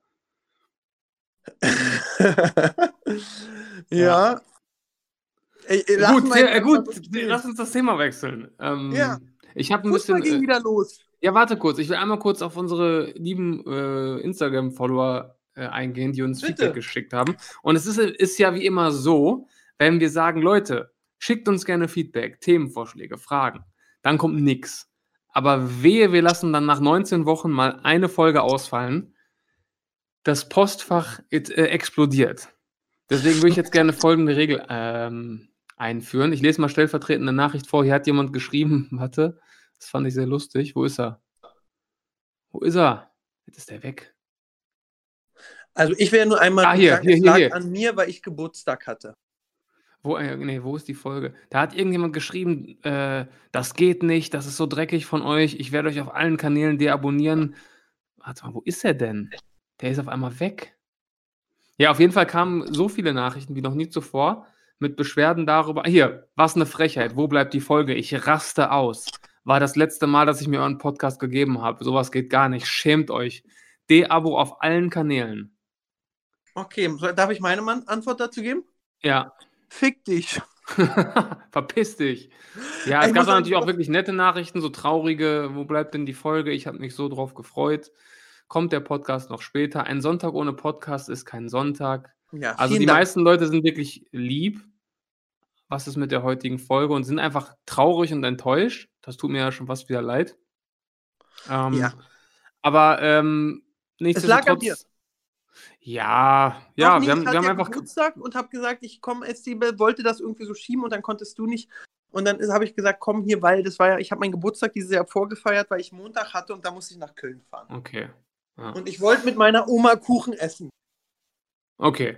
ja. 3.90 4.34
Ey, 4.34 4.40
ey, 5.66 5.84
gut, 6.12 6.32
sehr, 6.32 6.54
äh, 6.54 6.60
gut, 6.60 6.88
lass 7.12 7.44
uns 7.44 7.56
das 7.56 7.72
Thema 7.72 7.98
wechseln. 7.98 8.50
Ähm, 8.60 8.92
Ja. 8.92 9.18
Ich 9.54 9.72
habe 9.72 9.88
ein 9.88 9.92
Fußball 9.92 10.20
bisschen. 10.20 10.40
ging 10.40 10.40
Äh, 10.40 10.42
wieder 10.42 10.60
los. 10.60 11.00
ja, 11.20 11.32
warte 11.32 11.56
kurz. 11.56 11.78
Ich 11.78 11.88
will 11.88 11.96
einmal 11.96 12.18
kurz 12.18 12.42
auf 12.42 12.56
unsere 12.56 13.10
lieben 13.12 13.64
äh, 13.66 14.20
Instagram-Follower 14.20 15.34
äh, 15.54 15.66
eingehen, 15.66 16.12
die 16.12 16.22
uns 16.22 16.40
Bitte. 16.42 16.52
Feedback 16.52 16.74
geschickt 16.74 17.12
haben. 17.14 17.36
Und 17.62 17.76
es 17.76 17.86
ist, 17.86 17.98
ist 17.98 18.38
ja 18.38 18.54
wie 18.54 18.66
immer 18.66 18.92
so, 18.92 19.46
wenn 19.78 19.98
wir 19.98 20.10
sagen, 20.10 20.42
Leute, 20.42 20.92
schickt 21.18 21.48
uns 21.48 21.64
gerne 21.64 21.88
Feedback, 21.88 22.40
Themenvorschläge, 22.42 23.16
Fragen, 23.16 23.64
dann 24.02 24.18
kommt 24.18 24.40
nix. 24.42 24.90
Aber 25.30 25.82
wehe, 25.82 26.12
wir 26.12 26.22
lassen 26.22 26.52
dann 26.52 26.66
nach 26.66 26.80
19 26.80 27.24
Wochen 27.24 27.50
mal 27.50 27.80
eine 27.82 28.08
Folge 28.10 28.42
ausfallen. 28.42 29.14
Das 30.22 30.48
Postfach 30.48 31.20
it, 31.30 31.50
äh, 31.50 31.66
explodiert. 31.66 32.48
Deswegen 33.08 33.36
würde 33.36 33.48
ich 33.50 33.56
jetzt 33.56 33.72
gerne 33.72 33.92
folgende 33.92 34.36
Regel 34.36 34.64
ähm, 34.68 35.48
einführen. 35.76 36.32
Ich 36.32 36.40
lese 36.40 36.60
mal 36.60 36.68
stellvertretend 36.68 37.28
eine 37.28 37.36
Nachricht 37.36 37.66
vor. 37.66 37.84
Hier 37.84 37.94
hat 37.94 38.06
jemand 38.06 38.32
geschrieben, 38.32 38.88
warte, 38.92 39.38
das 39.78 39.88
fand 39.88 40.06
ich 40.06 40.14
sehr 40.14 40.26
lustig. 40.26 40.74
Wo 40.74 40.84
ist 40.84 40.98
er? 40.98 41.20
Wo 42.50 42.60
ist 42.60 42.76
er? 42.76 43.10
Jetzt 43.46 43.58
ist 43.58 43.70
er 43.70 43.82
weg. 43.82 44.14
Also 45.74 45.92
ich 45.98 46.10
werde 46.10 46.30
nur 46.30 46.40
einmal 46.40 46.64
Ah, 46.64 46.72
hier, 46.72 46.92
sagen, 46.92 47.02
hier, 47.06 47.16
hier, 47.16 47.24
lag 47.24 47.36
hier. 47.36 47.54
an 47.54 47.70
mir, 47.70 47.96
weil 47.96 48.08
ich 48.08 48.22
Geburtstag 48.22 48.86
hatte. 48.86 49.14
Wo, 50.02 50.16
äh, 50.16 50.36
nee, 50.36 50.62
wo 50.62 50.76
ist 50.76 50.88
die 50.88 50.94
Folge? 50.94 51.34
Da 51.50 51.60
hat 51.60 51.74
irgendjemand 51.74 52.14
geschrieben, 52.14 52.82
äh, 52.82 53.26
das 53.52 53.74
geht 53.74 54.02
nicht, 54.02 54.32
das 54.32 54.46
ist 54.46 54.56
so 54.56 54.66
dreckig 54.66 55.04
von 55.04 55.20
euch. 55.20 55.56
Ich 55.56 55.72
werde 55.72 55.88
euch 55.90 56.00
auf 56.00 56.14
allen 56.14 56.38
Kanälen 56.38 56.78
deabonnieren. 56.78 57.56
Warte 58.16 58.46
mal, 58.46 58.54
wo 58.54 58.62
ist 58.64 58.84
er 58.84 58.94
denn? 58.94 59.30
Der 59.80 59.90
ist 59.90 59.98
auf 59.98 60.08
einmal 60.08 60.38
weg. 60.40 60.78
Ja, 61.76 61.90
auf 61.90 62.00
jeden 62.00 62.12
Fall 62.12 62.26
kamen 62.26 62.72
so 62.72 62.88
viele 62.88 63.12
Nachrichten 63.12 63.54
wie 63.54 63.60
noch 63.60 63.74
nie 63.74 63.90
zuvor 63.90 64.46
mit 64.78 64.96
Beschwerden 64.96 65.46
darüber. 65.46 65.82
Hier, 65.86 66.28
was 66.36 66.54
eine 66.54 66.66
Frechheit. 66.66 67.16
Wo 67.16 67.28
bleibt 67.28 67.54
die 67.54 67.60
Folge? 67.60 67.94
Ich 67.94 68.26
raste 68.26 68.70
aus. 68.72 69.06
War 69.44 69.60
das 69.60 69.76
letzte 69.76 70.06
Mal, 70.06 70.26
dass 70.26 70.40
ich 70.40 70.48
mir 70.48 70.60
euren 70.60 70.78
Podcast 70.78 71.20
gegeben 71.20 71.62
habe. 71.62 71.84
Sowas 71.84 72.10
geht 72.10 72.30
gar 72.30 72.48
nicht. 72.48 72.66
Schämt 72.66 73.10
euch. 73.10 73.44
De-Abo 73.88 74.38
auf 74.38 74.62
allen 74.62 74.90
Kanälen. 74.90 75.56
Okay, 76.54 76.90
darf 77.14 77.30
ich 77.30 77.40
meine 77.40 77.62
Antwort 77.86 78.20
dazu 78.20 78.42
geben? 78.42 78.64
Ja, 79.02 79.32
Fick 79.68 80.04
dich. 80.04 80.40
Verpiss 81.50 81.96
dich. 81.96 82.30
Ja, 82.86 83.02
Ich 83.02 83.08
es 83.08 83.14
gab 83.14 83.22
da 83.22 83.32
sagen, 83.32 83.38
natürlich 83.40 83.56
auch 83.56 83.66
wirklich 83.66 83.88
nette 83.88 84.12
Nachrichten, 84.12 84.60
so 84.60 84.68
traurige. 84.68 85.50
Wo 85.52 85.64
bleibt 85.64 85.94
denn 85.94 86.06
die 86.06 86.14
Folge? 86.14 86.50
Ich 86.50 86.66
habe 86.66 86.78
mich 86.78 86.94
so 86.94 87.08
drauf 87.08 87.34
gefreut. 87.34 87.92
Kommt 88.48 88.72
der 88.72 88.80
Podcast 88.80 89.30
noch 89.30 89.42
später? 89.42 89.84
Ein 89.84 90.00
Sonntag 90.00 90.34
ohne 90.34 90.52
Podcast 90.52 91.08
ist 91.08 91.24
kein 91.24 91.48
Sonntag. 91.48 92.15
Ja, 92.32 92.54
Also 92.56 92.76
die 92.76 92.86
Dank. 92.86 92.98
meisten 92.98 93.20
Leute 93.20 93.46
sind 93.48 93.64
wirklich 93.64 94.06
lieb. 94.10 94.60
Was 95.68 95.88
ist 95.88 95.96
mit 95.96 96.12
der 96.12 96.22
heutigen 96.22 96.58
Folge? 96.58 96.94
Und 96.94 97.04
sind 97.04 97.18
einfach 97.18 97.54
traurig 97.66 98.12
und 98.12 98.22
enttäuscht. 98.24 98.88
Das 99.02 99.16
tut 99.16 99.30
mir 99.30 99.38
ja 99.38 99.52
schon 99.52 99.66
fast 99.66 99.88
wieder 99.88 100.02
leid. 100.02 100.36
Ähm, 101.50 101.74
Ja. 101.74 101.92
Aber 102.62 103.00
ähm, 103.00 103.62
Es 104.00 104.24
lag 104.26 104.46
an 104.48 104.58
nichtsdestotrotz. 104.58 104.60
dir. 104.60 104.76
Ja, 105.80 106.50
Doch, 106.50 106.72
ja, 106.76 107.00
wir 107.00 107.10
haben, 107.12 107.22
ich 107.22 107.28
wir 107.30 107.38
haben 107.38 107.46
einfach. 107.46 107.70
Geburtstag 107.70 108.16
und 108.16 108.34
habe 108.34 108.48
gesagt, 108.48 108.82
ich 108.82 109.00
komme, 109.00 109.26
Estibel 109.26 109.78
wollte 109.78 110.02
das 110.02 110.20
irgendwie 110.20 110.44
so 110.44 110.54
schieben 110.54 110.82
und 110.84 110.92
dann 110.92 111.02
konntest 111.02 111.38
du 111.38 111.46
nicht. 111.46 111.70
Und 112.10 112.24
dann 112.24 112.38
habe 112.52 112.64
ich 112.64 112.74
gesagt, 112.74 113.00
komm 113.00 113.22
hier, 113.24 113.40
weil 113.42 113.62
das 113.62 113.78
war 113.78 113.90
ja, 113.90 113.98
ich 113.98 114.10
habe 114.10 114.20
meinen 114.20 114.32
Geburtstag 114.32 114.72
dieses 114.72 114.90
Jahr 114.90 115.06
vorgefeiert, 115.06 115.70
weil 115.70 115.80
ich 115.80 115.92
Montag 115.92 116.34
hatte 116.34 116.54
und 116.54 116.64
da 116.64 116.70
musste 116.70 116.94
ich 116.94 117.00
nach 117.00 117.14
Köln 117.14 117.40
fahren. 117.42 117.68
Okay. 117.74 118.08
Ja. 118.56 118.70
Und 118.70 118.88
ich 118.88 119.00
wollte 119.00 119.24
mit 119.24 119.36
meiner 119.36 119.68
Oma 119.68 119.96
Kuchen 119.96 120.32
essen. 120.32 120.70
Okay. 121.78 122.16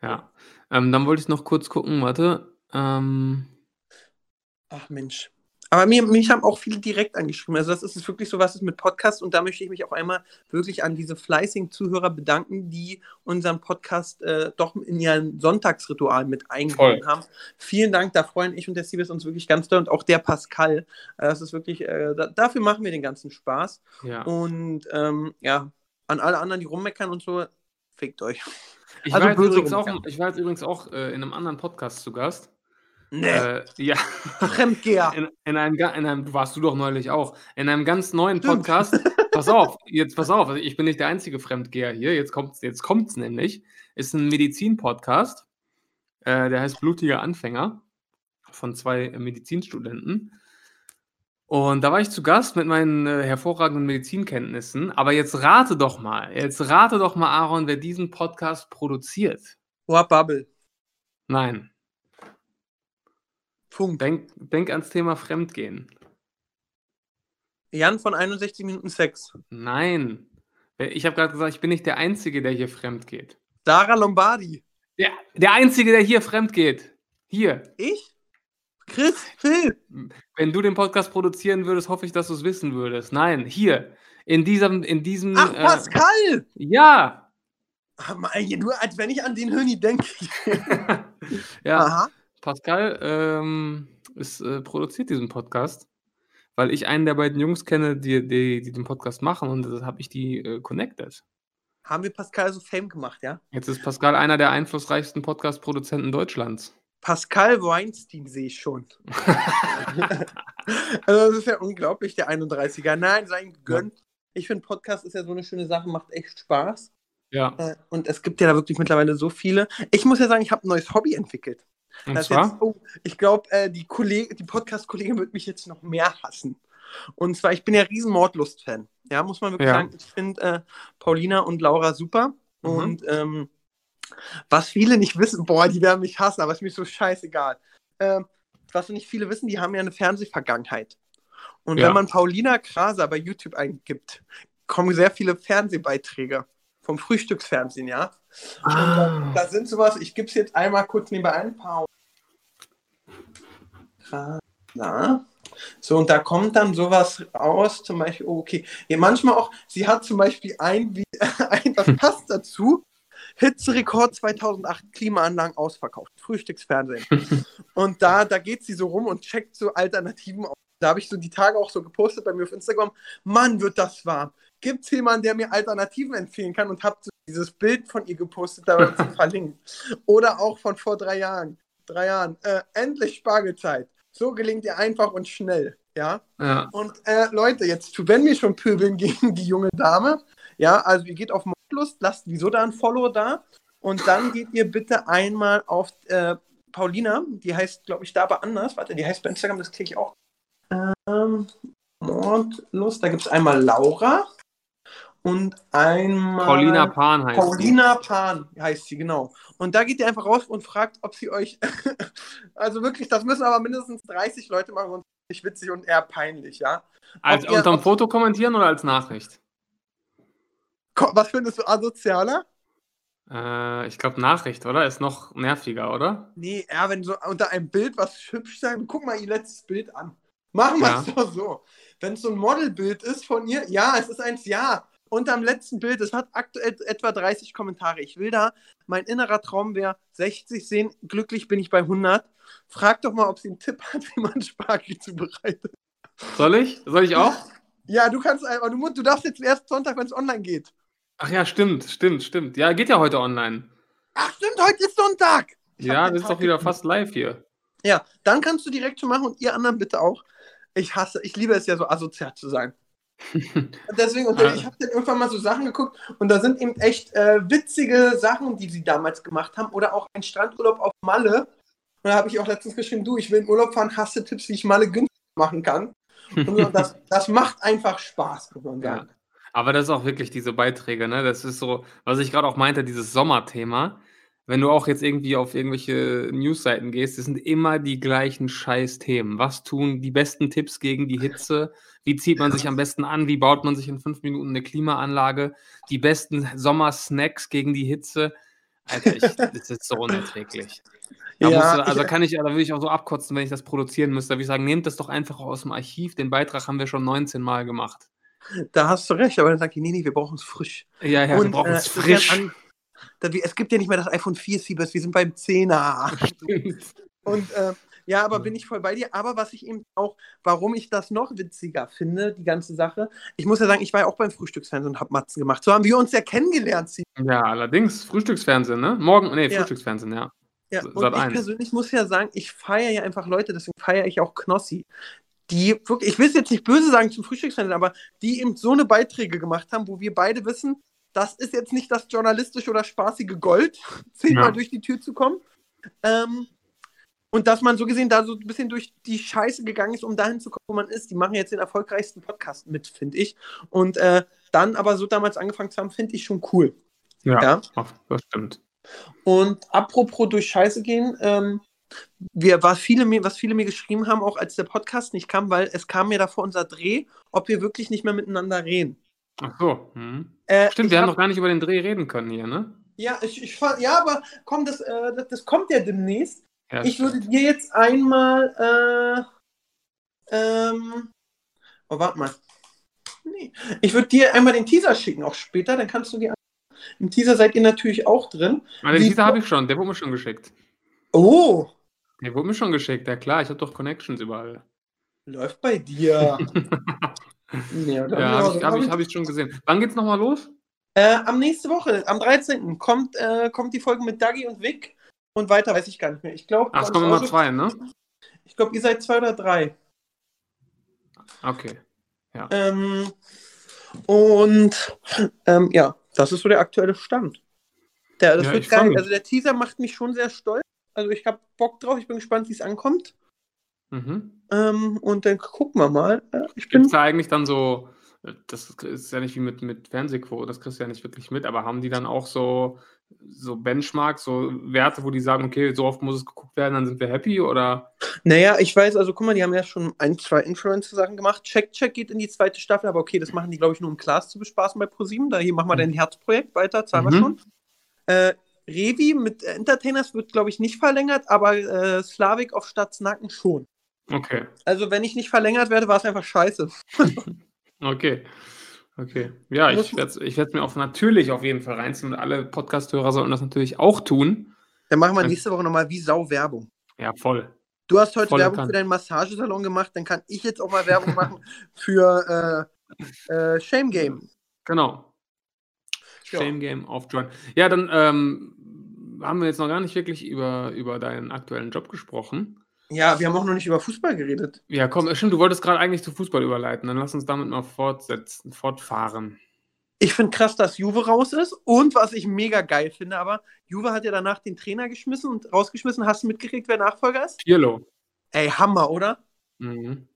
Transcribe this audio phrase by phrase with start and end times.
[0.00, 0.32] Ja.
[0.70, 2.54] Ähm, dann wollte ich noch kurz gucken, warte.
[2.72, 3.46] Ähm,
[4.68, 5.30] Ach Mensch.
[5.72, 7.56] Aber mir, mich haben auch viele direkt angeschrieben.
[7.56, 9.22] Also das ist es wirklich so, was ist mit Podcast.
[9.22, 13.58] Und da möchte ich mich auch einmal wirklich an diese fleißigen Zuhörer bedanken, die unseren
[13.58, 17.22] Podcast äh, doch in ihren Sonntagsritual mit eingebunden haben.
[17.56, 19.78] Vielen Dank, da freuen ich und der Siebes uns wirklich ganz doll.
[19.78, 20.86] Und auch der Pascal.
[21.16, 23.80] Äh, das ist wirklich, äh, da, dafür machen wir den ganzen Spaß.
[24.02, 24.24] ja.
[24.24, 25.72] Und ähm, ja,
[26.06, 27.46] an alle anderen, die rummeckern und so,
[28.02, 28.42] fickt euch.
[29.04, 31.56] Ich, also war jetzt übrigens auch, ich war jetzt übrigens auch äh, in einem anderen
[31.56, 32.50] Podcast zu Gast.
[33.12, 35.12] Nee, Äh, ja, Fremdgeher.
[35.14, 38.40] in, in, einem, in einem, warst du doch neulich auch, in einem ganz neuen.
[38.40, 38.98] Podcast.
[39.32, 42.60] Pass auf, jetzt pass auf, ich bin nicht der einzige Fremdgeher hier, jetzt kommt es
[42.60, 43.62] jetzt kommt's nämlich.
[43.94, 45.46] Ist ein Medizin-Podcast,
[46.20, 47.80] äh, der heißt Blutiger Anfänger
[48.50, 50.38] von zwei äh, Medizinstudenten.
[51.52, 54.90] Und da war ich zu Gast mit meinen äh, hervorragenden Medizinkenntnissen.
[54.90, 59.58] Aber jetzt rate doch mal, jetzt rate doch mal, Aaron, wer diesen Podcast produziert.
[59.84, 60.48] Boah, Bubble.
[61.28, 61.70] Nein,
[63.68, 63.98] Funk.
[63.98, 65.90] denk, denk ans Thema Fremdgehen.
[67.70, 69.34] Jan von 61 Minuten Sex.
[69.50, 70.30] Nein.
[70.78, 73.38] Ich habe gerade gesagt, ich bin nicht der Einzige, der hier fremd geht.
[73.66, 74.64] Sarah Lombardi.
[74.98, 76.96] Der, der Einzige, der hier fremd geht.
[77.26, 77.74] Hier.
[77.76, 78.11] Ich?
[78.92, 79.76] Chris, Phil.
[80.36, 83.12] Wenn du den Podcast produzieren würdest, hoffe ich, dass du es wissen würdest.
[83.12, 83.96] Nein, hier.
[84.24, 85.36] In diesem, in diesem.
[85.36, 86.46] Ach, äh, Pascal!
[86.54, 87.32] ja.
[87.96, 90.06] Ach, mein, nur als wenn ich an den Höni denke.
[91.64, 91.78] ja.
[91.78, 92.08] Aha.
[92.40, 95.88] Pascal ähm, ist, äh, produziert diesen Podcast.
[96.56, 99.82] weil ich einen der beiden Jungs kenne, die, die, die den Podcast machen und das
[99.82, 101.22] habe ich die äh, connected.
[101.84, 103.40] Haben wir Pascal so Fame gemacht, ja?
[103.50, 106.76] Jetzt ist Pascal einer der einflussreichsten Podcast-Produzenten Deutschlands.
[107.02, 108.86] Pascal Weinstein sehe ich schon.
[111.06, 112.96] also das ist ja unglaublich, der 31er.
[112.96, 113.98] Nein, sein gönnt.
[113.98, 114.04] Ja.
[114.34, 116.92] Ich finde, Podcast ist ja so eine schöne Sache, macht echt Spaß.
[117.30, 117.54] Ja.
[117.58, 119.66] Äh, und es gibt ja da wirklich mittlerweile so viele.
[119.90, 121.66] Ich muss ja sagen, ich habe ein neues Hobby entwickelt.
[122.06, 122.52] Und das zwar?
[122.52, 126.60] Jetzt, oh, ich glaube, äh, die, die Podcast-Kollegin wird mich jetzt noch mehr hassen.
[127.16, 128.86] Und zwar, ich bin ja riesen Mordlust-Fan.
[129.10, 129.74] Ja, muss man wirklich ja.
[129.74, 129.90] sagen.
[129.98, 130.60] Ich finde äh,
[131.00, 132.34] Paulina und Laura super.
[132.62, 132.70] Mhm.
[132.70, 133.48] Und ähm,
[134.50, 137.58] was viele nicht wissen, boah, die werden mich hassen, aber ist mir so scheißegal.
[138.00, 138.26] Ähm,
[138.72, 140.96] was nicht viele wissen, die haben ja eine Fernsehvergangenheit.
[141.64, 141.86] Und ja.
[141.86, 144.22] wenn man Paulina Kraser bei YouTube eingibt,
[144.66, 146.46] kommen sehr viele Fernsehbeiträge
[146.80, 148.10] vom Frühstücksfernsehen, ja.
[148.62, 149.16] Ah.
[149.16, 151.84] Und da, sind sowas, ich gebe es jetzt einmal kurz nebenbei ein paar.
[154.04, 154.40] Kraser.
[155.80, 159.86] So, und da kommt dann sowas raus, zum Beispiel, oh, okay, ja, manchmal auch, sie
[159.86, 161.04] hat zum Beispiel ein, wie,
[161.50, 162.82] ein das passt dazu,
[163.36, 167.04] Hitzerekord 2008, Klimaanlagen ausverkauft, Frühstücksfernsehen.
[167.74, 170.54] und da, da geht sie so rum und checkt so Alternativen aus.
[170.80, 172.90] Da habe ich so die Tage auch so gepostet bei mir auf Instagram,
[173.22, 174.32] Mann, wird das warm.
[174.60, 176.68] Gibt es jemanden, der mir Alternativen empfehlen kann?
[176.68, 179.58] Und habe so dieses Bild von ihr gepostet, da zu verlinkt.
[180.06, 181.58] Oder auch von vor drei Jahren.
[181.86, 182.36] Drei Jahren.
[182.42, 183.88] Äh, endlich Spargelzeit.
[184.10, 185.78] So gelingt ihr einfach und schnell.
[185.96, 186.20] Ja.
[186.38, 186.68] ja.
[186.72, 190.22] Und äh, Leute, jetzt, wenn wir schon pöbeln gegen die junge Dame,
[190.58, 193.44] ja, also ihr geht auf Mordlust, lasst wieso da ein Follow da
[193.80, 196.36] und dann geht ihr bitte einmal auf äh,
[196.70, 198.76] Paulina, die heißt, glaube ich, da aber anders.
[198.76, 200.14] Warte, die heißt bei Instagram, das kriege ich auch.
[201.08, 201.46] Ähm,
[202.00, 204.26] Mordlust, da gibt es einmal Laura
[205.22, 206.46] und einmal.
[206.46, 208.08] Paulina Pan heißt Paulina sie.
[208.08, 209.34] Pan heißt sie, genau.
[209.58, 211.58] Und da geht ihr einfach raus und fragt, ob sie euch.
[212.54, 216.60] also wirklich, das müssen aber mindestens 30 Leute machen und nicht witzig und eher peinlich,
[216.60, 216.82] ja.
[217.20, 219.41] Als unter dem Foto kommentieren oder als Nachricht?
[220.96, 222.46] Was findest du asozialer?
[223.30, 224.86] Äh, ich glaube Nachricht, oder?
[224.86, 226.32] Ist noch nerviger, oder?
[226.36, 229.94] Nee, ja, wenn so unter einem Bild was hübsch sein, guck mal ihr letztes Bild
[229.96, 230.16] an.
[230.52, 231.64] Machen wir es doch so.
[232.00, 234.86] Wenn es so ein Modelbild ist von ihr, ja, es ist eins, ja.
[235.08, 238.00] Unterm letzten Bild, es hat aktuell etwa 30 Kommentare.
[238.00, 238.52] Ich will da,
[238.86, 242.24] mein innerer Traum wäre 60 sehen, glücklich bin ich bei 100.
[242.68, 245.74] Frag doch mal, ob sie einen Tipp hat, wie man Spargel zubereitet.
[246.36, 246.82] Soll ich?
[246.84, 247.34] Soll ich auch?
[247.86, 250.72] Ja, du kannst, aber du, du darfst jetzt erst Sonntag, wenn es online geht.
[251.24, 252.56] Ach ja, stimmt, stimmt, stimmt.
[252.56, 253.62] Ja, geht ja heute online.
[254.14, 255.52] Ach stimmt, heute ist Sonntag.
[255.76, 257.44] Ich ja, das ist doch wieder fast live hier.
[257.84, 260.24] Ja, dann kannst du direkt schon machen und ihr anderen bitte auch.
[260.74, 262.72] Ich hasse, ich liebe es ja so asozial zu sein.
[263.54, 266.74] und deswegen, und ich habe dann irgendwann mal so Sachen geguckt und da sind eben
[266.80, 271.42] echt äh, witzige Sachen, die sie damals gemacht haben oder auch ein Strandurlaub auf Malle.
[272.02, 274.48] Und da habe ich auch letztens geschrieben, du, ich will in Urlaub fahren, hasse Tipps,
[274.48, 275.92] wie ich Malle günstig machen kann.
[276.34, 279.08] Und das, das macht einfach Spaß, muss man sagen.
[279.08, 279.14] Ja.
[279.52, 281.22] Aber das ist auch wirklich diese Beiträge, ne?
[281.22, 284.00] Das ist so, was ich gerade auch meinte, dieses Sommerthema.
[284.46, 289.38] Wenn du auch jetzt irgendwie auf irgendwelche Newsseiten gehst, das sind immer die gleichen Scheiß-Themen.
[289.38, 291.72] Was tun die besten Tipps gegen die Hitze?
[292.04, 293.28] Wie zieht man sich am besten an?
[293.28, 295.54] Wie baut man sich in fünf Minuten eine Klimaanlage?
[295.90, 298.32] Die besten Sommersnacks gegen die Hitze?
[298.86, 300.82] Alter, ich, das ist so unerträglich.
[301.38, 303.62] Da ja, du, also kann ich, da würde ich auch so abkotzen, wenn ich das
[303.62, 304.30] produzieren müsste.
[304.30, 306.14] Da würde ich sagen, nehmt das doch einfach aus dem Archiv.
[306.14, 308.08] Den Beitrag haben wir schon 19 Mal gemacht.
[308.72, 310.86] Da hast du recht, aber dann sagt die, nee, nee, wir brauchen es frisch.
[311.00, 312.32] Ja, ja, und, wir brauchen es äh, frisch.
[312.32, 312.52] An,
[313.20, 316.12] es gibt ja nicht mehr das iPhone 4 Siebers, wir sind beim 10er.
[317.24, 317.72] und äh,
[318.06, 319.08] ja, aber bin ich voll bei dir.
[319.12, 323.46] Aber was ich eben auch, warum ich das noch witziger finde, die ganze Sache, ich
[323.46, 325.62] muss ja sagen, ich war ja auch beim Frühstücksfernsehen und habe Matzen gemacht.
[325.62, 326.90] So haben wir uns ja kennengelernt.
[327.22, 328.04] Ja, allerdings.
[328.04, 328.96] Frühstücksfernsehen, ne?
[328.98, 329.58] Morgen, nee, ja.
[329.58, 330.32] Frühstücksfernsehen, ja.
[330.72, 334.20] Ja, und ich persönlich muss ja sagen, ich feiere ja einfach Leute, deswegen feiere ich
[334.20, 334.86] auch Knossi
[335.50, 338.72] die wirklich, ich will es jetzt nicht böse sagen zum Frühstücksfernsehen, aber die eben so
[338.72, 342.84] eine Beiträge gemacht haben, wo wir beide wissen, das ist jetzt nicht das journalistische oder
[342.84, 343.78] spaßige Gold,
[344.14, 344.50] zehnmal ja.
[344.50, 345.40] durch die Tür zu kommen.
[346.02, 346.46] Ähm,
[347.34, 350.16] und dass man so gesehen da so ein bisschen durch die Scheiße gegangen ist, um
[350.16, 351.10] dahin zu kommen, wo man ist.
[351.10, 353.36] Die machen jetzt den erfolgreichsten Podcast mit, finde ich.
[353.70, 356.74] Und äh, dann aber so damals angefangen zu haben, finde ich schon cool.
[357.24, 357.60] Ja, ja,
[358.08, 358.60] das stimmt.
[359.24, 361.62] Und apropos durch Scheiße gehen, ähm,
[362.32, 365.50] wir, was, viele mir, was viele mir geschrieben haben, auch als der Podcast nicht kam,
[365.50, 368.96] weil es kam mir davor unser Dreh, ob wir wirklich nicht mehr miteinander reden.
[369.40, 369.90] Ach so.
[369.94, 370.32] Hm.
[370.46, 372.74] Äh, Stimmt, wir hab, haben noch gar nicht über den Dreh reden können hier, ne?
[372.96, 376.44] Ja, ich, ich, ja aber komm, das, äh, das, das, kommt ja demnächst.
[376.70, 379.26] Ja, ich würde dir jetzt einmal.
[380.30, 381.10] Äh, ähm,
[381.88, 382.30] oh, warte mal.
[383.24, 383.52] Nee.
[383.80, 386.34] Ich würde dir einmal den Teaser schicken, auch später, dann kannst du dir.
[386.98, 388.62] Im Teaser seid ihr natürlich auch drin.
[388.82, 390.52] Aber den Teaser habe ich schon, der wurde mir schon geschickt.
[391.12, 391.70] Oh!
[392.22, 394.62] Der wurde mir schon geschickt, ja klar, ich habe doch Connections überall.
[395.26, 396.38] Läuft bei dir.
[397.86, 399.60] ja, ja habe ich, hab ich, hab ich schon gesehen.
[399.66, 400.48] Wann geht's nochmal los?
[400.94, 402.78] Äh, am nächste Woche, am 13.
[402.78, 404.94] kommt, äh, kommt die Folge mit Dagi und Vic
[405.34, 406.34] und weiter weiß ich gar nicht mehr.
[406.34, 406.70] Ich glaube.
[406.74, 407.72] Ach, es kommen immer zwei, ne?
[408.44, 409.74] Ich glaube, ihr seid zwei oder drei.
[411.42, 411.80] Okay.
[412.34, 412.48] Ja.
[412.50, 413.12] Ähm,
[414.06, 414.98] und
[415.46, 417.42] ähm, ja, das ist so der aktuelle Stand.
[418.20, 418.96] Der, das ja, wird geil.
[418.96, 420.62] Also der Teaser macht mich schon sehr stolz.
[420.94, 423.14] Also ich habe Bock drauf, ich bin gespannt, wie es ankommt.
[423.90, 424.42] Mhm.
[424.50, 426.22] Ähm, und dann gucken wir mal.
[426.32, 427.88] Äh, Gibt es da eigentlich dann so,
[428.46, 431.44] das ist ja nicht wie mit, mit Fernsehquote, das kriegst du ja nicht wirklich mit,
[431.44, 432.78] aber haben die dann auch so,
[433.28, 436.86] so Benchmarks, so Werte, wo die sagen, okay, so oft muss es geguckt werden, dann
[436.86, 437.92] sind wir happy oder?
[438.24, 441.42] Naja, ich weiß, also guck mal, die haben ja schon ein, zwei Influencer-Sachen gemacht.
[441.44, 443.90] Check, Check geht in die zweite Staffel, aber okay, das machen die, glaube ich, nur
[443.90, 445.28] um Klaas zu bespaßen bei ProSieben.
[445.28, 445.80] Da hier machen wir mhm.
[445.80, 447.10] dein Herzprojekt weiter, zahlen mhm.
[447.10, 447.40] wir schon.
[448.06, 448.34] Äh,
[448.68, 453.66] Revi mit Entertainers wird, glaube ich, nicht verlängert, aber äh, Slavik auf Stadtsnacken schon.
[454.10, 454.46] Okay.
[454.64, 456.68] Also, wenn ich nicht verlängert werde, war es einfach scheiße.
[457.80, 458.24] okay.
[458.96, 459.32] Okay.
[459.48, 463.12] Ja, ich werde es ich mir auch natürlich auf jeden Fall reinziehen und alle Podcast-Hörer
[463.12, 464.54] sollten das natürlich auch tun.
[464.90, 466.70] Dann machen wir nächste Woche nochmal wie Sau Werbung.
[466.98, 467.50] Ja, voll.
[467.88, 468.66] Du hast heute Volle Werbung kann.
[468.66, 471.44] für deinen Massagesalon gemacht, dann kann ich jetzt auch mal Werbung machen
[471.74, 472.68] für
[473.28, 474.28] äh, äh, Shame Game.
[474.64, 475.11] Genau.
[476.38, 477.26] Shame Game auf Join.
[477.56, 478.54] Ja, dann ähm,
[479.22, 482.58] haben wir jetzt noch gar nicht wirklich über, über deinen aktuellen Job gesprochen.
[482.90, 484.62] Ja, wir haben auch noch nicht über Fußball geredet.
[484.68, 486.88] Ja, komm, stimmt, du wolltest gerade eigentlich zu Fußball überleiten.
[486.88, 489.38] Dann lass uns damit mal fortsetzen, fortfahren.
[489.98, 491.54] Ich finde krass, dass Juve raus ist.
[491.64, 495.50] Und was ich mega geil finde, aber Juve hat ja danach den Trainer geschmissen und
[495.52, 496.04] rausgeschmissen.
[496.04, 497.38] Hast du mitgekriegt, wer Nachfolger ist?
[497.38, 497.86] Pirlo.
[498.32, 499.24] Ey, Hammer, oder?
[499.58, 500.08] Mhm.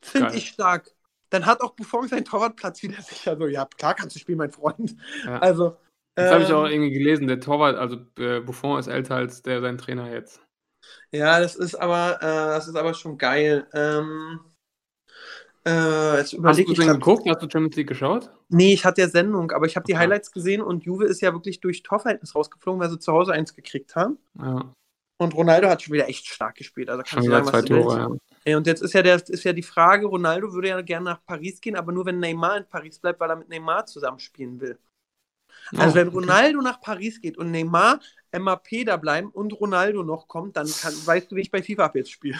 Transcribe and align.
Finde 0.00 0.34
ich 0.34 0.48
stark. 0.48 0.92
Dann 1.30 1.46
hat 1.46 1.60
auch 1.60 1.74
Buffon 1.74 2.08
seinen 2.08 2.24
Torwartplatz 2.24 2.82
wieder 2.82 3.00
sicher. 3.02 3.36
So, 3.36 3.46
ja, 3.46 3.66
klar 3.76 3.94
kannst 3.94 4.16
du 4.16 4.20
spielen, 4.20 4.38
mein 4.38 4.50
Freund. 4.50 4.96
Ja. 5.24 5.38
Also. 5.38 5.76
Das 6.14 6.26
ähm, 6.26 6.34
habe 6.34 6.42
ich 6.44 6.52
auch 6.52 6.66
irgendwie 6.66 6.90
gelesen. 6.90 7.28
Der 7.28 7.40
Torwart, 7.40 7.76
also 7.76 7.96
äh, 8.18 8.40
Buffon 8.40 8.78
ist 8.78 8.88
älter 8.88 9.16
als 9.16 9.42
der 9.42 9.60
sein 9.60 9.78
Trainer 9.78 10.10
jetzt. 10.12 10.42
Ja, 11.12 11.40
das 11.40 11.54
ist 11.54 11.74
aber, 11.74 12.16
äh, 12.20 12.56
das 12.56 12.68
ist 12.68 12.76
aber 12.76 12.94
schon 12.94 13.18
geil. 13.18 13.66
Ähm, 13.72 14.40
äh, 15.66 16.18
jetzt 16.18 16.36
Hast 16.42 16.58
du 16.58 16.74
denn 16.74 16.88
geguckt? 16.88 17.28
Hast 17.28 17.42
du 17.42 17.48
Champions 17.50 17.76
League 17.76 17.88
geschaut? 17.88 18.30
Nee, 18.48 18.72
ich 18.72 18.84
hatte 18.84 19.02
ja 19.02 19.08
Sendung, 19.08 19.50
aber 19.52 19.66
ich 19.66 19.76
habe 19.76 19.84
die 19.84 19.92
okay. 19.92 20.00
Highlights 20.00 20.32
gesehen 20.32 20.62
und 20.62 20.84
Juve 20.84 21.04
ist 21.04 21.20
ja 21.20 21.32
wirklich 21.32 21.60
durch 21.60 21.82
Torverhältnis 21.82 22.34
rausgeflogen, 22.34 22.80
weil 22.80 22.90
sie 22.90 22.98
zu 22.98 23.12
Hause 23.12 23.32
eins 23.32 23.54
gekriegt 23.54 23.94
haben. 23.94 24.18
Ja. 24.38 24.72
Und 25.20 25.34
Ronaldo 25.34 25.68
hat 25.68 25.82
schon 25.82 25.94
wieder 25.94 26.08
echt 26.08 26.26
stark 26.28 26.54
gespielt. 26.54 26.88
Also 26.88 27.02
schon 27.04 27.24
wieder 27.24 27.42
zwei 27.42 27.62
Tore, 27.62 27.98
ja. 27.98 28.08
Ey, 28.44 28.54
und 28.54 28.66
jetzt 28.68 28.82
ist 28.82 28.94
ja, 28.94 29.02
der, 29.02 29.16
ist 29.16 29.44
ja 29.44 29.52
die 29.52 29.62
Frage, 29.62 30.06
Ronaldo 30.06 30.52
würde 30.52 30.68
ja 30.68 30.80
gerne 30.80 31.04
nach 31.04 31.24
Paris 31.26 31.60
gehen, 31.60 31.76
aber 31.76 31.90
nur 31.92 32.06
wenn 32.06 32.20
Neymar 32.20 32.58
in 32.58 32.64
Paris 32.66 33.00
bleibt, 33.00 33.18
weil 33.18 33.30
er 33.30 33.36
mit 33.36 33.48
Neymar 33.48 33.84
zusammenspielen 33.86 34.60
will. 34.60 34.78
Also 35.76 35.92
oh, 35.92 35.94
wenn 35.96 36.08
Ronaldo 36.08 36.60
okay. 36.60 36.68
nach 36.68 36.80
Paris 36.80 37.20
geht 37.20 37.36
und 37.36 37.50
Neymar, 37.50 38.00
MAP 38.32 38.86
da 38.86 38.96
bleiben 38.96 39.28
und 39.30 39.52
Ronaldo 39.60 40.02
noch 40.02 40.28
kommt, 40.28 40.56
dann 40.56 40.68
kann, 40.68 40.94
weißt 41.04 41.30
du, 41.30 41.36
wie 41.36 41.40
ich 41.40 41.50
bei 41.50 41.62
FIFA 41.62 41.86
ab 41.86 41.96
jetzt 41.96 42.12
spiele. 42.12 42.38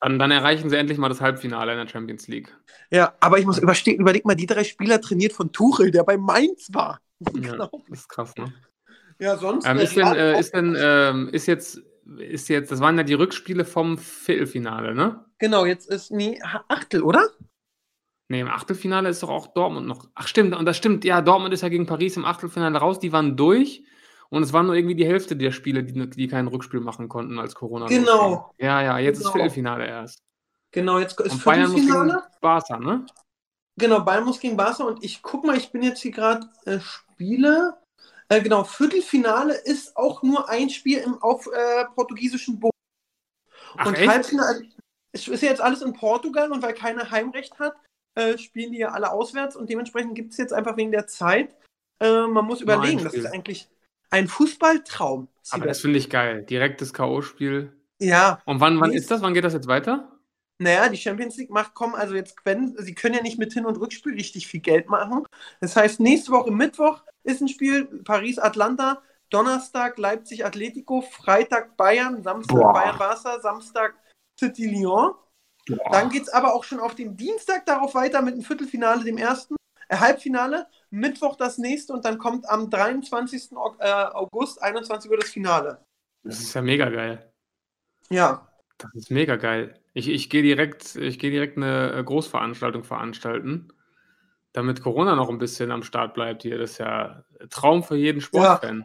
Dann, 0.00 0.18
dann, 0.18 0.30
erreichen 0.30 0.70
sie 0.70 0.76
endlich 0.76 0.98
mal 0.98 1.08
das 1.08 1.20
Halbfinale 1.20 1.72
in 1.72 1.78
der 1.78 1.88
Champions 1.88 2.28
League. 2.28 2.54
Ja, 2.90 3.14
aber 3.18 3.38
ich 3.38 3.46
muss 3.46 3.58
überstehen, 3.58 3.98
überleg 3.98 4.24
mal, 4.24 4.36
die 4.36 4.46
drei 4.46 4.62
Spieler 4.62 5.00
trainiert 5.00 5.32
von 5.32 5.52
Tuchel, 5.52 5.90
der 5.90 6.04
bei 6.04 6.16
Mainz 6.16 6.68
war. 6.72 7.00
Ja. 7.34 7.56
Das 7.56 7.70
ist 7.90 8.08
krass, 8.08 8.34
ne? 8.36 8.52
Ja, 9.18 9.36
sonst. 9.38 9.66
Ähm, 9.66 9.78
ist, 9.78 9.96
denn, 9.96 10.06
äh, 10.06 10.38
ist 10.38 10.54
denn, 10.54 10.76
ähm, 10.78 11.28
ist 11.32 11.46
jetzt 11.46 11.82
ist 12.18 12.48
jetzt, 12.48 12.70
das 12.70 12.80
waren 12.80 12.96
ja 12.96 13.02
die 13.02 13.14
Rückspiele 13.14 13.64
vom 13.64 13.98
Viertelfinale, 13.98 14.94
ne? 14.94 15.24
Genau, 15.38 15.64
jetzt 15.64 15.88
ist, 15.90 16.10
nee, 16.10 16.40
Achtel, 16.68 17.02
oder? 17.02 17.28
Nee, 18.28 18.40
im 18.40 18.48
Achtelfinale 18.48 19.08
ist 19.08 19.22
doch 19.22 19.28
auch 19.28 19.48
Dortmund 19.48 19.86
noch. 19.86 20.08
Ach, 20.14 20.26
stimmt, 20.26 20.54
und 20.56 20.66
das 20.66 20.76
stimmt, 20.76 21.04
ja, 21.04 21.20
Dortmund 21.20 21.54
ist 21.54 21.62
ja 21.62 21.68
gegen 21.68 21.86
Paris 21.86 22.16
im 22.16 22.24
Achtelfinale 22.24 22.78
raus, 22.78 22.98
die 22.98 23.12
waren 23.12 23.36
durch 23.36 23.84
und 24.30 24.42
es 24.42 24.52
waren 24.52 24.66
nur 24.66 24.74
irgendwie 24.74 24.96
die 24.96 25.06
Hälfte 25.06 25.36
der 25.36 25.52
Spiele, 25.52 25.84
die, 25.84 26.10
die 26.10 26.28
kein 26.28 26.48
Rückspiel 26.48 26.80
machen 26.80 27.08
konnten 27.08 27.38
als 27.38 27.54
Corona. 27.54 27.86
Genau. 27.86 28.52
Ja, 28.58 28.82
ja, 28.82 28.98
jetzt 28.98 29.18
genau. 29.18 29.28
ist 29.28 29.32
Viertelfinale 29.32 29.86
erst. 29.86 30.22
Genau, 30.72 30.98
jetzt 30.98 31.20
ist 31.20 31.32
und 31.32 31.44
Bayern 31.44 31.70
muss 31.70 31.80
gegen 31.80 32.12
Barca, 32.40 32.78
ne? 32.78 33.06
Genau, 33.78 34.00
Bayern 34.00 34.24
muss 34.24 34.40
gegen 34.40 34.56
Barca 34.56 34.84
und 34.84 35.04
ich 35.04 35.22
guck 35.22 35.44
mal, 35.44 35.56
ich 35.56 35.70
bin 35.70 35.82
jetzt 35.82 36.02
hier 36.02 36.12
gerade 36.12 36.48
äh, 36.64 36.80
Spiele. 36.80 37.74
Äh, 38.28 38.40
genau, 38.42 38.64
Viertelfinale 38.64 39.54
ist 39.54 39.96
auch 39.96 40.22
nur 40.22 40.48
ein 40.48 40.70
Spiel 40.70 40.98
im, 40.98 41.22
auf 41.22 41.46
äh, 41.46 41.84
portugiesischen 41.94 42.58
Boden. 42.58 42.72
Ach, 43.76 43.86
und? 43.86 43.96
Halbfinale 44.06 44.66
ist, 45.12 45.28
ist 45.28 45.42
ja 45.42 45.50
jetzt 45.50 45.60
alles 45.60 45.82
in 45.82 45.92
Portugal 45.92 46.50
und 46.52 46.62
weil 46.62 46.74
keiner 46.74 47.10
Heimrecht 47.10 47.58
hat, 47.58 47.74
äh, 48.14 48.36
spielen 48.38 48.72
die 48.72 48.78
ja 48.78 48.90
alle 48.90 49.12
auswärts 49.12 49.56
und 49.56 49.70
dementsprechend 49.70 50.14
gibt 50.14 50.32
es 50.32 50.38
jetzt 50.38 50.52
einfach 50.52 50.76
wegen 50.76 50.90
der 50.90 51.06
Zeit. 51.06 51.54
Äh, 52.00 52.26
man 52.26 52.44
muss 52.44 52.60
überlegen, 52.60 53.04
das 53.04 53.14
ist 53.14 53.26
eigentlich 53.26 53.68
ein 54.10 54.28
Fußballtraum. 54.28 55.28
Aber 55.50 55.66
das 55.66 55.80
finde 55.80 55.98
ich 55.98 56.10
geil. 56.10 56.42
Direktes 56.42 56.92
K.O.-Spiel. 56.92 57.72
Ja. 57.98 58.40
Und 58.44 58.60
wann, 58.60 58.80
wann 58.80 58.92
ist 58.92 59.10
das? 59.10 59.22
Wann 59.22 59.34
geht 59.34 59.44
das 59.44 59.54
jetzt 59.54 59.68
weiter? 59.68 60.15
Naja, 60.58 60.88
die 60.88 60.96
Champions 60.96 61.36
League 61.36 61.50
macht 61.50 61.74
kommen, 61.74 61.94
also 61.94 62.14
jetzt 62.14 62.42
können, 62.42 62.74
sie 62.78 62.94
können 62.94 63.14
ja 63.14 63.22
nicht 63.22 63.38
mit 63.38 63.52
Hin- 63.52 63.66
und 63.66 63.76
Rückspiel 63.76 64.14
richtig 64.14 64.46
viel 64.46 64.60
Geld 64.60 64.88
machen. 64.88 65.24
Das 65.60 65.76
heißt, 65.76 66.00
nächste 66.00 66.32
Woche 66.32 66.50
Mittwoch 66.50 67.02
ist 67.24 67.42
ein 67.42 67.48
Spiel, 67.48 67.84
Paris-Atlanta, 68.04 69.02
Donnerstag 69.30 69.98
Leipzig-Atletico, 69.98 71.02
Freitag 71.02 71.76
Bayern, 71.76 72.22
Samstag 72.22 72.72
Bayern-Barca, 72.72 73.40
Samstag 73.40 73.94
City-Lyon. 74.38 75.14
Dann 75.90 76.10
geht 76.10 76.22
es 76.22 76.28
aber 76.28 76.54
auch 76.54 76.64
schon 76.64 76.80
auf 76.80 76.94
den 76.94 77.16
Dienstag 77.16 77.66
darauf 77.66 77.94
weiter 77.94 78.22
mit 78.22 78.36
dem 78.36 78.42
Viertelfinale, 78.42 79.04
dem 79.04 79.18
ersten, 79.18 79.56
äh, 79.88 79.96
Halbfinale, 79.96 80.68
Mittwoch 80.90 81.36
das 81.36 81.58
nächste 81.58 81.92
und 81.92 82.04
dann 82.04 82.18
kommt 82.18 82.48
am 82.48 82.70
23. 82.70 83.52
Äh, 83.80 83.90
August, 84.12 84.62
21 84.62 85.10
Uhr 85.10 85.18
das 85.18 85.30
Finale. 85.30 85.84
Das 86.22 86.38
ist 86.38 86.54
ja 86.54 86.62
mega 86.62 86.88
geil. 86.88 87.32
Ja. 88.08 88.48
Das 88.78 88.90
ist 88.94 89.10
mega 89.10 89.36
geil. 89.36 89.80
Ich, 89.96 90.10
ich 90.10 90.28
gehe 90.28 90.42
direkt, 90.42 90.92
geh 90.92 91.30
direkt 91.30 91.56
eine 91.56 91.94
äh, 91.94 92.04
Großveranstaltung 92.04 92.84
veranstalten, 92.84 93.68
damit 94.52 94.82
Corona 94.82 95.16
noch 95.16 95.30
ein 95.30 95.38
bisschen 95.38 95.70
am 95.70 95.82
Start 95.82 96.12
bleibt 96.12 96.42
hier. 96.42 96.58
Das 96.58 96.72
ist 96.72 96.78
ja 96.78 97.24
ein 97.40 97.48
Traum 97.48 97.82
für 97.82 97.96
jeden 97.96 98.20
Sportfan. 98.20 98.84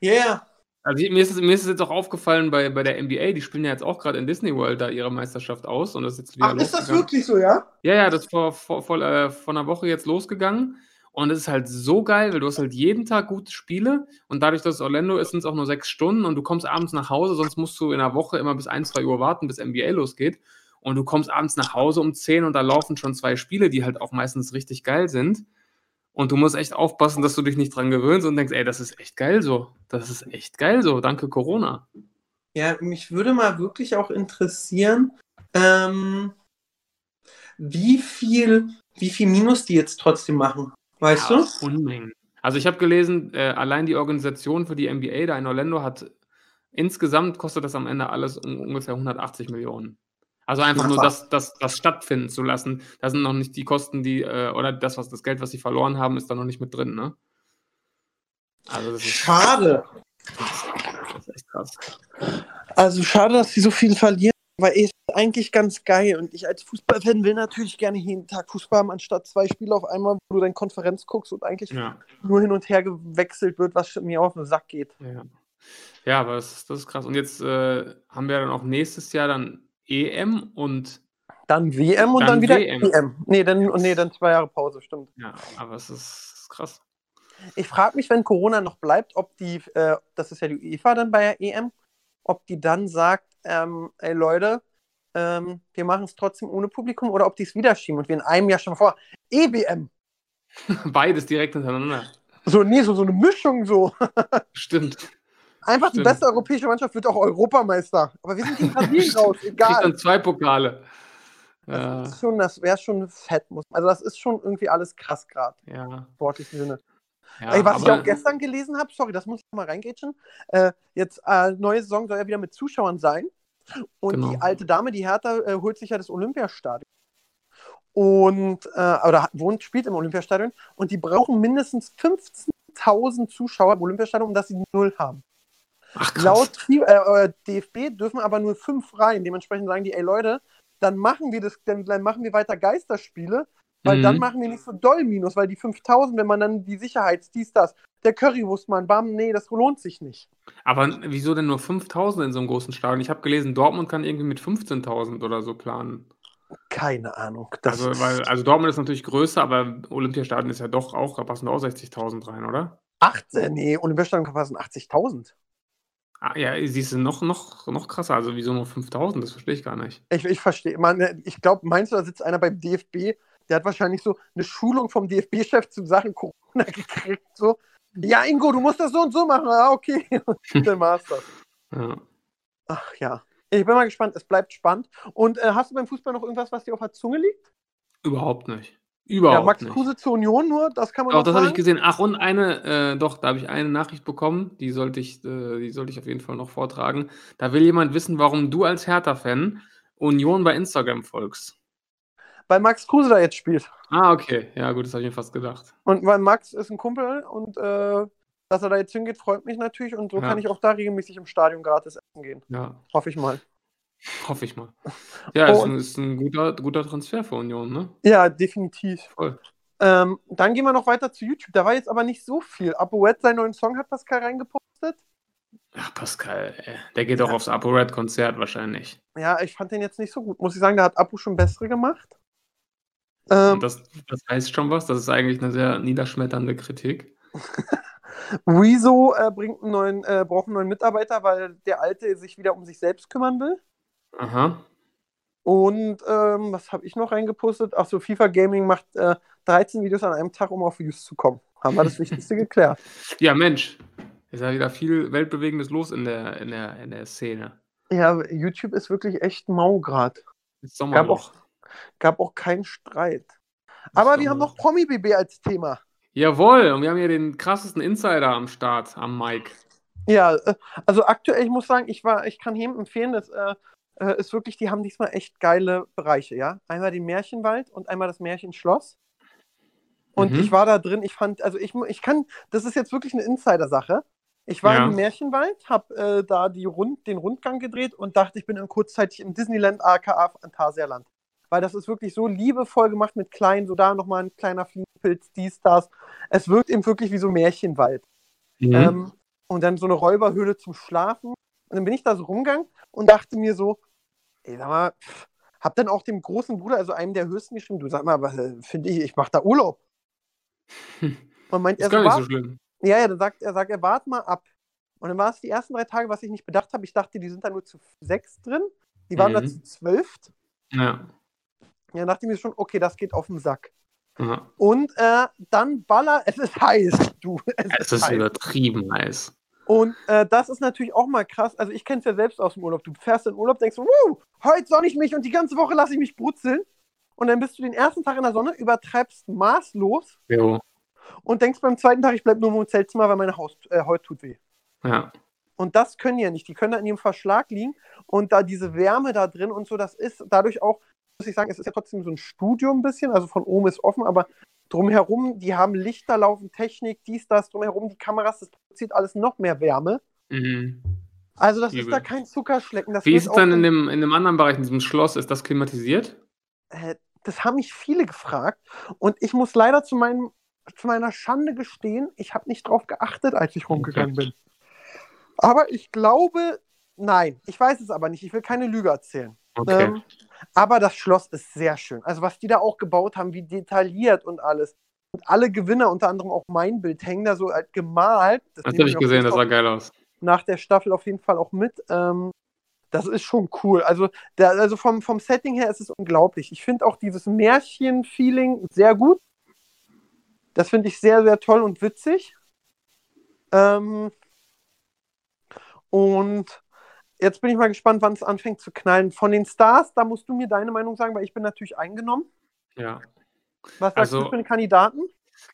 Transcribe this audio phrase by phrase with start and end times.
[0.00, 0.12] Ja.
[0.12, 0.46] Yeah.
[0.82, 3.42] Also mir ist, es, mir ist es jetzt auch aufgefallen bei, bei der NBA, die
[3.42, 6.20] spielen ja jetzt auch gerade in Disney World da ihre Meisterschaft aus und das ist
[6.20, 7.66] jetzt wieder Ach, ist das wirklich so, ja?
[7.82, 10.78] Ja, ja, das ist vor, vor, vor, äh, vor einer Woche jetzt losgegangen
[11.16, 14.42] und es ist halt so geil, weil du hast halt jeden Tag gute Spiele und
[14.42, 16.92] dadurch, dass es Orlando ist, sind es auch nur sechs Stunden und du kommst abends
[16.92, 19.56] nach Hause, sonst musst du in der Woche immer bis 1, 2 Uhr warten, bis
[19.56, 20.38] NBA losgeht.
[20.80, 23.82] Und du kommst abends nach Hause um 10 und da laufen schon zwei Spiele, die
[23.82, 25.42] halt auch meistens richtig geil sind.
[26.12, 28.80] Und du musst echt aufpassen, dass du dich nicht dran gewöhnst und denkst, ey, das
[28.80, 29.68] ist echt geil so.
[29.88, 31.00] Das ist echt geil so.
[31.00, 31.88] Danke Corona.
[32.54, 35.12] Ja, mich würde mal wirklich auch interessieren,
[35.54, 36.34] ähm,
[37.56, 40.74] wie viel, wie viel Minus die jetzt trotzdem machen.
[41.00, 41.66] Weißt ja, du?
[41.66, 42.12] Unmengen.
[42.42, 46.10] Also ich habe gelesen, äh, allein die Organisation für die NBA da in Orlando hat
[46.70, 49.98] insgesamt kostet das am Ende alles um ungefähr 180 Millionen.
[50.46, 52.82] Also einfach nur das, das, das stattfinden zu lassen.
[53.00, 55.58] Da sind noch nicht die Kosten, die, äh, oder das, was das Geld, was sie
[55.58, 57.16] verloren haben, ist da noch nicht mit drin, ne?
[58.68, 59.84] Also schade.
[60.38, 61.70] Das ist echt krass.
[62.76, 66.16] Also schade, dass sie so viel verlieren, weil es ist eigentlich ganz geil.
[66.16, 69.84] Und ich als Fußballfan will natürlich gerne jeden Tag Fußball haben, anstatt zwei Spiele auf
[69.84, 71.98] einmal, wo du deine Konferenz guckst und eigentlich ja.
[72.22, 74.94] nur hin und her gewechselt wird, was mir auf den Sack geht.
[75.00, 75.24] Ja,
[76.04, 77.06] ja aber das, das ist krass.
[77.06, 81.02] Und jetzt äh, haben wir dann auch nächstes Jahr dann EM und
[81.46, 82.82] dann WM und dann, dann wieder WM.
[82.82, 83.16] EM.
[83.26, 85.10] Nee, dann, nee, dann zwei Jahre Pause, stimmt.
[85.16, 86.82] Ja, aber es ist krass.
[87.54, 90.94] Ich frage mich, wenn Corona noch bleibt, ob die, äh, das ist ja die UEFA
[90.94, 91.70] dann bei der EM,
[92.24, 94.62] ob die dann sagt, ähm, ey Leute,
[95.14, 98.16] ähm, wir machen es trotzdem ohne Publikum oder ob die es wieder schieben und wir
[98.16, 98.96] in einem Jahr schon vor
[99.30, 99.88] EWM.
[100.86, 102.04] Beides direkt hintereinander.
[102.44, 103.92] So, nee, so, so eine Mischung so.
[104.52, 105.10] Stimmt.
[105.62, 106.06] Einfach Stimmt.
[106.06, 108.12] die beste europäische Mannschaft wird auch Europameister.
[108.22, 109.68] Aber wir sind in Brasilien raus, egal.
[109.68, 110.82] Kriegt dann zwei Pokale.
[111.66, 112.32] Das, ja.
[112.36, 113.50] das wäre schon fett.
[113.50, 115.56] Muss, also das ist schon irgendwie alles krass gerade.
[115.66, 116.06] Ja.
[116.14, 116.80] Sportlichen Sinne.
[117.40, 120.14] Ja, Ey, was ich auch gestern gelesen habe, sorry, das muss ich mal reingrätschen.
[120.48, 123.26] Äh, jetzt, äh, neue Saison soll ja wieder mit Zuschauern sein.
[124.00, 124.30] Und genau.
[124.30, 126.88] die alte Dame, die Hertha, äh, holt sich ja das Olympiastadion.
[127.92, 130.52] Und, äh, oder wohnt, spielt im Olympiastadion.
[130.74, 135.22] Und die brauchen mindestens 15.000 Zuschauer im Olympiastadion, um dass sie null haben.
[135.94, 139.24] Ach, Laut äh, äh DFB dürfen aber nur fünf rein.
[139.24, 140.42] Dementsprechend sagen die, ey Leute,
[140.78, 143.46] dann machen wir das, dann machen wir weiter Geisterspiele,
[143.86, 144.02] weil mhm.
[144.02, 147.34] dann machen wir nicht so doll Minus, weil die 5000, wenn man dann die Sicherheit,
[147.34, 147.74] dies, das,
[148.04, 150.28] der Currywurstmann, bam, nee, das lohnt sich nicht.
[150.64, 153.00] Aber wieso denn nur 5000 in so einem großen Stadion?
[153.00, 156.06] Ich habe gelesen, Dortmund kann irgendwie mit 15.000 oder so planen.
[156.68, 157.48] Keine Ahnung.
[157.64, 161.48] also, weil, also Dortmund ist natürlich größer, aber Olympiastadion ist ja doch auch, da passen
[161.48, 162.80] auch 60.000 rein, oder?
[163.00, 165.32] 18, nee, Olympiastadion passen 80.000.
[166.20, 168.14] Ah, ja, siehst du, noch, noch, noch krasser.
[168.14, 169.22] Also, wieso nur 5000?
[169.22, 170.02] Das verstehe ich gar nicht.
[170.10, 170.78] Ich, ich verstehe.
[171.24, 173.18] ich glaube, meinst du, da sitzt einer beim DFB,
[173.48, 177.26] der hat wahrscheinlich so eine Schulung vom DFB-Chef zu Sachen Corona gekriegt.
[177.34, 177.58] So,
[177.96, 179.48] ja, Ingo, du musst das so und so machen.
[179.48, 180.06] Ah, okay.
[180.26, 181.22] Und dann war's das.
[181.74, 181.96] Ja.
[182.68, 183.22] Ach ja.
[183.50, 184.14] Ich bin mal gespannt.
[184.14, 184.88] Es bleibt spannend.
[185.14, 187.52] Und äh, hast du beim Fußball noch irgendwas, was dir auf der Zunge liegt?
[188.04, 188.78] Überhaupt nicht.
[189.04, 189.72] Überhaupt ja, Max nicht.
[189.72, 191.78] Kruse zur Union nur, das kann man Doch, das habe ich gesehen.
[191.80, 195.58] Ach, und eine, äh, doch, da habe ich eine Nachricht bekommen, die sollte, ich, äh,
[195.58, 197.10] die sollte ich auf jeden Fall noch vortragen.
[197.38, 199.62] Da will jemand wissen, warum du als Hertha-Fan
[199.96, 201.56] Union bei Instagram folgst.
[202.48, 203.70] Weil Max Kruse da jetzt spielt.
[203.90, 204.50] Ah, okay.
[204.54, 205.74] Ja, gut, das habe ich mir fast gedacht.
[205.84, 208.06] Und weil Max ist ein Kumpel und äh,
[208.48, 209.96] dass er da jetzt hingeht, freut mich natürlich.
[209.96, 210.28] Und so ja.
[210.28, 212.42] kann ich auch da regelmäßig im Stadion gratis essen gehen.
[212.48, 212.76] Ja.
[212.94, 213.40] Hoffe ich mal.
[214.28, 214.68] Hoffe ich mal.
[215.34, 217.88] Ja, ist, ein, ist ein guter, guter Transfer für Union, ne?
[218.04, 219.02] Ja, definitiv.
[219.14, 219.40] Voll.
[219.80, 221.52] Ähm, dann gehen wir noch weiter zu YouTube.
[221.52, 222.74] Da war jetzt aber nicht so viel.
[222.74, 224.96] ApoRed seinen neuen Song hat Pascal reingepostet.
[225.74, 226.76] Ach, Pascal, ey.
[226.94, 228.98] der geht doch aufs ApoRed-Konzert wahrscheinlich.
[229.16, 230.40] Ja, ich fand den jetzt nicht so gut.
[230.40, 232.16] Muss ich sagen, da hat Apo schon bessere gemacht.
[233.30, 234.86] Ähm, das, das heißt schon was.
[234.86, 237.16] Das ist eigentlich eine sehr niederschmetternde Kritik.
[238.46, 242.56] Rezo äh, bringt einen neuen, äh, braucht einen neuen Mitarbeiter, weil der Alte sich wieder
[242.56, 243.60] um sich selbst kümmern will.
[244.18, 244.58] Aha.
[245.42, 247.76] Und ähm, was habe ich noch reingepostet?
[247.76, 249.14] Achso, FIFA Gaming macht äh,
[249.44, 251.40] 13 Videos an einem Tag, um auf Views zu kommen.
[251.62, 252.80] Haben wir das Wichtigste geklärt.
[253.20, 253.78] Ja, Mensch.
[254.32, 257.52] Ist ja wieder viel Weltbewegendes los in der, in der, in der Szene.
[257.90, 260.20] Ja, YouTube ist wirklich echt mau gerade.
[260.90, 261.32] Gab auch,
[261.98, 263.26] gab auch keinen Streit.
[263.94, 265.80] Aber wir haben noch Promi-BB als Thema.
[266.12, 269.50] Jawohl, und wir haben hier den krassesten Insider am Start, am Mike.
[270.08, 270.54] Ja, äh,
[270.86, 273.54] also aktuell, ich muss sagen, ich war, ich kann jedem empfehlen, das äh,
[274.00, 276.58] äh, ist wirklich, die haben diesmal echt geile Bereiche, ja.
[276.68, 278.96] Einmal den Märchenwald und einmal das Märchenschloss.
[280.14, 280.40] Und mhm.
[280.40, 283.24] ich war da drin, ich fand, also ich, ich kann, das ist jetzt wirklich eine
[283.24, 284.02] Insider-Sache.
[284.46, 284.84] Ich war ja.
[284.86, 288.68] im Märchenwald, habe äh, da die Rund, den Rundgang gedreht und dachte, ich bin in
[288.68, 291.06] kurzzeitig im Disneyland aka Phantasialand.
[291.48, 295.30] Weil das ist wirklich so liebevoll gemacht mit kleinen, so da nochmal ein kleiner Fliegenpilz,
[295.32, 295.88] dies, das.
[296.30, 298.04] Es wirkt eben wirklich wie so Märchenwald.
[298.58, 298.74] Mhm.
[298.74, 299.12] Ähm,
[299.48, 301.30] und dann so eine Räuberhöhle zum Schlafen.
[301.30, 303.78] Und dann bin ich da so rumgegangen und dachte mir so,
[304.42, 305.28] ey, sag mal, pff,
[305.60, 308.36] hab dann auch dem großen Bruder, also einem der höchsten geschrieben, du sag mal, was
[308.38, 309.80] äh, finde ich, ich mach da Urlaub.
[311.50, 312.58] Und meint ist er so, gar nicht so schlimm.
[312.82, 314.44] Ja, ja, dann sagt er, sagt er, wart mal ab.
[314.98, 316.84] Und dann war es die ersten drei Tage, was ich nicht bedacht habe.
[316.84, 318.62] Ich dachte, die sind da nur zu sechs drin.
[319.10, 319.36] Die waren mhm.
[319.36, 320.14] da zu zwölf.
[320.72, 321.08] Ja.
[321.94, 323.72] Ja, dachte ich mir schon, okay, das geht auf den Sack.
[324.18, 324.50] Ja.
[324.56, 327.38] Und äh, dann baller, es ist heiß, du.
[327.56, 328.14] Es, es ist, heiß.
[328.14, 329.34] übertrieben heiß.
[329.66, 331.56] Und äh, das ist natürlich auch mal krass.
[331.58, 332.84] Also ich kenne es ja selbst aus dem Urlaub.
[332.84, 335.74] Du fährst in den Urlaub, denkst, Wuh, heute sonne ich mich und die ganze Woche
[335.74, 336.60] lasse ich mich brutzeln.
[337.16, 340.20] Und dann bist du den ersten Tag in der Sonne, übertreibst maßlos.
[340.28, 340.60] Jo.
[341.22, 344.02] Und denkst beim zweiten Tag, ich bleibe nur im Hotelzimmer, weil meine Haus, äh, Haut
[344.02, 344.36] tut weh.
[344.84, 345.12] Ja.
[345.56, 346.46] Und das können die ja nicht.
[346.46, 347.74] Die können da in ihrem Verschlag liegen
[348.06, 350.80] und da diese Wärme da drin und so, das ist dadurch auch,
[351.18, 353.68] muss ich sagen, es ist ja trotzdem so ein Studio ein bisschen, also von oben
[353.68, 354.26] ist offen, aber
[354.68, 359.38] drumherum, die haben Lichter laufen, Technik, dies, das, drumherum, die Kameras, das produziert alles noch
[359.38, 360.00] mehr Wärme.
[360.28, 360.82] Mhm.
[361.36, 361.92] Also das ist Übel.
[361.92, 362.94] da kein Zuckerschlecken.
[362.94, 365.16] Das Wie ist es dann in dem, in dem anderen Bereich, in diesem Schloss?
[365.16, 366.16] Ist das klimatisiert?
[366.70, 368.60] Äh, das haben mich viele gefragt
[368.98, 370.30] und ich muss leider zu, meinem,
[370.76, 374.32] zu meiner Schande gestehen, ich habe nicht drauf geachtet, als ich rumgegangen bin.
[375.36, 376.60] Aber ich glaube,
[376.96, 378.22] nein, ich weiß es aber nicht.
[378.22, 379.36] Ich will keine Lüge erzählen.
[379.56, 379.84] Okay.
[379.84, 380.02] Ähm,
[380.54, 382.02] aber das Schloss ist sehr schön.
[382.04, 384.76] Also was die da auch gebaut haben, wie detailliert und alles.
[385.12, 388.42] Und alle Gewinner, unter anderem auch mein Bild, hängen da so halt gemalt.
[388.54, 389.90] das nehmen habe ich gesehen, das sah geil aus.
[390.20, 391.82] nach der Staffel auf jeden Fall auch mit.
[391.88, 392.30] Ähm,
[392.90, 393.82] das ist schon cool.
[393.82, 396.52] Also, der, also vom, vom Setting her ist es unglaublich.
[396.52, 399.18] Ich finde auch dieses Märchen-Feeling sehr gut.
[400.54, 402.34] Das finde ich sehr, sehr toll und witzig.
[403.52, 404.10] Ähm,
[405.90, 406.62] und
[407.20, 409.10] jetzt bin ich mal gespannt, wann es anfängt zu knallen.
[409.10, 412.24] Von den Stars, da musst du mir deine Meinung sagen, weil ich bin natürlich eingenommen.
[412.76, 413.00] Ja.
[413.78, 415.00] Was sagst Also- du für den Kandidaten?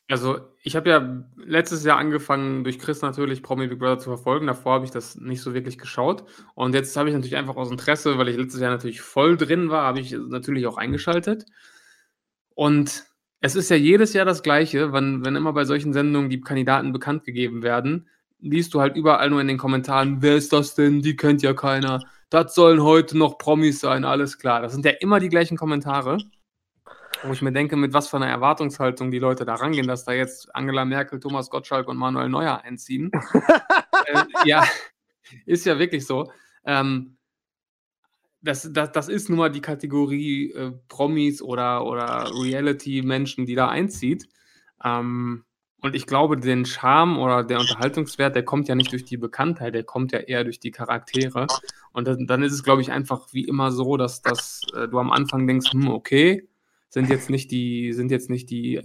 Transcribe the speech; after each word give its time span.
Also, 0.09 0.39
ich 0.61 0.77
habe 0.77 0.89
ja 0.89 1.25
letztes 1.35 1.83
Jahr 1.83 1.97
angefangen, 1.97 2.63
durch 2.63 2.79
Chris 2.79 3.01
natürlich 3.01 3.43
Promi 3.43 3.67
Big 3.67 3.79
Brother 3.79 3.99
zu 3.99 4.09
verfolgen. 4.09 4.47
Davor 4.47 4.75
habe 4.75 4.85
ich 4.85 4.91
das 4.91 5.15
nicht 5.17 5.41
so 5.41 5.53
wirklich 5.53 5.77
geschaut. 5.77 6.23
Und 6.55 6.73
jetzt 6.73 6.95
habe 6.95 7.09
ich 7.09 7.15
natürlich 7.15 7.35
einfach 7.35 7.57
aus 7.57 7.69
Interesse, 7.69 8.17
weil 8.17 8.29
ich 8.29 8.37
letztes 8.37 8.61
Jahr 8.61 8.71
natürlich 8.71 9.01
voll 9.01 9.35
drin 9.35 9.69
war, 9.69 9.83
habe 9.85 9.99
ich 9.99 10.13
natürlich 10.13 10.67
auch 10.67 10.77
eingeschaltet. 10.77 11.45
Und 12.55 13.03
es 13.41 13.55
ist 13.55 13.69
ja 13.69 13.75
jedes 13.75 14.13
Jahr 14.13 14.25
das 14.25 14.41
Gleiche, 14.41 14.93
wenn, 14.93 15.25
wenn 15.25 15.35
immer 15.35 15.51
bei 15.51 15.65
solchen 15.65 15.91
Sendungen 15.91 16.29
die 16.29 16.39
Kandidaten 16.39 16.93
bekannt 16.93 17.25
gegeben 17.25 17.61
werden, 17.61 18.07
liest 18.43 18.73
du 18.73 18.81
halt 18.81 18.95
überall 18.95 19.29
nur 19.29 19.41
in 19.41 19.47
den 19.47 19.57
Kommentaren, 19.57 20.21
wer 20.21 20.35
ist 20.35 20.53
das 20.53 20.75
denn? 20.75 21.01
Die 21.01 21.15
kennt 21.15 21.41
ja 21.41 21.53
keiner. 21.53 22.03
Das 22.29 22.53
sollen 22.53 22.83
heute 22.83 23.17
noch 23.17 23.37
Promis 23.37 23.79
sein, 23.79 24.05
alles 24.05 24.37
klar. 24.37 24.61
Das 24.61 24.73
sind 24.73 24.85
ja 24.85 24.91
immer 24.91 25.19
die 25.19 25.29
gleichen 25.29 25.57
Kommentare. 25.57 26.17
Wo 27.23 27.31
ich 27.31 27.41
mir 27.41 27.53
denke, 27.53 27.77
mit 27.77 27.93
was 27.93 28.09
für 28.09 28.17
einer 28.17 28.27
Erwartungshaltung 28.27 29.09
die 29.09 29.19
Leute 29.19 29.45
da 29.45 29.55
rangehen, 29.55 29.87
dass 29.87 30.03
da 30.03 30.11
jetzt 30.11 30.53
Angela 30.53 30.83
Merkel, 30.83 31.21
Thomas 31.21 31.49
Gottschalk 31.49 31.87
und 31.87 31.95
Manuel 31.95 32.27
Neuer 32.27 32.61
einziehen. 32.63 33.11
äh, 34.07 34.23
ja, 34.45 34.67
ist 35.45 35.65
ja 35.65 35.79
wirklich 35.79 36.05
so. 36.05 36.29
Ähm, 36.65 37.17
das, 38.41 38.69
das, 38.73 38.91
das 38.91 39.07
ist 39.07 39.29
nun 39.29 39.37
mal 39.37 39.51
die 39.51 39.61
Kategorie 39.61 40.51
äh, 40.51 40.71
Promis 40.89 41.41
oder, 41.41 41.85
oder 41.85 42.29
Reality-Menschen, 42.33 43.45
die 43.45 43.55
da 43.55 43.69
einzieht. 43.69 44.27
Ähm, 44.83 45.45
und 45.83 45.95
ich 45.95 46.07
glaube, 46.07 46.37
den 46.37 46.65
Charme 46.65 47.19
oder 47.19 47.43
der 47.43 47.59
Unterhaltungswert, 47.59 48.35
der 48.35 48.45
kommt 48.45 48.69
ja 48.69 48.75
nicht 48.75 48.93
durch 48.93 49.03
die 49.03 49.17
Bekanntheit, 49.17 49.75
der 49.75 49.83
kommt 49.83 50.13
ja 50.13 50.19
eher 50.19 50.45
durch 50.45 50.59
die 50.59 50.71
Charaktere. 50.71 51.45
Und 51.91 52.07
dann, 52.07 52.25
dann 52.25 52.41
ist 52.41 52.53
es, 52.53 52.63
glaube 52.63 52.81
ich, 52.81 52.91
einfach 52.91 53.27
wie 53.33 53.43
immer 53.43 53.71
so, 53.71 53.97
dass, 53.97 54.21
dass 54.21 54.61
äh, 54.73 54.87
du 54.87 54.97
am 54.97 55.11
Anfang 55.11 55.45
denkst, 55.45 55.73
hm, 55.73 55.89
okay, 55.89 56.47
sind 56.87 57.09
jetzt 57.09 57.29
nicht 57.29 57.51
die, 57.51 57.91
sind 57.91 58.11
jetzt 58.11 58.29
nicht 58.29 58.49
die 58.49 58.81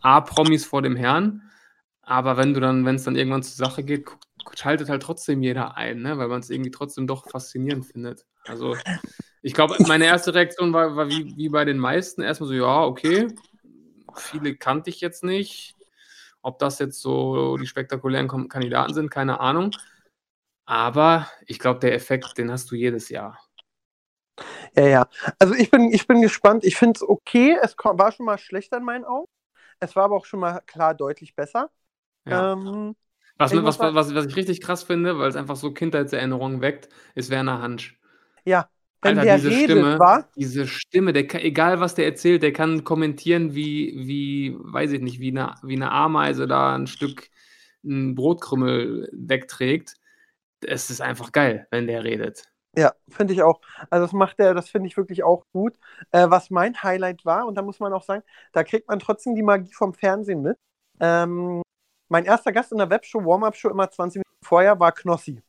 A-Promis 0.00 0.64
vor 0.64 0.80
dem 0.80 0.96
Herrn, 0.96 1.42
aber 2.00 2.38
wenn 2.38 2.54
du 2.54 2.60
dann, 2.60 2.86
wenn 2.86 2.94
es 2.94 3.04
dann 3.04 3.16
irgendwann 3.16 3.42
zur 3.42 3.66
Sache 3.66 3.84
geht, 3.84 4.08
schaltet 4.54 4.88
halt 4.88 5.02
trotzdem 5.02 5.42
jeder 5.42 5.76
ein, 5.76 6.00
ne? 6.00 6.16
weil 6.16 6.28
man 6.28 6.40
es 6.40 6.48
irgendwie 6.48 6.70
trotzdem 6.70 7.06
doch 7.06 7.28
faszinierend 7.28 7.84
findet. 7.84 8.24
Also 8.46 8.76
ich 9.42 9.52
glaube, 9.52 9.76
meine 9.86 10.06
erste 10.06 10.34
Reaktion 10.34 10.72
war, 10.72 10.96
war 10.96 11.08
wie, 11.10 11.36
wie 11.36 11.50
bei 11.50 11.66
den 11.66 11.78
meisten 11.78 12.22
erstmal 12.22 12.48
so, 12.48 12.54
ja, 12.54 12.82
okay, 12.82 13.28
viele 14.16 14.56
kannte 14.56 14.88
ich 14.88 15.02
jetzt 15.02 15.22
nicht. 15.22 15.76
Ob 16.42 16.58
das 16.58 16.78
jetzt 16.78 17.00
so 17.00 17.56
die 17.56 17.66
spektakulären 17.66 18.28
Kandidaten 18.48 18.94
sind, 18.94 19.10
keine 19.10 19.40
Ahnung. 19.40 19.72
Aber 20.66 21.28
ich 21.46 21.58
glaube, 21.58 21.80
der 21.80 21.94
Effekt, 21.94 22.38
den 22.38 22.50
hast 22.52 22.70
du 22.70 22.76
jedes 22.76 23.08
Jahr. 23.10 23.38
Ja, 24.76 24.86
ja. 24.86 25.08
Also 25.38 25.54
ich 25.54 25.70
bin, 25.70 25.92
ich 25.92 26.06
bin 26.06 26.22
gespannt. 26.22 26.64
Ich 26.64 26.76
finde 26.76 26.96
es 26.98 27.02
okay. 27.08 27.56
Es 27.62 27.76
war 27.78 28.12
schon 28.12 28.26
mal 28.26 28.38
schlechter 28.38 28.78
in 28.78 28.84
meinen 28.84 29.04
Augen. 29.04 29.28
Es 29.80 29.96
war 29.96 30.04
aber 30.04 30.16
auch 30.16 30.26
schon 30.26 30.40
mal 30.40 30.60
klar 30.66 30.94
deutlich 30.94 31.34
besser. 31.34 31.70
Ja. 32.26 32.50
Ähm, 32.54 32.96
Was, 33.38 33.52
Ich 33.52 33.62
was, 33.64 33.80
was, 33.80 34.14
was 34.14 34.26
ich 34.26 34.36
richtig 34.36 34.60
krass 34.62 34.84
finde, 34.84 35.18
weil 35.18 35.30
es 35.30 35.36
einfach 35.36 35.56
so 35.56 35.72
Kindheitserinnerungen 35.74 36.60
weckt, 36.62 36.88
ist 37.16 37.30
Werner 37.30 37.62
Hansch. 37.62 37.98
ja, 38.44 38.70
wenn 39.02 39.18
Alter, 39.18 39.24
der 39.24 39.36
diese 39.36 39.50
redet, 39.50 39.70
Stimme, 39.70 39.98
war, 39.98 40.28
diese 40.36 40.66
Stimme, 40.66 41.12
der 41.12 41.26
kann, 41.26 41.40
egal 41.40 41.80
was 41.80 41.94
der 41.94 42.04
erzählt, 42.06 42.42
der 42.42 42.52
kann 42.52 42.84
kommentieren 42.84 43.54
wie, 43.54 43.94
wie, 44.06 44.56
weiß 44.58 44.92
ich 44.92 45.00
nicht, 45.00 45.20
wie 45.20 45.30
eine, 45.30 45.54
wie 45.62 45.76
eine 45.76 45.90
Ameise 45.90 46.46
da 46.46 46.74
ein 46.74 46.86
Stück 46.86 47.28
ein 47.84 48.14
Brotkrümmel 48.14 49.08
wegträgt. 49.12 49.94
Es 50.66 50.90
ist 50.90 51.00
einfach 51.00 51.32
geil, 51.32 51.66
wenn 51.70 51.86
der 51.86 52.04
redet. 52.04 52.44
ja, 52.76 52.92
finde 53.08 53.32
ich 53.34 53.42
auch. 53.42 53.60
Also 53.88 54.04
das 54.06 54.12
macht 54.12 54.38
er, 54.38 54.54
das 54.54 54.68
finde 54.68 54.88
ich 54.88 54.96
wirklich 54.96 55.24
auch 55.24 55.44
gut. 55.52 55.76
Äh, 56.12 56.28
was 56.30 56.50
mein 56.50 56.82
Highlight 56.82 57.24
war, 57.24 57.46
und 57.46 57.54
da 57.56 57.62
muss 57.62 57.80
man 57.80 57.92
auch 57.92 58.02
sagen, 58.04 58.22
da 58.52 58.64
kriegt 58.64 58.88
man 58.88 58.98
trotzdem 58.98 59.34
die 59.34 59.42
Magie 59.42 59.72
vom 59.72 59.94
Fernsehen 59.94 60.42
mit. 60.42 60.58
Ähm, 61.00 61.62
mein 62.08 62.24
erster 62.26 62.52
Gast 62.52 62.72
in 62.72 62.78
der 62.78 62.90
Webshow, 62.90 63.24
Warm-Up-Show, 63.24 63.70
immer 63.70 63.90
20 63.90 64.18
Minuten 64.20 64.44
vorher, 64.44 64.78
war 64.80 64.92
Knossi. 64.92 65.42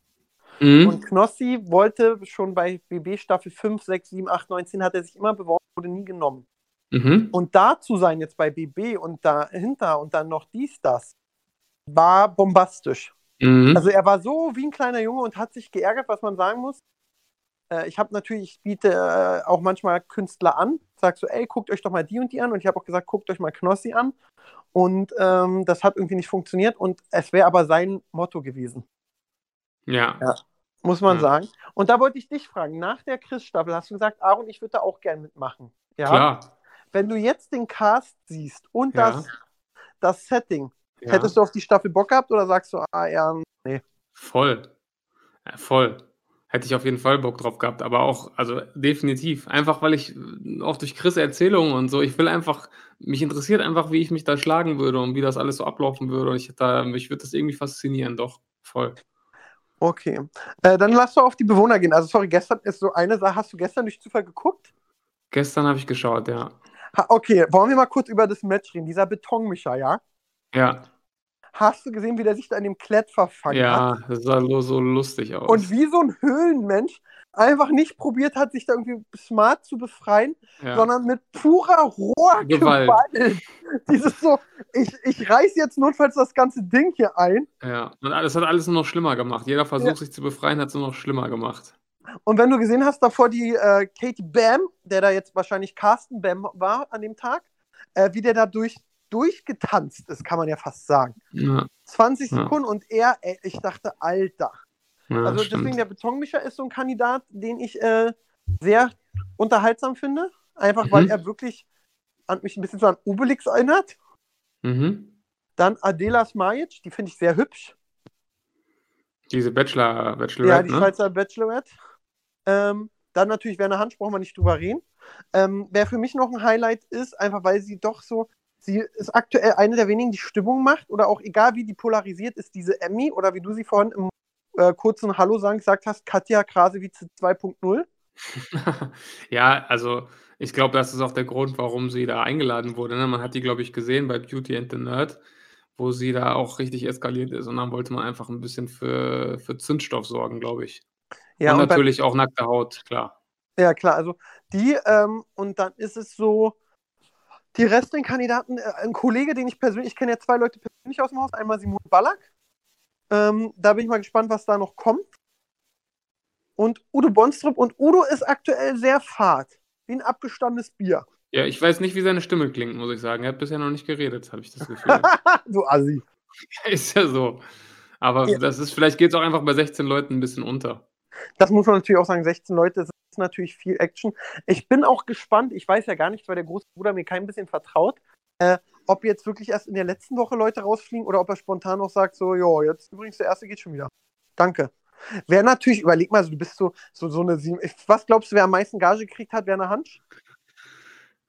Mhm. 0.62 0.88
Und 0.88 1.06
Knossi 1.06 1.60
wollte 1.64 2.20
schon 2.24 2.54
bei 2.54 2.80
BB 2.88 3.18
Staffel 3.18 3.52
5, 3.52 3.82
6, 3.82 4.10
7, 4.10 4.30
8, 4.30 4.50
9, 4.50 4.66
10 4.68 4.84
hat 4.84 4.94
er 4.94 5.04
sich 5.04 5.16
immer 5.16 5.34
beworben, 5.34 5.66
wurde 5.76 5.90
nie 5.90 6.06
genommen. 6.06 6.46
Mhm. 6.92 7.30
Und 7.32 7.56
da 7.56 7.80
zu 7.80 7.98
sein 7.98 8.20
jetzt 8.20 8.38
bei 8.38 8.52
BB 8.52 8.98
und 8.98 9.26
dahinter 9.26 10.00
und 10.00 10.14
dann 10.14 10.28
noch 10.28 10.46
dies, 10.54 10.80
das, 10.82 11.14
war 11.90 12.34
bombastisch. 12.34 13.16
Mhm. 13.42 13.76
Also 13.76 13.90
er 13.90 14.06
war 14.06 14.22
so 14.22 14.52
wie 14.56 14.68
ein 14.68 14.72
kleiner 14.72 15.00
Junge 15.00 15.22
und 15.24 15.36
hat 15.36 15.54
sich 15.54 15.72
geärgert, 15.72 16.08
was 16.08 16.22
man 16.22 16.36
sagen 16.36 16.62
muss. 16.62 16.80
Äh, 17.74 17.88
ich 17.88 17.98
habe 17.98 18.14
natürlich, 18.14 18.58
ich 18.58 18.62
biete 18.62 18.90
äh, 18.90 19.48
auch 19.48 19.62
manchmal 19.62 20.02
Künstler 20.02 20.60
an, 20.60 20.80
sag 20.98 21.18
so, 21.18 21.26
ey, 21.26 21.48
guckt 21.48 21.72
euch 21.72 21.82
doch 21.82 21.92
mal 21.92 22.04
die 22.04 22.20
und 22.20 22.32
die 22.34 22.42
an. 22.42 22.52
Und 22.52 22.60
ich 22.60 22.68
habe 22.68 22.78
auch 22.78 22.86
gesagt, 22.86 23.08
guckt 23.08 23.32
euch 23.32 23.40
mal 23.40 23.52
Knossi 23.52 23.94
an. 23.94 24.14
Und 24.74 25.12
ähm, 25.18 25.66
das 25.66 25.84
hat 25.84 25.96
irgendwie 25.98 26.16
nicht 26.16 26.28
funktioniert. 26.28 26.78
Und 26.78 27.02
es 27.10 27.34
wäre 27.34 27.48
aber 27.48 27.66
sein 27.66 28.04
Motto 28.12 28.44
gewesen, 28.44 28.84
ja. 29.86 30.18
Ja. 30.22 30.36
Muss 30.82 31.02
man 31.02 31.18
Ja. 31.18 31.22
sagen. 31.22 31.48
Und 31.74 31.90
da 31.90 32.00
wollte 32.00 32.18
ich 32.18 32.28
dich 32.28 32.48
fragen, 32.48 32.80
nach 32.80 33.02
der 33.04 33.18
Chris-Staffel 33.18 33.74
hast 33.74 33.90
du 33.90 33.96
gesagt, 33.96 34.22
Aaron, 34.22 34.50
ich 34.50 34.62
würde 34.62 34.74
da 34.74 34.80
auch 34.80 35.00
gern 35.00 35.22
mitmachen. 35.22 35.72
Ja? 35.98 36.08
klar. 36.08 36.58
Wenn 36.92 37.08
du 37.08 37.16
jetzt 37.16 37.54
den 37.54 37.68
Cast 37.68 38.18
siehst 38.26 38.68
und 38.74 38.96
Ja. 38.96 39.12
das, 39.12 39.28
das 40.00 40.28
Setting, 40.28 40.72
Ja. 41.02 41.14
hättest 41.14 41.38
du 41.38 41.42
auf 41.42 41.52
die 41.52 41.62
Staffel 41.62 41.90
Bock 41.90 42.10
gehabt 42.10 42.32
oder 42.32 42.46
sagst 42.48 42.74
du, 42.74 42.84
ah, 42.92 43.08
ja, 43.08 43.34
Voll. 44.14 44.62
Ja, 45.48 45.58
voll. 45.58 45.98
Hätte 46.48 46.66
ich 46.66 46.76
auf 46.76 46.84
jeden 46.84 46.98
Fall 46.98 47.18
Bock 47.20 47.38
drauf 47.38 47.58
gehabt, 47.58 47.82
aber 47.82 48.02
auch, 48.02 48.32
also 48.36 48.60
definitiv. 48.76 49.48
Einfach, 49.48 49.82
weil 49.82 49.94
ich 49.94 50.16
äh, 50.16 50.62
auch 50.62 50.76
durch 50.78 50.96
Chris 50.96 51.16
Erzählungen 51.16 51.74
und 51.74 51.88
so, 51.90 52.02
ich 52.02 52.18
will 52.18 52.28
einfach, 52.28 52.70
mich 53.00 53.22
interessiert 53.22 53.62
einfach, 53.62 53.90
wie 53.90 54.02
ich 54.02 54.12
mich 54.12 54.26
da 54.26 54.36
schlagen 54.36 54.78
würde 54.78 55.00
und 55.00 55.16
wie 55.16 55.22
das 55.22 55.38
alles 55.38 55.58
so 55.58 55.64
ablaufen 55.66 56.10
würde. 56.10 56.32
Und 56.32 56.36
ich, 56.36 56.50
hätte 56.50 56.58
da, 56.58 56.84
mich 56.84 57.10
würde 57.10 57.22
das 57.24 57.34
irgendwie 57.34 57.56
faszinieren, 57.56 58.18
doch. 58.18 58.42
Voll. 58.62 58.94
Okay. 59.82 60.20
Äh, 60.62 60.78
dann 60.78 60.94
lass 60.94 61.16
doch 61.16 61.24
auf 61.24 61.36
die 61.36 61.44
Bewohner 61.44 61.80
gehen. 61.80 61.92
Also, 61.92 62.08
sorry, 62.08 62.28
gestern 62.28 62.60
ist 62.64 62.80
so 62.80 62.94
eine 62.94 63.18
Sache. 63.18 63.36
Hast 63.36 63.52
du 63.52 63.58
gestern 63.58 63.86
durch 63.86 64.00
Zufall 64.00 64.24
geguckt? 64.24 64.74
Gestern 65.32 65.66
habe 65.66 65.78
ich 65.78 65.88
geschaut, 65.88 66.28
ja. 66.28 66.52
Ha, 66.96 67.06
okay, 67.10 67.46
wollen 67.50 67.70
wir 67.70 67.76
mal 67.76 67.88
kurz 67.88 68.08
über 68.08 68.28
das 68.28 68.44
Match 68.44 68.74
reden? 68.76 68.86
Dieser 68.86 69.06
Betonmischer, 69.06 69.76
ja? 69.76 70.00
Ja, 70.54 70.84
Hast 71.54 71.86
du 71.86 71.92
gesehen, 71.92 72.18
wie 72.18 72.24
der 72.24 72.36
sich 72.36 72.48
da 72.48 72.58
in 72.58 72.64
dem 72.64 72.78
Klett 72.78 73.12
verfangen 73.12 73.58
ja, 73.58 73.92
hat? 73.92 74.10
das 74.10 74.24
sah 74.24 74.40
so 74.40 74.80
lustig 74.80 75.36
aus. 75.36 75.50
Und 75.50 75.70
wie 75.70 75.86
so 75.86 76.02
ein 76.02 76.16
Höhlenmensch 76.22 77.02
einfach 77.34 77.70
nicht 77.70 77.98
probiert 77.98 78.36
hat, 78.36 78.52
sich 78.52 78.66
da 78.66 78.74
irgendwie 78.74 79.06
smart 79.16 79.66
zu 79.66 79.78
befreien, 79.78 80.36
ja. 80.62 80.76
sondern 80.76 81.06
mit 81.06 81.20
purer 81.32 81.84
Rohrgewalt. 81.84 82.90
Gewalt. 83.14 83.42
Dieses 83.90 84.20
so, 84.20 84.38
ich, 84.74 84.94
ich 85.04 85.30
reiß 85.30 85.56
jetzt 85.56 85.78
notfalls 85.78 86.16
das 86.16 86.34
ganze 86.34 86.62
Ding 86.64 86.94
hier 86.96 87.18
ein. 87.18 87.48
ja. 87.64 87.94
Und 88.02 88.12
das 88.12 88.36
hat 88.36 88.44
alles 88.44 88.68
nur 88.68 88.76
noch 88.76 88.86
schlimmer 88.86 89.16
gemacht. 89.16 89.48
Jeder 89.48 89.66
Versuch, 89.66 89.88
Ja. 89.88 89.96
sich 89.96 90.12
zu 90.12 90.22
befreien, 90.22 90.60
hat 90.60 90.68
es 90.70 90.74
nur 90.74 90.88
noch 90.88 90.94
schlimmer 90.94 91.30
gemacht. 91.30 91.74
Und 92.26 92.38
wenn 92.38 92.50
du 92.50 92.58
gesehen 92.58 92.84
hast, 92.84 93.00
davor 93.02 93.30
die 93.30 93.56
äh, 93.56 93.88
Katie 94.00 94.24
Bam, 94.24 94.62
der 94.84 95.02
da 95.02 95.12
jetzt 95.12 95.34
wahrscheinlich 95.36 95.76
Carsten 95.76 96.22
Bam 96.22 96.48
war 96.54 96.88
an 96.92 97.02
dem 97.02 97.16
Tag, 97.16 97.44
äh, 97.94 98.10
wie 98.14 98.22
der 98.22 98.34
da 98.34 98.46
durch, 98.46 98.76
durchgetanzt 99.10 100.10
ist, 100.10 100.24
kann 100.26 100.38
man 100.38 100.48
ja 100.50 100.58
fast 100.58 100.88
sagen. 100.88 101.16
Ja, 101.32 101.66
20 101.86 102.32
Ja. 102.32 102.38
Sekunden 102.44 102.66
und 102.68 102.84
er, 102.90 103.18
ey, 103.22 103.40
ich 103.44 103.58
dachte, 103.60 103.94
Alter. 104.02 104.52
Ja, 105.12 105.26
also 105.26 105.44
stimmt. 105.44 105.64
deswegen 105.64 105.78
der 105.78 105.86
Betonmischer 105.86 106.42
ist 106.42 106.56
so 106.56 106.64
ein 106.64 106.70
Kandidat, 106.70 107.24
den 107.30 107.60
ich 107.60 107.82
äh, 107.82 108.14
sehr 108.62 108.92
unterhaltsam 109.38 109.96
finde. 109.96 110.32
Einfach 110.56 110.92
weil 110.92 111.04
Mhm. 111.06 111.10
er 111.10 111.26
wirklich 111.26 111.66
an 112.28 112.40
mich 112.44 112.58
ein 112.58 112.62
bisschen 112.62 112.80
so 112.80 112.88
an 112.88 112.98
Obelix 113.04 113.46
erinnert. 113.46 113.98
Mhm. 114.62 115.22
Dann 115.56 115.78
Adela 115.82 116.26
Smajic, 116.26 116.82
die 116.84 116.92
finde 116.92 117.10
ich 117.10 117.18
sehr 117.18 117.36
hübsch. 117.36 117.76
Diese 119.32 119.52
Bachelor, 119.52 119.86
ja, 119.86 120.16
Bachelorette, 120.16 120.64
die 120.66 120.72
ne? 120.72 120.78
Schweizer 120.78 121.10
Bachelorette. 121.10 121.72
Ähm, 122.46 122.90
dann 123.14 123.28
natürlich 123.28 123.60
Werner 123.60 123.80
Hansch, 123.80 123.98
brauchen 123.98 124.14
wir 124.14 124.20
nicht 124.20 124.38
drüber 124.38 124.60
reden. 124.60 124.82
Ähm, 125.34 125.68
wer 125.72 125.86
für 125.88 125.98
mich 125.98 126.16
noch 126.16 126.32
ein 126.32 126.44
Highlight 126.44 126.84
ist, 126.86 127.20
einfach 127.20 127.44
weil 127.44 127.62
sie 127.62 127.80
doch 127.80 128.02
so, 128.02 128.30
sie 128.60 128.84
ist 128.96 129.14
aktuell 129.14 129.54
eine 129.54 129.76
der 129.76 129.88
wenigen, 129.88 130.12
die 130.12 130.18
Stimmung 130.18 130.64
macht 130.64 130.90
oder 130.90 131.08
auch 131.08 131.22
egal 131.22 131.56
wie 131.56 131.66
die 131.66 131.74
polarisiert 131.74 132.38
ist, 132.38 132.56
diese 132.56 132.80
Emmy 132.82 133.12
oder 133.12 133.34
wie 133.34 133.42
du 133.42 133.54
sie 133.54 133.64
vorhin 133.64 133.92
im 133.92 134.10
äh, 134.58 134.74
kurzen 134.74 135.18
Hallo 135.18 135.38
sagen 135.40 135.60
gesagt 135.60 135.86
hast, 135.86 136.06
Katja 136.06 136.44
Krasewitz 136.44 137.06
2.0. 137.16 137.86
ja, 139.30 139.66
also 139.68 140.08
ich 140.40 140.54
glaube, 140.54 140.74
das 140.78 140.94
ist 140.94 141.02
auch 141.02 141.12
der 141.12 141.24
Grund, 141.26 141.58
warum 141.58 141.90
sie 141.90 142.06
da 142.06 142.24
eingeladen 142.24 142.76
wurde. 142.78 142.96
Ne? 142.98 143.08
Man 143.08 143.22
hat 143.22 143.36
die, 143.36 143.42
glaube 143.42 143.62
ich, 143.62 143.74
gesehen 143.74 144.08
bei 144.08 144.20
Beauty 144.20 144.58
and 144.58 144.72
the 144.72 144.78
Nerd, 144.78 145.20
wo 145.78 145.92
sie 145.92 146.12
da 146.14 146.34
auch 146.34 146.60
richtig 146.60 146.86
eskaliert 146.88 147.32
ist. 147.32 147.48
Und 147.48 147.58
dann 147.58 147.72
wollte 147.72 147.94
man 147.94 148.06
einfach 148.06 148.30
ein 148.30 148.42
bisschen 148.42 148.68
für, 148.68 149.40
für 149.40 149.58
Zündstoff 149.58 150.06
sorgen, 150.08 150.40
glaube 150.40 150.66
ich. 150.66 150.82
Ja, 151.40 151.56
und 151.56 151.58
und 151.58 151.68
bei- 151.68 151.80
natürlich 151.80 152.02
auch 152.02 152.16
nackte 152.16 152.46
Haut, 152.46 152.84
klar. 152.86 153.22
Ja, 153.60 153.74
klar, 153.74 153.96
also 153.96 154.16
die, 154.54 154.78
ähm, 154.86 155.24
und 155.36 155.60
dann 155.60 155.74
ist 155.78 155.98
es 155.98 156.16
so, 156.16 156.58
die 157.58 157.66
restlichen 157.66 158.06
Kandidaten, 158.06 158.58
äh, 158.58 158.62
ein 158.78 158.94
Kollege, 158.94 159.34
den 159.34 159.48
ich 159.48 159.60
persönlich, 159.60 159.90
ich 159.94 159.96
kenne 159.96 160.14
ja 160.14 160.20
zwei 160.20 160.38
Leute 160.38 160.60
persönlich 160.60 161.02
aus 161.02 161.10
dem 161.10 161.20
Haus, 161.22 161.34
einmal 161.34 161.60
Simon 161.60 161.80
Ballack. 161.90 162.31
Ähm, 163.12 163.54
da 163.58 163.74
bin 163.74 163.84
ich 163.84 163.90
mal 163.90 163.98
gespannt, 163.98 164.30
was 164.30 164.46
da 164.46 164.58
noch 164.58 164.76
kommt. 164.76 165.06
Und 166.56 166.84
Udo 166.94 167.10
Bonstrup. 167.10 167.58
Und 167.58 167.76
Udo 167.78 168.04
ist 168.04 168.24
aktuell 168.28 168.78
sehr 168.78 169.00
fad, 169.00 169.48
wie 169.88 169.94
ein 169.94 170.02
abgestandenes 170.02 170.72
Bier. 170.72 171.06
Ja, 171.34 171.46
ich 171.46 171.62
weiß 171.62 171.80
nicht, 171.80 171.96
wie 171.96 172.02
seine 172.02 172.22
Stimme 172.22 172.52
klingt, 172.52 172.76
muss 172.76 172.94
ich 172.94 173.00
sagen. 173.02 173.24
Er 173.24 173.30
hat 173.30 173.40
bisher 173.40 173.58
noch 173.58 173.70
nicht 173.70 173.88
geredet, 173.88 174.32
habe 174.32 174.42
ich 174.42 174.52
das 174.52 174.68
Gefühl. 174.68 175.02
du 175.46 175.66
Assi. 175.66 176.02
ist 176.66 176.96
ja 176.96 177.08
so. 177.08 177.42
Aber 178.00 178.28
Ja. 178.28 178.38
das 178.38 178.60
ist, 178.60 178.74
vielleicht 178.74 178.98
geht 178.98 179.12
es 179.12 179.16
auch 179.16 179.22
einfach 179.22 179.44
bei 179.44 179.54
16 179.54 179.86
Leuten 179.86 180.16
ein 180.16 180.20
bisschen 180.20 180.44
unter. 180.44 180.88
Das 181.38 181.50
muss 181.50 181.66
man 181.68 181.76
natürlich 181.78 182.00
auch 182.00 182.06
sagen, 182.06 182.24
16 182.24 182.56
Leute, 182.56 182.82
das 182.82 182.90
ist 182.90 183.18
natürlich 183.18 183.56
viel 183.56 183.76
Action. 183.80 184.14
Ich 184.48 184.68
bin 184.68 184.84
auch 184.84 185.06
gespannt, 185.06 185.54
ich 185.54 185.68
weiß 185.68 185.86
ja 185.86 185.96
gar 185.96 186.10
nicht, 186.10 186.28
weil 186.28 186.36
der 186.36 186.44
große 186.46 186.66
Bruder 186.76 186.94
mir 186.94 187.04
kein 187.04 187.28
bisschen 187.28 187.48
vertraut, 187.48 188.00
äh, 188.40 188.58
ob 188.92 189.06
jetzt 189.06 189.26
wirklich 189.26 189.50
erst 189.50 189.68
in 189.68 189.74
der 189.74 189.84
letzten 189.84 190.18
Woche 190.18 190.36
Leute 190.36 190.62
rausfliegen 190.62 191.06
oder 191.06 191.20
ob 191.20 191.30
er 191.30 191.36
spontan 191.36 191.80
noch 191.80 191.90
sagt, 191.90 192.16
so, 192.16 192.36
ja, 192.36 192.64
jetzt 192.64 192.92
übrigens 192.92 193.18
der 193.18 193.28
erste 193.28 193.48
geht 193.48 193.60
schon 193.60 193.74
wieder. 193.74 193.88
Danke. 194.36 194.72
Wer 195.28 195.44
natürlich, 195.44 195.82
überleg 195.82 196.12
mal, 196.12 196.20
also 196.20 196.30
du 196.30 196.38
bist 196.38 196.58
so, 196.58 196.74
so, 196.94 197.10
so 197.10 197.22
eine 197.22 197.38
sieben. 197.38 197.60
Was 197.88 198.06
glaubst 198.06 198.32
du, 198.32 198.36
wer 198.36 198.44
am 198.44 198.52
meisten 198.52 198.78
Gage 198.78 199.06
gekriegt 199.06 199.34
hat? 199.34 199.48
Werner 199.48 199.70
Hansch? 199.70 200.00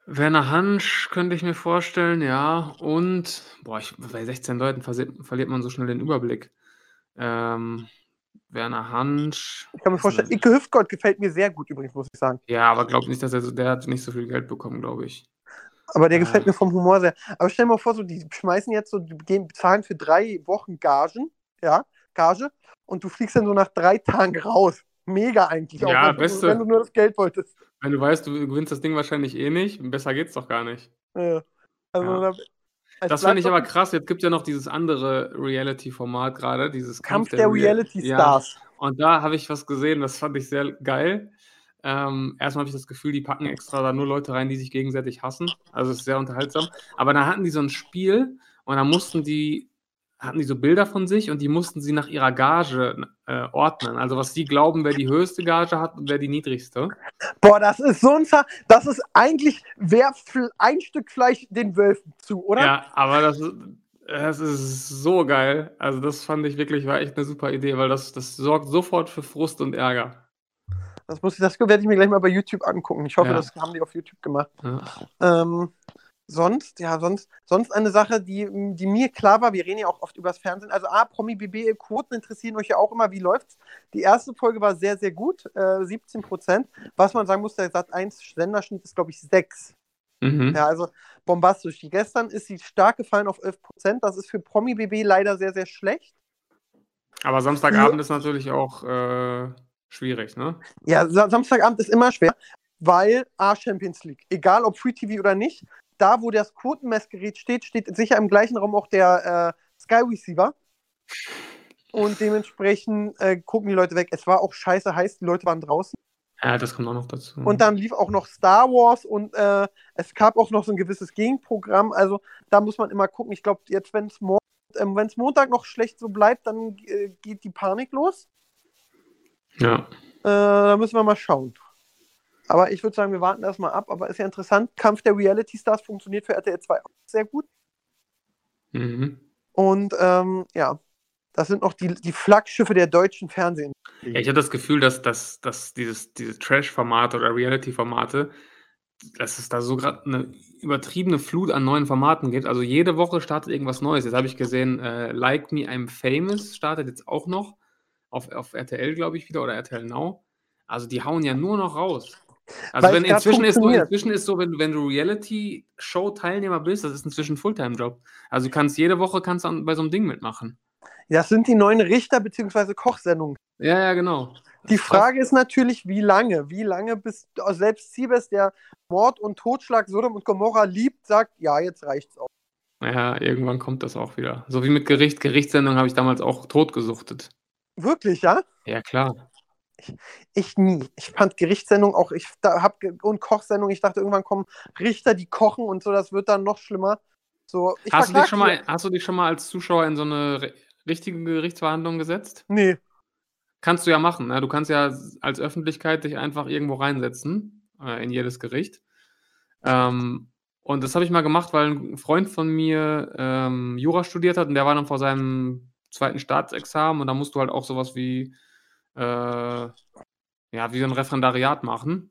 Werner 0.04 0.50
Hansch 0.50 1.08
könnte 1.10 1.34
ich 1.36 1.42
mir 1.42 1.54
vorstellen, 1.54 2.20
ja. 2.22 2.74
Und, 2.80 3.42
boah, 3.62 3.78
ich, 3.78 3.94
bei 3.96 4.24
16 4.24 4.58
Leuten 4.58 4.82
verliert 4.82 5.48
man 5.48 5.62
so 5.62 5.70
schnell 5.70 5.86
den 5.86 6.00
Überblick. 6.00 6.50
Ähm, 7.16 7.88
Werner 8.48 8.90
Hansch. 8.90 9.68
Ich 9.72 9.82
kann 9.82 9.92
mir 9.92 9.98
vorstellen, 9.98 10.30
Icke 10.30 10.50
Hüftgott 10.50 10.88
gefällt 10.88 11.18
mir 11.18 11.30
sehr 11.30 11.50
gut 11.50 11.70
übrigens, 11.70 11.94
muss 11.94 12.08
ich 12.12 12.18
sagen. 12.18 12.40
Ja, 12.46 12.70
aber 12.70 12.86
glaub 12.86 13.06
nicht, 13.08 13.22
dass 13.22 13.32
er 13.32 13.40
so, 13.40 13.50
der 13.50 13.70
hat 13.70 13.86
nicht 13.86 14.02
so 14.02 14.12
viel 14.12 14.26
Geld 14.26 14.48
bekommen, 14.48 14.80
glaube 14.80 15.06
ich. 15.06 15.24
Aber 15.94 16.08
der 16.08 16.18
Ja. 16.18 16.24
gefällt 16.24 16.46
mir 16.46 16.52
vom 16.52 16.72
Humor 16.72 17.00
sehr. 17.00 17.14
Aber 17.38 17.48
stell 17.50 17.64
dir 17.66 17.70
mal 17.70 17.78
vor, 17.78 17.94
so, 17.94 18.02
die 18.02 18.26
schmeißen 18.32 18.72
jetzt 18.72 18.90
so, 18.90 18.98
die 18.98 19.16
gehen, 19.18 19.46
bezahlen 19.46 19.82
für 19.82 19.94
drei 19.94 20.40
Wochen 20.46 20.78
Gagen, 20.80 21.30
ja, 21.62 21.84
Gage, 22.14 22.50
und 22.86 23.04
du 23.04 23.08
fliegst 23.08 23.36
dann 23.36 23.46
so 23.46 23.52
nach 23.54 23.68
drei 23.68 23.98
Tagen 23.98 24.38
raus. 24.40 24.82
Mega 25.06 25.46
eigentlich. 25.48 25.80
Ja, 25.80 26.08
wenn, 26.08 26.14
du- 26.14 26.18
beste. 26.20 26.46
wenn 26.48 26.58
du 26.60 26.64
nur 26.64 26.78
das 26.78 26.92
Geld 26.92 27.16
wolltest. 27.18 27.56
Wenn 27.80 27.92
du 27.92 28.00
weißt, 28.00 28.26
du 28.26 28.32
gewinnst 28.46 28.70
das 28.70 28.80
Ding 28.80 28.94
wahrscheinlich 28.94 29.36
eh 29.36 29.50
nicht, 29.50 29.80
besser 29.90 30.14
geht's 30.14 30.34
doch 30.34 30.46
gar 30.48 30.62
nicht. 30.64 30.90
Äh, 31.14 31.40
also, 31.92 32.12
Ja. 32.12 32.20
da, 32.20 32.30
es 33.00 33.08
Das 33.08 33.22
fand 33.22 33.40
ich 33.40 33.46
aber 33.46 33.62
krass. 33.62 33.90
Jetzt 33.92 34.06
gibt 34.06 34.22
ja 34.22 34.30
noch 34.30 34.42
dieses 34.42 34.68
andere 34.68 35.32
Reality-Format 35.34 36.36
gerade, 36.36 36.70
dieses 36.70 37.02
Kampf 37.02 37.30
der 37.30 37.46
Rea- 37.48 37.52
Reality 37.64 38.06
Ja, 38.06 38.16
Stars. 38.16 38.56
und 38.78 39.00
da 39.00 39.20
habe 39.22 39.34
ich 39.34 39.50
was 39.50 39.66
gesehen, 39.66 40.00
das 40.00 40.18
fand 40.18 40.36
ich 40.36 40.48
sehr 40.48 40.70
geil. 40.72 41.32
Ähm, 41.84 42.36
erstmal 42.38 42.62
habe 42.62 42.68
ich 42.68 42.74
das 42.74 42.86
Gefühl, 42.86 43.12
die 43.12 43.20
packen 43.22 43.46
extra 43.46 43.82
da 43.82 43.92
nur 43.92 44.06
Leute 44.06 44.32
rein, 44.32 44.48
die 44.48 44.56
sich 44.56 44.70
gegenseitig 44.70 45.22
hassen. 45.22 45.56
Also 45.72 45.90
es 45.90 45.98
ist 45.98 46.04
sehr 46.04 46.18
unterhaltsam. 46.18 46.68
Aber 46.96 47.12
da 47.12 47.26
hatten 47.26 47.44
die 47.44 47.50
so 47.50 47.60
ein 47.60 47.68
Spiel 47.70 48.38
und 48.64 48.76
da 48.76 48.84
mussten 48.84 49.24
die, 49.24 49.68
hatten 50.18 50.38
die 50.38 50.44
so 50.44 50.54
Bilder 50.54 50.86
von 50.86 51.08
sich 51.08 51.30
und 51.30 51.42
die 51.42 51.48
mussten 51.48 51.80
sie 51.80 51.92
nach 51.92 52.06
ihrer 52.06 52.30
Gage 52.30 53.08
äh, 53.26 53.48
ordnen. 53.52 53.96
Also 53.96 54.16
was 54.16 54.32
die 54.32 54.44
glauben, 54.44 54.84
wer 54.84 54.92
die 54.94 55.08
höchste 55.08 55.42
Gage 55.42 55.80
hat 55.80 55.96
und 55.98 56.08
wer 56.08 56.18
die 56.18 56.28
niedrigste. 56.28 56.88
Boah, 57.40 57.58
das 57.58 57.80
ist 57.80 58.00
so 58.00 58.10
ein 58.14 58.24
Zah 58.24 58.46
Das 58.68 58.86
ist 58.86 59.02
eigentlich, 59.12 59.60
wer 59.76 60.12
ein 60.58 60.80
Stück 60.80 61.10
Fleisch 61.10 61.46
den 61.50 61.76
Wölfen 61.76 62.12
zu, 62.18 62.44
oder? 62.46 62.62
Ja, 62.62 62.86
aber 62.94 63.20
das, 63.22 63.40
ist- 63.40 63.54
das 64.06 64.38
ist 64.38 64.88
so 64.88 65.26
geil. 65.26 65.74
Also 65.80 65.98
das 66.00 66.24
fand 66.24 66.46
ich 66.46 66.56
wirklich, 66.56 66.86
war 66.86 67.00
echt 67.00 67.16
eine 67.16 67.24
super 67.24 67.50
Idee, 67.52 67.76
weil 67.76 67.88
das, 67.88 68.12
das 68.12 68.36
sorgt 68.36 68.68
sofort 68.68 69.10
für 69.10 69.22
Frust 69.24 69.60
und 69.60 69.74
Ärger. 69.74 70.28
Das, 71.12 71.22
muss 71.22 71.34
ich, 71.34 71.40
das 71.40 71.58
werde 71.60 71.80
ich 71.80 71.86
mir 71.86 71.96
gleich 71.96 72.08
mal 72.08 72.18
bei 72.20 72.28
YouTube 72.28 72.66
angucken. 72.66 73.04
Ich 73.06 73.16
hoffe, 73.16 73.28
Ja. 73.30 73.36
das 73.36 73.54
haben 73.56 73.72
die 73.74 73.80
auf 73.82 73.94
YouTube 73.94 74.20
gemacht. 74.22 74.50
Ja. 74.62 74.82
Ähm, 75.20 75.72
sonst, 76.26 76.80
ja, 76.80 76.98
sonst, 76.98 77.28
sonst 77.44 77.70
eine 77.72 77.90
Sache, 77.90 78.22
die, 78.22 78.48
die 78.74 78.86
mir 78.86 79.10
klar 79.10 79.40
war, 79.42 79.52
wir 79.52 79.66
reden 79.66 79.78
ja 79.80 79.86
auch 79.88 80.00
oft 80.00 80.16
übers 80.16 80.38
Fernsehen. 80.38 80.70
Also 80.70 80.86
A, 80.86 81.04
Promi 81.04 81.34
BB 81.36 81.74
Quoten 81.78 82.14
interessieren 82.14 82.56
euch 82.56 82.68
ja 82.68 82.76
auch 82.78 82.92
immer, 82.92 83.10
wie 83.10 83.18
läuft's? 83.18 83.58
Die 83.92 84.00
erste 84.00 84.32
Folge 84.34 84.60
war 84.60 84.74
sehr, 84.74 84.96
sehr 84.96 85.10
gut, 85.10 85.44
äh, 85.54 85.84
17 85.84 86.22
Prozent. 86.22 86.68
Was 86.96 87.12
man 87.12 87.26
sagen 87.26 87.42
muss, 87.42 87.56
der 87.56 87.70
Sat 87.70 87.92
1 87.92 88.18
Senderschnitt 88.34 88.82
ist, 88.84 88.94
glaube 88.94 89.10
ich, 89.10 89.20
6. 89.20 89.74
Mhm. 90.22 90.54
Ja, 90.54 90.66
also 90.66 90.88
bombastisch. 91.26 91.80
Die 91.80 91.90
gestern 91.90 92.30
ist 92.30 92.46
sie 92.46 92.58
stark 92.58 92.96
gefallen 92.96 93.26
auf 93.28 93.42
11 93.42 93.60
Prozent. 93.60 94.04
Das 94.04 94.16
ist 94.16 94.30
für 94.30 94.38
Promi 94.40 94.74
BB 94.74 95.02
leider 95.04 95.36
sehr, 95.36 95.52
sehr 95.52 95.66
schlecht. 95.66 96.14
Aber 97.24 97.40
Samstagabend 97.42 98.00
ist 98.00 98.08
natürlich 98.08 98.50
auch 98.50 98.82
äh, 98.84 99.48
schwierig, 99.92 100.36
ne? 100.36 100.58
Ja, 100.86 101.08
Sa 101.08 101.28
Samstagabend 101.28 101.80
ist 101.80 101.90
immer 101.90 102.12
schwer, 102.12 102.34
weil 102.80 103.24
A, 103.36 103.54
Champions 103.54 104.04
League. 104.04 104.24
Egal 104.30 104.64
ob 104.64 104.78
Free 104.78 104.92
TV 104.92 105.20
oder 105.20 105.34
nicht, 105.34 105.64
da, 105.98 106.20
wo 106.20 106.30
das 106.30 106.54
Quotenmessgerät 106.54 107.38
steht, 107.38 107.64
steht 107.64 107.94
sicher 107.96 108.16
im 108.16 108.28
gleichen 108.28 108.56
Raum 108.56 108.74
auch 108.74 108.88
der 108.88 109.54
äh, 109.56 109.80
Sky 109.80 110.02
Receiver. 110.08 110.54
Und 111.92 112.20
dementsprechend 112.20 113.20
äh, 113.20 113.36
gucken 113.36 113.68
die 113.68 113.74
Leute 113.74 113.94
weg. 113.94 114.08
Es 114.10 114.26
war 114.26 114.40
auch 114.40 114.52
scheiße 114.52 114.94
heiß, 114.94 115.18
die 115.18 115.26
Leute 115.26 115.46
waren 115.46 115.60
draußen. 115.60 115.94
Ja, 116.42 116.58
das 116.58 116.74
kommt 116.74 116.88
auch 116.88 116.94
noch 116.94 117.06
dazu. 117.06 117.40
Und 117.40 117.60
dann 117.60 117.76
lief 117.76 117.92
auch 117.92 118.10
noch 118.10 118.26
Star 118.26 118.68
Wars 118.68 119.04
und 119.04 119.32
äh, 119.34 119.68
es 119.94 120.12
gab 120.14 120.36
auch 120.36 120.50
noch 120.50 120.64
so 120.64 120.72
ein 120.72 120.76
gewisses 120.76 121.12
Gegenprogramm. 121.14 121.92
Also 121.92 122.20
da 122.50 122.60
muss 122.60 122.78
man 122.78 122.90
immer 122.90 123.06
gucken. 123.06 123.32
Ich 123.32 123.42
glaube, 123.42 123.60
jetzt, 123.68 123.92
wenn 123.92 124.06
es 124.06 124.20
Mo 124.20 124.38
ähm, 124.76 124.98
Montag 125.16 125.50
noch 125.50 125.64
schlecht 125.64 126.00
so 126.00 126.08
bleibt, 126.08 126.46
dann 126.46 126.76
äh, 126.86 127.10
geht 127.22 127.44
die 127.44 127.50
Panik 127.50 127.92
los. 127.92 128.28
Ja. 129.58 129.88
Äh, 130.24 130.28
da 130.28 130.76
müssen 130.76 130.94
wir 130.94 131.02
mal 131.02 131.16
schauen. 131.16 131.54
Aber 132.48 132.72
ich 132.72 132.82
würde 132.82 132.94
sagen, 132.94 133.12
wir 133.12 133.20
warten 133.20 133.42
erstmal 133.42 133.72
ab. 133.72 133.90
Aber 133.90 134.08
ist 134.08 134.18
ja 134.18 134.24
interessant. 134.24 134.70
Kampf 134.76 135.02
der 135.02 135.16
Reality 135.16 135.58
Stars 135.58 135.82
funktioniert 135.82 136.26
für 136.26 136.34
RTL 136.34 136.60
2 136.60 136.84
auch 136.84 136.90
sehr 137.06 137.24
gut. 137.24 137.46
Mhm. 138.72 139.20
Und 139.52 139.94
ähm, 139.98 140.46
ja, 140.54 140.78
das 141.32 141.48
sind 141.48 141.62
noch 141.62 141.72
die, 141.72 141.94
die 141.94 142.12
Flaggschiffe 142.12 142.74
der 142.74 142.86
deutschen 142.86 143.28
Fernsehen. 143.28 143.72
Ja, 144.02 144.20
ich 144.20 144.28
habe 144.28 144.36
das 144.36 144.50
Gefühl, 144.50 144.80
dass, 144.80 145.02
dass, 145.02 145.40
dass 145.40 145.72
dieses, 145.74 146.12
diese 146.12 146.38
Trash-Formate 146.38 147.16
oder 147.16 147.34
Reality-Formate, 147.34 148.30
dass 149.18 149.38
es 149.38 149.48
da 149.48 149.60
so 149.60 149.76
gerade 149.76 150.04
eine 150.04 150.34
übertriebene 150.60 151.18
Flut 151.18 151.50
an 151.50 151.64
neuen 151.64 151.86
Formaten 151.86 152.30
gibt. 152.30 152.46
Also 152.46 152.62
jede 152.62 152.96
Woche 152.96 153.20
startet 153.20 153.52
irgendwas 153.52 153.80
Neues. 153.80 154.04
Jetzt 154.04 154.14
habe 154.14 154.26
ich 154.26 154.36
gesehen, 154.36 154.78
äh, 154.78 155.12
Like 155.12 155.52
Me 155.52 155.62
I'm 155.62 155.88
Famous 155.88 156.54
startet 156.54 156.86
jetzt 156.86 157.08
auch 157.08 157.26
noch 157.26 157.56
auf, 158.12 158.30
auf 158.30 158.52
RTL, 158.54 158.94
glaube 158.94 159.16
ich, 159.16 159.28
wieder 159.28 159.42
oder 159.42 159.54
RTL 159.54 159.84
Now. 159.84 160.22
Also 160.66 160.86
die 160.86 161.02
hauen 161.02 161.22
ja 161.24 161.34
nur 161.34 161.56
noch 161.56 161.74
raus. 161.74 162.16
Also 162.72 162.88
Weil 162.88 162.94
wenn 162.94 163.04
inzwischen 163.04 163.44
ist, 163.44 163.54
so, 163.54 163.68
inzwischen 163.68 164.10
ist 164.10 164.24
so, 164.26 164.36
wenn, 164.38 164.52
du- 164.52 164.58
wenn 164.58 164.72
du 164.72 164.86
Reality-Show-Teilnehmer 164.88 166.60
bist, 166.60 166.84
das 166.84 166.92
ist 166.92 167.04
inzwischen 167.04 167.36
Fulltime-Job. 167.36 168.00
Also 168.30 168.46
du 168.48 168.50
kannst 168.50 168.78
jede 168.78 168.98
Woche 168.98 169.20
kannst 169.20 169.44
du 169.44 169.64
bei 169.64 169.74
so 169.74 169.82
einem 169.82 169.90
Ding 169.90 170.04
mitmachen. 170.04 170.58
Das 171.08 171.28
sind 171.28 171.46
die 171.46 171.54
neuen 171.54 171.80
Richter- 171.80 172.20
bzw. 172.20 172.74
Kochsendungen. 172.74 173.36
Ja, 173.58 173.78
ja, 173.78 173.94
genau. 173.94 174.34
Die 174.68 174.78
Frage 174.78 175.20
ist 175.20 175.32
natürlich, 175.32 175.86
wie 175.86 176.00
lange? 176.00 176.48
Wie 176.48 176.62
lange 176.62 176.96
bis 176.96 177.28
also 177.38 177.58
selbst 177.58 177.92
Siebes, 177.92 178.28
der 178.28 178.52
Mord 178.88 179.20
und 179.20 179.38
Totschlag 179.38 179.88
Sodom 179.88 180.14
und 180.14 180.24
Gomorra 180.24 180.64
liebt, 180.64 181.06
sagt, 181.06 181.32
ja, 181.38 181.58
jetzt 181.60 181.84
reicht's 181.84 182.16
auch. 182.18 182.28
Ja, 182.82 183.20
irgendwann 183.20 183.58
kommt 183.58 183.82
das 183.82 183.96
auch 183.96 184.16
wieder. 184.16 184.44
So 184.48 184.64
wie 184.64 184.68
mit 184.70 184.86
Gericht. 184.86 185.20
Gerichtssendung 185.20 185.76
habe 185.76 185.86
ich 185.86 185.94
damals 185.94 186.20
auch 186.20 186.46
totgesuchtet. 186.46 187.30
Wirklich, 187.76 188.22
ja? 188.22 188.42
Ja, 188.66 188.82
klar. 188.82 189.30
Ich 190.34 190.56
nie. 190.56 190.84
Ich 190.96 191.10
fand 191.10 191.36
Gerichtssendung 191.36 191.94
auch, 191.94 192.12
ich 192.12 192.26
da 192.40 192.62
hab 192.62 192.78
und 193.02 193.20
Kochsendung, 193.20 193.70
ich 193.70 193.80
dachte, 193.80 194.00
irgendwann 194.00 194.24
kommen 194.24 194.44
Richter, 194.78 195.14
die 195.14 195.26
kochen 195.26 195.64
und 195.64 195.82
so, 195.82 195.92
das 195.92 196.12
wird 196.12 196.28
dann 196.28 196.44
noch 196.44 196.58
schlimmer. 196.58 197.00
So, 197.46 197.76
ich 197.84 197.92
Hast 197.92 198.10
du, 198.10 198.14
dich 198.14 198.26
schon 198.28 198.38
mal, 198.38 198.62
hast 198.66 198.84
du 198.84 198.90
dich 198.90 199.02
schon 199.02 199.14
mal 199.16 199.28
als 199.28 199.48
Zuschauer 199.48 199.86
in 199.86 199.96
so 199.96 200.02
eine 200.02 200.38
ri- 200.40 200.52
richtige 200.86 201.22
Gerichtsverhandlung 201.22 201.98
gesetzt? 201.98 202.44
Nee. 202.48 202.76
kannst 203.60 203.86
du 203.86 203.90
ja 203.90 203.98
machen. 203.98 204.28
Ne? 204.28 204.40
Du 204.40 204.48
kannst 204.48 204.70
ja 204.70 204.92
als 205.20 205.40
Öffentlichkeit 205.40 206.04
dich 206.04 206.18
einfach 206.18 206.46
irgendwo 206.46 206.74
reinsetzen, 206.74 207.68
äh, 207.80 208.02
in 208.02 208.10
jedes 208.10 208.40
Gericht. 208.40 208.80
Ähm, 209.64 210.30
und 210.62 210.84
das 210.84 210.94
habe 210.94 211.04
ich 211.04 211.10
mal 211.10 211.22
gemacht, 211.22 211.52
weil 211.52 211.70
ein 211.70 211.96
Freund 211.98 212.30
von 212.30 212.48
mir 212.48 213.12
ähm, 213.18 213.78
Jura 213.78 214.04
studiert 214.04 214.36
hat 214.36 214.48
und 214.48 214.54
der 214.54 214.66
war 214.66 214.74
dann 214.74 214.86
vor 214.86 214.98
seinem 214.98 215.71
zweiten 215.92 216.18
Staatsexamen 216.18 217.00
und 217.00 217.06
da 217.06 217.14
musst 217.14 217.34
du 217.34 217.40
halt 217.40 217.50
auch 217.50 217.64
sowas 217.64 217.94
wie, 217.94 218.34
äh, 218.96 219.02
ja, 219.02 219.72
wie 220.72 220.78
so 220.80 220.84
ein 220.84 220.92
Referendariat 220.92 221.62
machen. 221.64 222.10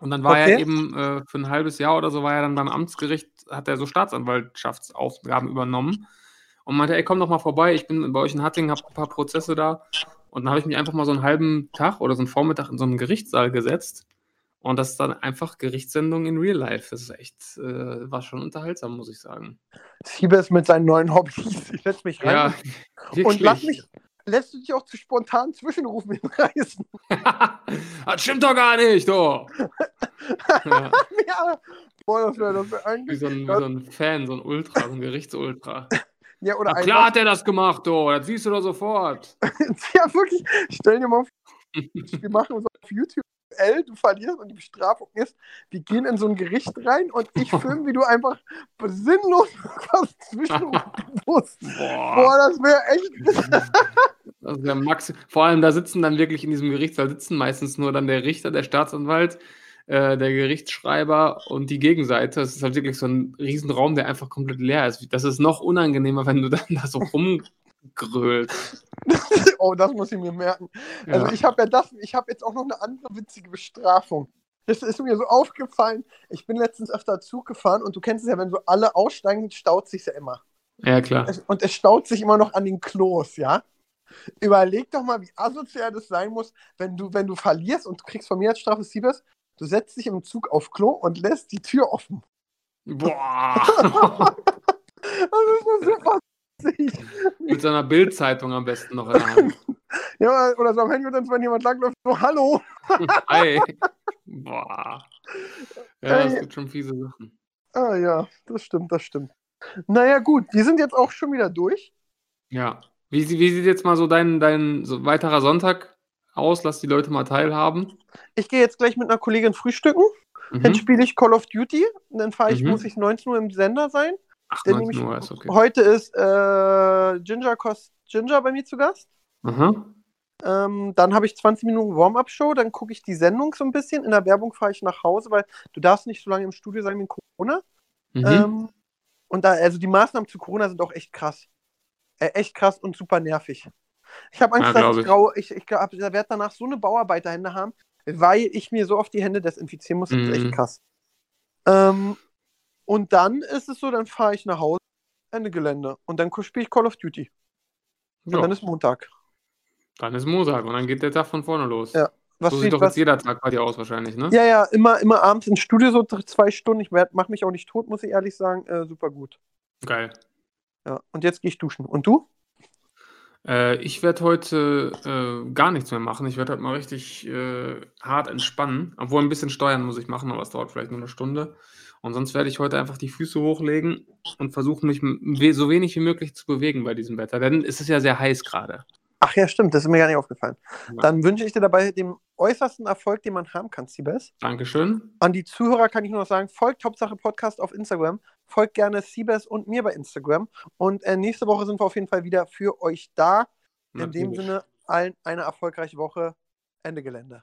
Und 0.00 0.10
dann 0.10 0.22
war 0.24 0.32
Okay. 0.32 0.52
er 0.52 0.58
eben 0.58 0.94
äh, 0.96 1.22
für 1.26 1.38
ein 1.38 1.48
halbes 1.48 1.78
Jahr 1.78 1.96
oder 1.96 2.10
so, 2.10 2.22
war 2.22 2.34
er 2.34 2.42
dann 2.42 2.54
beim 2.54 2.68
Amtsgericht, 2.68 3.28
hat 3.50 3.68
er 3.68 3.76
so 3.78 3.86
Staatsanwaltschaftsaufgaben 3.86 5.48
übernommen 5.48 6.06
und 6.64 6.76
meinte, 6.76 6.94
ey, 6.96 7.04
komm 7.04 7.20
doch 7.20 7.28
mal 7.28 7.38
vorbei, 7.38 7.74
ich 7.74 7.86
bin 7.86 8.12
bei 8.12 8.20
euch 8.20 8.34
in 8.34 8.42
Hattingen, 8.42 8.70
habe 8.70 8.86
ein 8.86 8.94
paar 8.94 9.08
Prozesse 9.08 9.54
da. 9.54 9.82
Und 10.30 10.44
dann 10.44 10.50
habe 10.50 10.60
ich 10.60 10.66
mich 10.66 10.76
einfach 10.76 10.92
mal 10.92 11.06
so 11.06 11.12
einen 11.12 11.22
halben 11.22 11.70
Tag 11.72 12.00
oder 12.00 12.14
so 12.14 12.20
einen 12.20 12.28
Vormittag 12.28 12.68
in 12.70 12.76
so 12.78 12.84
einen 12.84 12.98
Gerichtssaal 12.98 13.50
gesetzt. 13.50 14.06
Und 14.66 14.80
das 14.80 14.90
ist 14.90 14.96
dann 14.96 15.12
einfach 15.12 15.58
Gerichtssendung 15.58 16.26
in 16.26 16.38
Real 16.38 16.56
Life. 16.56 16.88
Das 16.90 17.00
ist 17.00 17.10
echt, 17.10 17.36
äh, 17.56 18.10
war 18.10 18.20
schon 18.20 18.42
unterhaltsam, 18.42 18.96
muss 18.96 19.08
ich 19.08 19.20
sagen. 19.20 19.60
Siebes 20.04 20.50
mit 20.50 20.66
seinen 20.66 20.86
neuen 20.86 21.14
Hobbys. 21.14 21.70
Ich 21.72 21.82
setz 21.84 22.02
mich 22.02 22.24
rein. 22.24 22.52
Ja, 23.14 23.24
und 23.24 23.38
lass 23.38 23.62
mich, 23.62 23.80
lässt 24.24 24.52
du 24.52 24.58
dich 24.58 24.74
auch 24.74 24.84
zu 24.84 24.96
spontan 24.96 25.52
Zwischenrufen 25.52 26.18
hinreißen. 26.20 26.84
das 28.06 28.22
stimmt 28.22 28.42
doch 28.42 28.56
gar 28.56 28.76
nicht, 28.76 29.08
doch. 29.08 29.46
ja, 30.64 30.90
ja. 31.28 31.60
Boah, 32.04 32.26
das 32.26 32.36
wäre 32.36 32.54
das 32.54 32.70
wär 32.72 33.02
wie, 33.06 33.14
so 33.14 33.26
ein, 33.28 33.42
wie 33.42 33.46
so 33.46 33.64
ein 33.64 33.84
Fan, 33.92 34.26
so 34.26 34.32
ein 34.32 34.40
Ultra, 34.40 34.80
so 34.80 34.94
ein 34.94 35.00
Gerichtsultra. 35.00 35.88
Ja, 36.40 36.56
oder 36.56 36.72
Na 36.74 36.82
klar 36.82 37.04
hat 37.06 37.16
er 37.16 37.24
das 37.24 37.44
gemacht, 37.44 37.86
doch. 37.86 38.10
Das 38.10 38.26
siehst 38.26 38.44
du 38.46 38.50
doch 38.50 38.62
sofort. 38.62 39.38
ja, 39.94 40.12
wirklich. 40.12 40.42
Stell 40.70 40.98
dir 40.98 41.06
mal 41.06 41.22
vor, 41.22 41.84
wir 41.92 42.30
machen 42.30 42.56
uns 42.56 42.66
auf 42.82 42.90
YouTube 42.90 43.24
L, 43.58 43.84
du 43.84 43.94
verlierst 43.94 44.38
und 44.38 44.48
die 44.48 44.54
Bestrafung 44.54 45.08
ist, 45.14 45.36
wir 45.70 45.80
gehen 45.80 46.06
in 46.06 46.16
so 46.16 46.28
ein 46.28 46.36
Gericht 46.36 46.72
rein 46.84 47.10
und 47.10 47.28
ich 47.34 47.50
filme, 47.50 47.86
wie 47.86 47.92
du 47.92 48.02
einfach 48.02 48.38
sinnlos 48.86 49.48
was 49.92 50.16
zwischenrufen 50.30 50.92
musst. 51.26 51.60
Boah. 51.60 52.14
Boah, 52.16 52.48
das 52.48 52.58
wäre 52.58 52.80
echt. 52.94 53.62
Das 54.40 54.58
ja 54.62 54.74
Max. 54.76 55.12
Vor 55.28 55.44
allem, 55.44 55.60
da 55.60 55.72
sitzen 55.72 56.02
dann 56.02 56.18
wirklich 56.18 56.44
in 56.44 56.50
diesem 56.50 56.70
Gerichtssaal 56.70 57.08
sitzen 57.08 57.36
meistens 57.36 57.78
nur 57.78 57.90
dann 57.90 58.06
der 58.06 58.22
Richter, 58.22 58.52
der 58.52 58.62
Staatsanwalt, 58.62 59.38
äh, 59.86 60.16
der 60.16 60.32
Gerichtsschreiber 60.32 61.40
und 61.48 61.70
die 61.70 61.80
Gegenseite. 61.80 62.42
Es 62.42 62.54
ist 62.54 62.62
halt 62.62 62.76
wirklich 62.76 62.96
so 62.96 63.06
ein 63.06 63.34
Riesenraum, 63.40 63.96
der 63.96 64.06
einfach 64.06 64.28
komplett 64.28 64.60
leer 64.60 64.86
ist. 64.86 65.12
Das 65.12 65.24
ist 65.24 65.40
noch 65.40 65.60
unangenehmer, 65.60 66.26
wenn 66.26 66.42
du 66.42 66.48
dann 66.48 66.60
da 66.68 66.86
so 66.86 67.00
rumgrölst. 67.96 68.86
oh, 69.58 69.74
das 69.74 69.92
muss 69.92 70.12
ich 70.12 70.18
mir 70.18 70.32
merken. 70.32 70.68
Also 71.06 71.26
Ja. 71.26 71.32
ich 71.32 71.44
habe 71.44 71.62
ja 71.62 71.66
das, 71.68 71.92
ich 72.00 72.14
habe 72.14 72.30
jetzt 72.30 72.42
auch 72.42 72.54
noch 72.54 72.64
eine 72.64 72.80
andere 72.80 73.14
witzige 73.16 73.50
Bestrafung. 73.50 74.32
Das 74.66 74.82
ist 74.82 75.00
mir 75.00 75.16
so 75.16 75.24
aufgefallen. 75.26 76.04
Ich 76.28 76.46
bin 76.46 76.56
letztens 76.56 76.90
öfter 76.90 77.20
Zug 77.20 77.46
gefahren 77.46 77.82
und 77.82 77.94
du 77.94 78.00
kennst 78.00 78.24
es 78.24 78.30
ja, 78.30 78.38
wenn 78.38 78.50
so 78.50 78.58
alle 78.66 78.96
aussteigen, 78.96 79.50
staut 79.50 79.88
sich 79.88 80.06
ja 80.06 80.12
immer. 80.14 80.42
ja, 80.78 81.00
klar. 81.00 81.28
Und 81.46 81.62
es 81.62 81.72
staut 81.72 82.06
sich 82.08 82.20
immer 82.20 82.36
noch 82.36 82.52
an 82.54 82.64
den 82.64 82.80
Klos, 82.80 83.36
ja? 83.36 83.62
Überleg 84.40 84.90
doch 84.90 85.02
mal, 85.02 85.20
wie 85.20 85.30
asozial 85.36 85.92
das 85.92 86.08
sein 86.08 86.30
muss, 86.30 86.52
wenn 86.78 86.96
du, 86.96 87.12
wenn 87.12 87.26
du 87.26 87.34
verlierst 87.36 87.86
und 87.86 88.00
du 88.00 88.04
kriegst 88.04 88.28
von 88.28 88.38
mir 88.38 88.50
als 88.50 88.60
Strafe 88.60 88.84
Siebers, 88.84 89.22
du 89.56 89.66
setzt 89.66 89.96
dich 89.96 90.06
im 90.06 90.22
Zug 90.24 90.48
auf 90.50 90.70
Klo 90.70 90.90
und 90.90 91.18
lässt 91.18 91.52
die 91.52 91.60
Tür 91.62 91.92
offen. 91.92 92.22
Boah. 92.84 94.36
Das 95.08 95.20
ist 95.22 95.64
so 95.64 95.92
super. 95.94 96.18
Mit 97.40 97.60
so 97.60 97.68
einer 97.68 97.82
Bildzeitung 97.82 98.52
am 98.52 98.64
besten 98.64 98.96
noch 98.96 99.06
in 99.08 99.12
der 99.14 99.26
Hand. 99.36 99.58
Ja, 100.18 100.52
oder 100.58 100.72
so 100.74 100.80
am 100.80 100.90
Handy 100.90 101.10
dann, 101.10 101.28
wenn 101.30 101.42
jemand 101.42 101.62
langläuft, 101.62 101.94
so, 102.02 102.18
hallo. 102.18 102.60
Ei. 103.28 103.60
Boah. 104.24 105.04
Ja, 106.02 106.24
es 106.24 106.40
gibt 106.40 106.54
schon 106.54 106.68
fiese 106.68 106.94
Sachen. 106.98 107.38
Ah 107.74 107.96
ja, 107.96 108.26
das 108.46 108.62
stimmt, 108.62 108.90
das 108.92 109.02
stimmt. 109.02 109.30
Naja, 109.86 110.18
gut, 110.18 110.44
wir 110.52 110.64
sind 110.64 110.80
jetzt 110.80 110.94
auch 110.94 111.10
schon 111.12 111.32
wieder 111.32 111.50
durch. 111.50 111.92
Ja. 112.48 112.80
Wie, 113.10 113.28
wie 113.28 113.50
sieht 113.50 113.64
jetzt 113.66 113.84
mal 113.84 113.96
so 113.96 114.06
dein, 114.06 114.40
dein 114.40 114.84
so 114.86 115.04
weiterer 115.04 115.40
Sonntag 115.42 115.96
aus? 116.34 116.64
Lass 116.64 116.80
die 116.80 116.86
Leute 116.88 117.10
mal 117.10 117.24
teilhaben. 117.24 117.98
Ich 118.34 118.48
gehe 118.48 118.60
jetzt 118.60 118.78
gleich 118.78 118.96
mit 118.96 119.08
einer 119.08 119.18
Kollegin 119.18 119.52
frühstücken. 119.54 120.02
Dann 120.50 120.72
Mhm. 120.72 120.76
spiele 120.76 121.04
ich 121.04 121.14
Call 121.14 121.32
of 121.34 121.46
Duty. 121.46 121.84
Und 122.08 122.18
dann 122.18 122.32
fahre 122.32 122.52
ich, 122.52 122.62
Mhm. 122.62 122.70
muss 122.70 122.84
ich 122.84 122.96
19 122.96 123.30
Uhr 123.32 123.38
im 123.38 123.50
Sender 123.50 123.90
sein. 123.90 124.14
Ach, 124.48 124.62
Dann 124.64 124.74
19 124.78 125.00
nehme 125.00 125.10
Uhr 125.10 125.18
ist 125.18 125.30
okay. 125.32 125.48
Heute 125.50 125.80
ist 125.82 126.14
äh, 126.14 127.20
Ginger 127.20 127.56
Cost 127.56 127.92
Ginger 128.08 128.40
bei 128.42 128.52
mir 128.52 128.64
zu 128.64 128.76
Gast. 128.76 129.08
Aha. 129.42 129.86
Ähm, 130.44 130.92
dann 130.94 131.14
habe 131.14 131.26
ich 131.26 131.36
20 131.36 131.64
Minuten 131.64 131.96
Warm-Up-Show, 131.96 132.54
dann 132.54 132.70
gucke 132.70 132.92
ich 132.92 133.02
die 133.02 133.14
Sendung 133.14 133.54
so 133.54 133.64
ein 133.64 133.72
bisschen. 133.72 134.04
In 134.04 134.10
der 134.10 134.24
Werbung 134.26 134.52
fahre 134.52 134.70
ich 134.70 134.82
nach 134.82 135.02
Hause, 135.02 135.30
weil 135.30 135.44
du 135.72 135.80
darfst 135.80 136.06
nicht 136.06 136.22
so 136.22 136.30
lange 136.30 136.44
im 136.44 136.52
Studio 136.52 136.82
sein 136.82 136.98
wegen 136.98 137.08
Corona. 137.08 137.62
Mhm. 138.14 138.26
Ähm, 138.26 138.68
und 139.28 139.44
da, 139.44 139.52
also 139.52 139.78
die 139.78 139.86
Maßnahmen 139.86 140.28
zu 140.28 140.38
Corona 140.38 140.68
sind 140.68 140.80
auch 140.82 140.92
echt 140.92 141.12
krass. 141.12 141.46
Äh, 142.18 142.28
echt 142.28 142.54
krass 142.54 142.78
und 142.78 142.96
super 142.96 143.20
nervig. 143.20 143.68
Ich 144.32 144.42
habe 144.42 144.54
Angst, 144.56 144.68
Ja, 144.68 144.72
dass 144.74 144.96
ich, 144.96 145.00
ich. 145.00 145.06
grau, 145.06 145.32
ich, 145.34 145.50
ich 145.50 145.66
glaub, 145.66 145.92
ich 145.92 146.00
werde 146.00 146.26
danach 146.28 146.52
so 146.52 146.64
eine 146.66 146.76
Bauarbeiterhände 146.76 147.54
haben, 147.54 147.74
weil 148.06 148.48
ich 148.52 148.72
mir 148.72 148.86
so 148.86 148.98
oft 148.98 149.12
die 149.14 149.22
Hände 149.22 149.40
desinfizieren 149.40 149.98
muss. 150.00 150.10
Das 150.10 150.18
ist 150.20 150.28
Mhm. 150.28 150.34
echt 150.34 150.52
krass. 150.52 150.80
Ähm, 151.66 152.16
und 152.86 153.12
dann 153.12 153.42
ist 153.42 153.68
es 153.68 153.78
so, 153.78 153.90
dann 153.90 154.06
fahre 154.06 154.34
ich 154.34 154.46
nach 154.46 154.58
Hause, 154.58 154.80
Ende 155.30 155.50
Gelände. 155.50 155.96
Und 156.06 156.18
dann 156.18 156.30
spiele 156.40 156.64
ich 156.64 156.70
Call 156.70 156.86
of 156.86 156.96
Duty. 156.96 157.30
Und 158.24 158.32
ja, 158.32 158.40
dann 158.40 158.50
ist 158.50 158.62
Montag. 158.62 159.06
dann 159.98 160.14
ist 160.14 160.24
Montag 160.24 160.64
und 160.64 160.72
dann 160.72 160.86
geht 160.86 161.02
der 161.02 161.12
Tag 161.12 161.26
von 161.26 161.44
vorne 161.44 161.66
los. 161.66 161.92
Ja. 161.92 162.10
Was 162.38 162.52
so 162.52 162.58
sieht 162.58 162.72
doch 162.72 162.80
was, 162.80 162.90
jetzt 162.90 162.96
jeder 162.96 163.18
Tag 163.18 163.40
bei 163.40 163.50
dir 163.50 163.62
aus 163.62 163.78
wahrscheinlich, 163.78 164.16
ne? 164.16 164.28
Ja, 164.30 164.44
ja, 164.44 164.64
immer, 164.64 165.00
immer 165.00 165.22
abends 165.22 165.46
ins 165.46 165.60
Studio, 165.60 165.90
so 165.90 166.02
zwei 166.02 166.50
Stunden. 166.50 166.80
Ich 166.80 166.90
mache 166.90 167.30
mich 167.30 167.44
auch 167.44 167.50
nicht 167.50 167.68
tot, 167.68 167.88
muss 167.88 168.02
ich 168.02 168.10
ehrlich 168.10 168.36
sagen. 168.36 168.66
Äh, 168.66 168.84
super 168.84 169.10
gut. 169.10 169.38
Geil. 169.84 170.12
Ja. 170.86 171.00
Und 171.12 171.24
jetzt 171.24 171.40
gehe 171.40 171.48
ich 171.48 171.58
duschen. 171.58 171.86
Und 171.86 172.06
du? 172.06 172.28
Äh, 173.46 173.76
ich 173.76 174.02
werde 174.02 174.22
heute 174.22 174.92
äh, 175.04 175.50
gar 175.52 175.70
nichts 175.70 175.90
mehr 175.90 176.00
machen. 176.00 176.26
Ich 176.26 176.36
werde 176.36 176.52
halt 176.52 176.60
mal 176.60 176.74
richtig 176.74 177.26
äh, 177.26 177.80
hart 178.02 178.28
entspannen. 178.28 178.94
Obwohl 178.98 179.22
ein 179.22 179.28
bisschen 179.30 179.50
steuern 179.50 179.82
muss 179.82 179.98
ich 179.98 180.08
machen, 180.08 180.30
aber 180.30 180.42
es 180.42 180.50
dauert 180.50 180.70
vielleicht 180.70 180.90
nur 180.90 181.00
eine 181.00 181.08
Stunde. 181.08 181.56
Und 182.02 182.14
sonst 182.14 182.34
werde 182.34 182.48
ich 182.48 182.58
heute 182.58 182.78
einfach 182.78 182.98
die 182.98 183.08
Füße 183.08 183.40
hochlegen 183.40 184.06
und 184.38 184.52
versuchen, 184.52 184.86
mich 184.86 185.56
so 185.56 185.68
wenig 185.68 185.96
wie 185.96 186.00
möglich 186.00 186.34
zu 186.34 186.46
bewegen 186.46 186.84
bei 186.84 186.94
diesem 186.94 187.16
Wetter. 187.18 187.40
Denn 187.40 187.64
es 187.64 187.80
ist 187.80 187.88
ja 187.88 188.00
sehr 188.00 188.18
heiß 188.18 188.44
gerade. 188.44 188.84
Ach 189.18 189.34
ja, 189.34 189.48
stimmt, 189.48 189.74
das 189.74 189.84
ist 189.84 189.88
mir 189.88 189.98
gar 189.98 190.08
nicht 190.08 190.16
aufgefallen. 190.16 190.56
Ja. 190.88 190.94
Dann 190.98 191.24
wünsche 191.24 191.44
ich 191.44 191.52
dir 191.52 191.60
dabei 191.60 191.90
den 191.90 192.14
äußersten 192.36 192.86
Erfolg, 192.86 193.22
den 193.22 193.32
man 193.32 193.48
haben 193.54 193.70
kann, 193.70 193.86
Siebes. 193.86 194.32
Dankeschön. 194.40 195.14
An 195.20 195.32
die 195.32 195.42
Zuhörer 195.42 195.88
kann 195.88 196.04
ich 196.04 196.10
nur 196.10 196.20
noch 196.20 196.28
sagen, 196.28 196.48
folgt 196.48 196.84
Hauptsache 196.84 197.16
Podcast 197.16 197.60
auf 197.60 197.72
Instagram, 197.72 198.20
folgt 198.44 198.74
gerne 198.74 199.00
Siebes 199.00 199.46
und 199.46 199.68
mir 199.68 199.82
bei 199.82 199.92
Instagram. 199.92 200.48
Und 200.76 201.02
äh, 201.04 201.16
nächste 201.16 201.46
Woche 201.46 201.64
sind 201.64 201.80
wir 201.80 201.86
auf 201.86 201.94
jeden 201.94 202.08
Fall 202.08 202.24
wieder 202.24 202.46
für 202.46 202.80
euch 202.82 203.10
da. 203.14 203.46
In 203.94 204.12
dem 204.12 204.30
Natürlich. 204.30 204.36
Sinne, 204.36 204.64
allen 204.84 205.14
eine 205.24 205.42
erfolgreiche 205.42 205.96
Woche. 205.96 206.34
Ende 206.82 207.02
Gelände. 207.02 207.42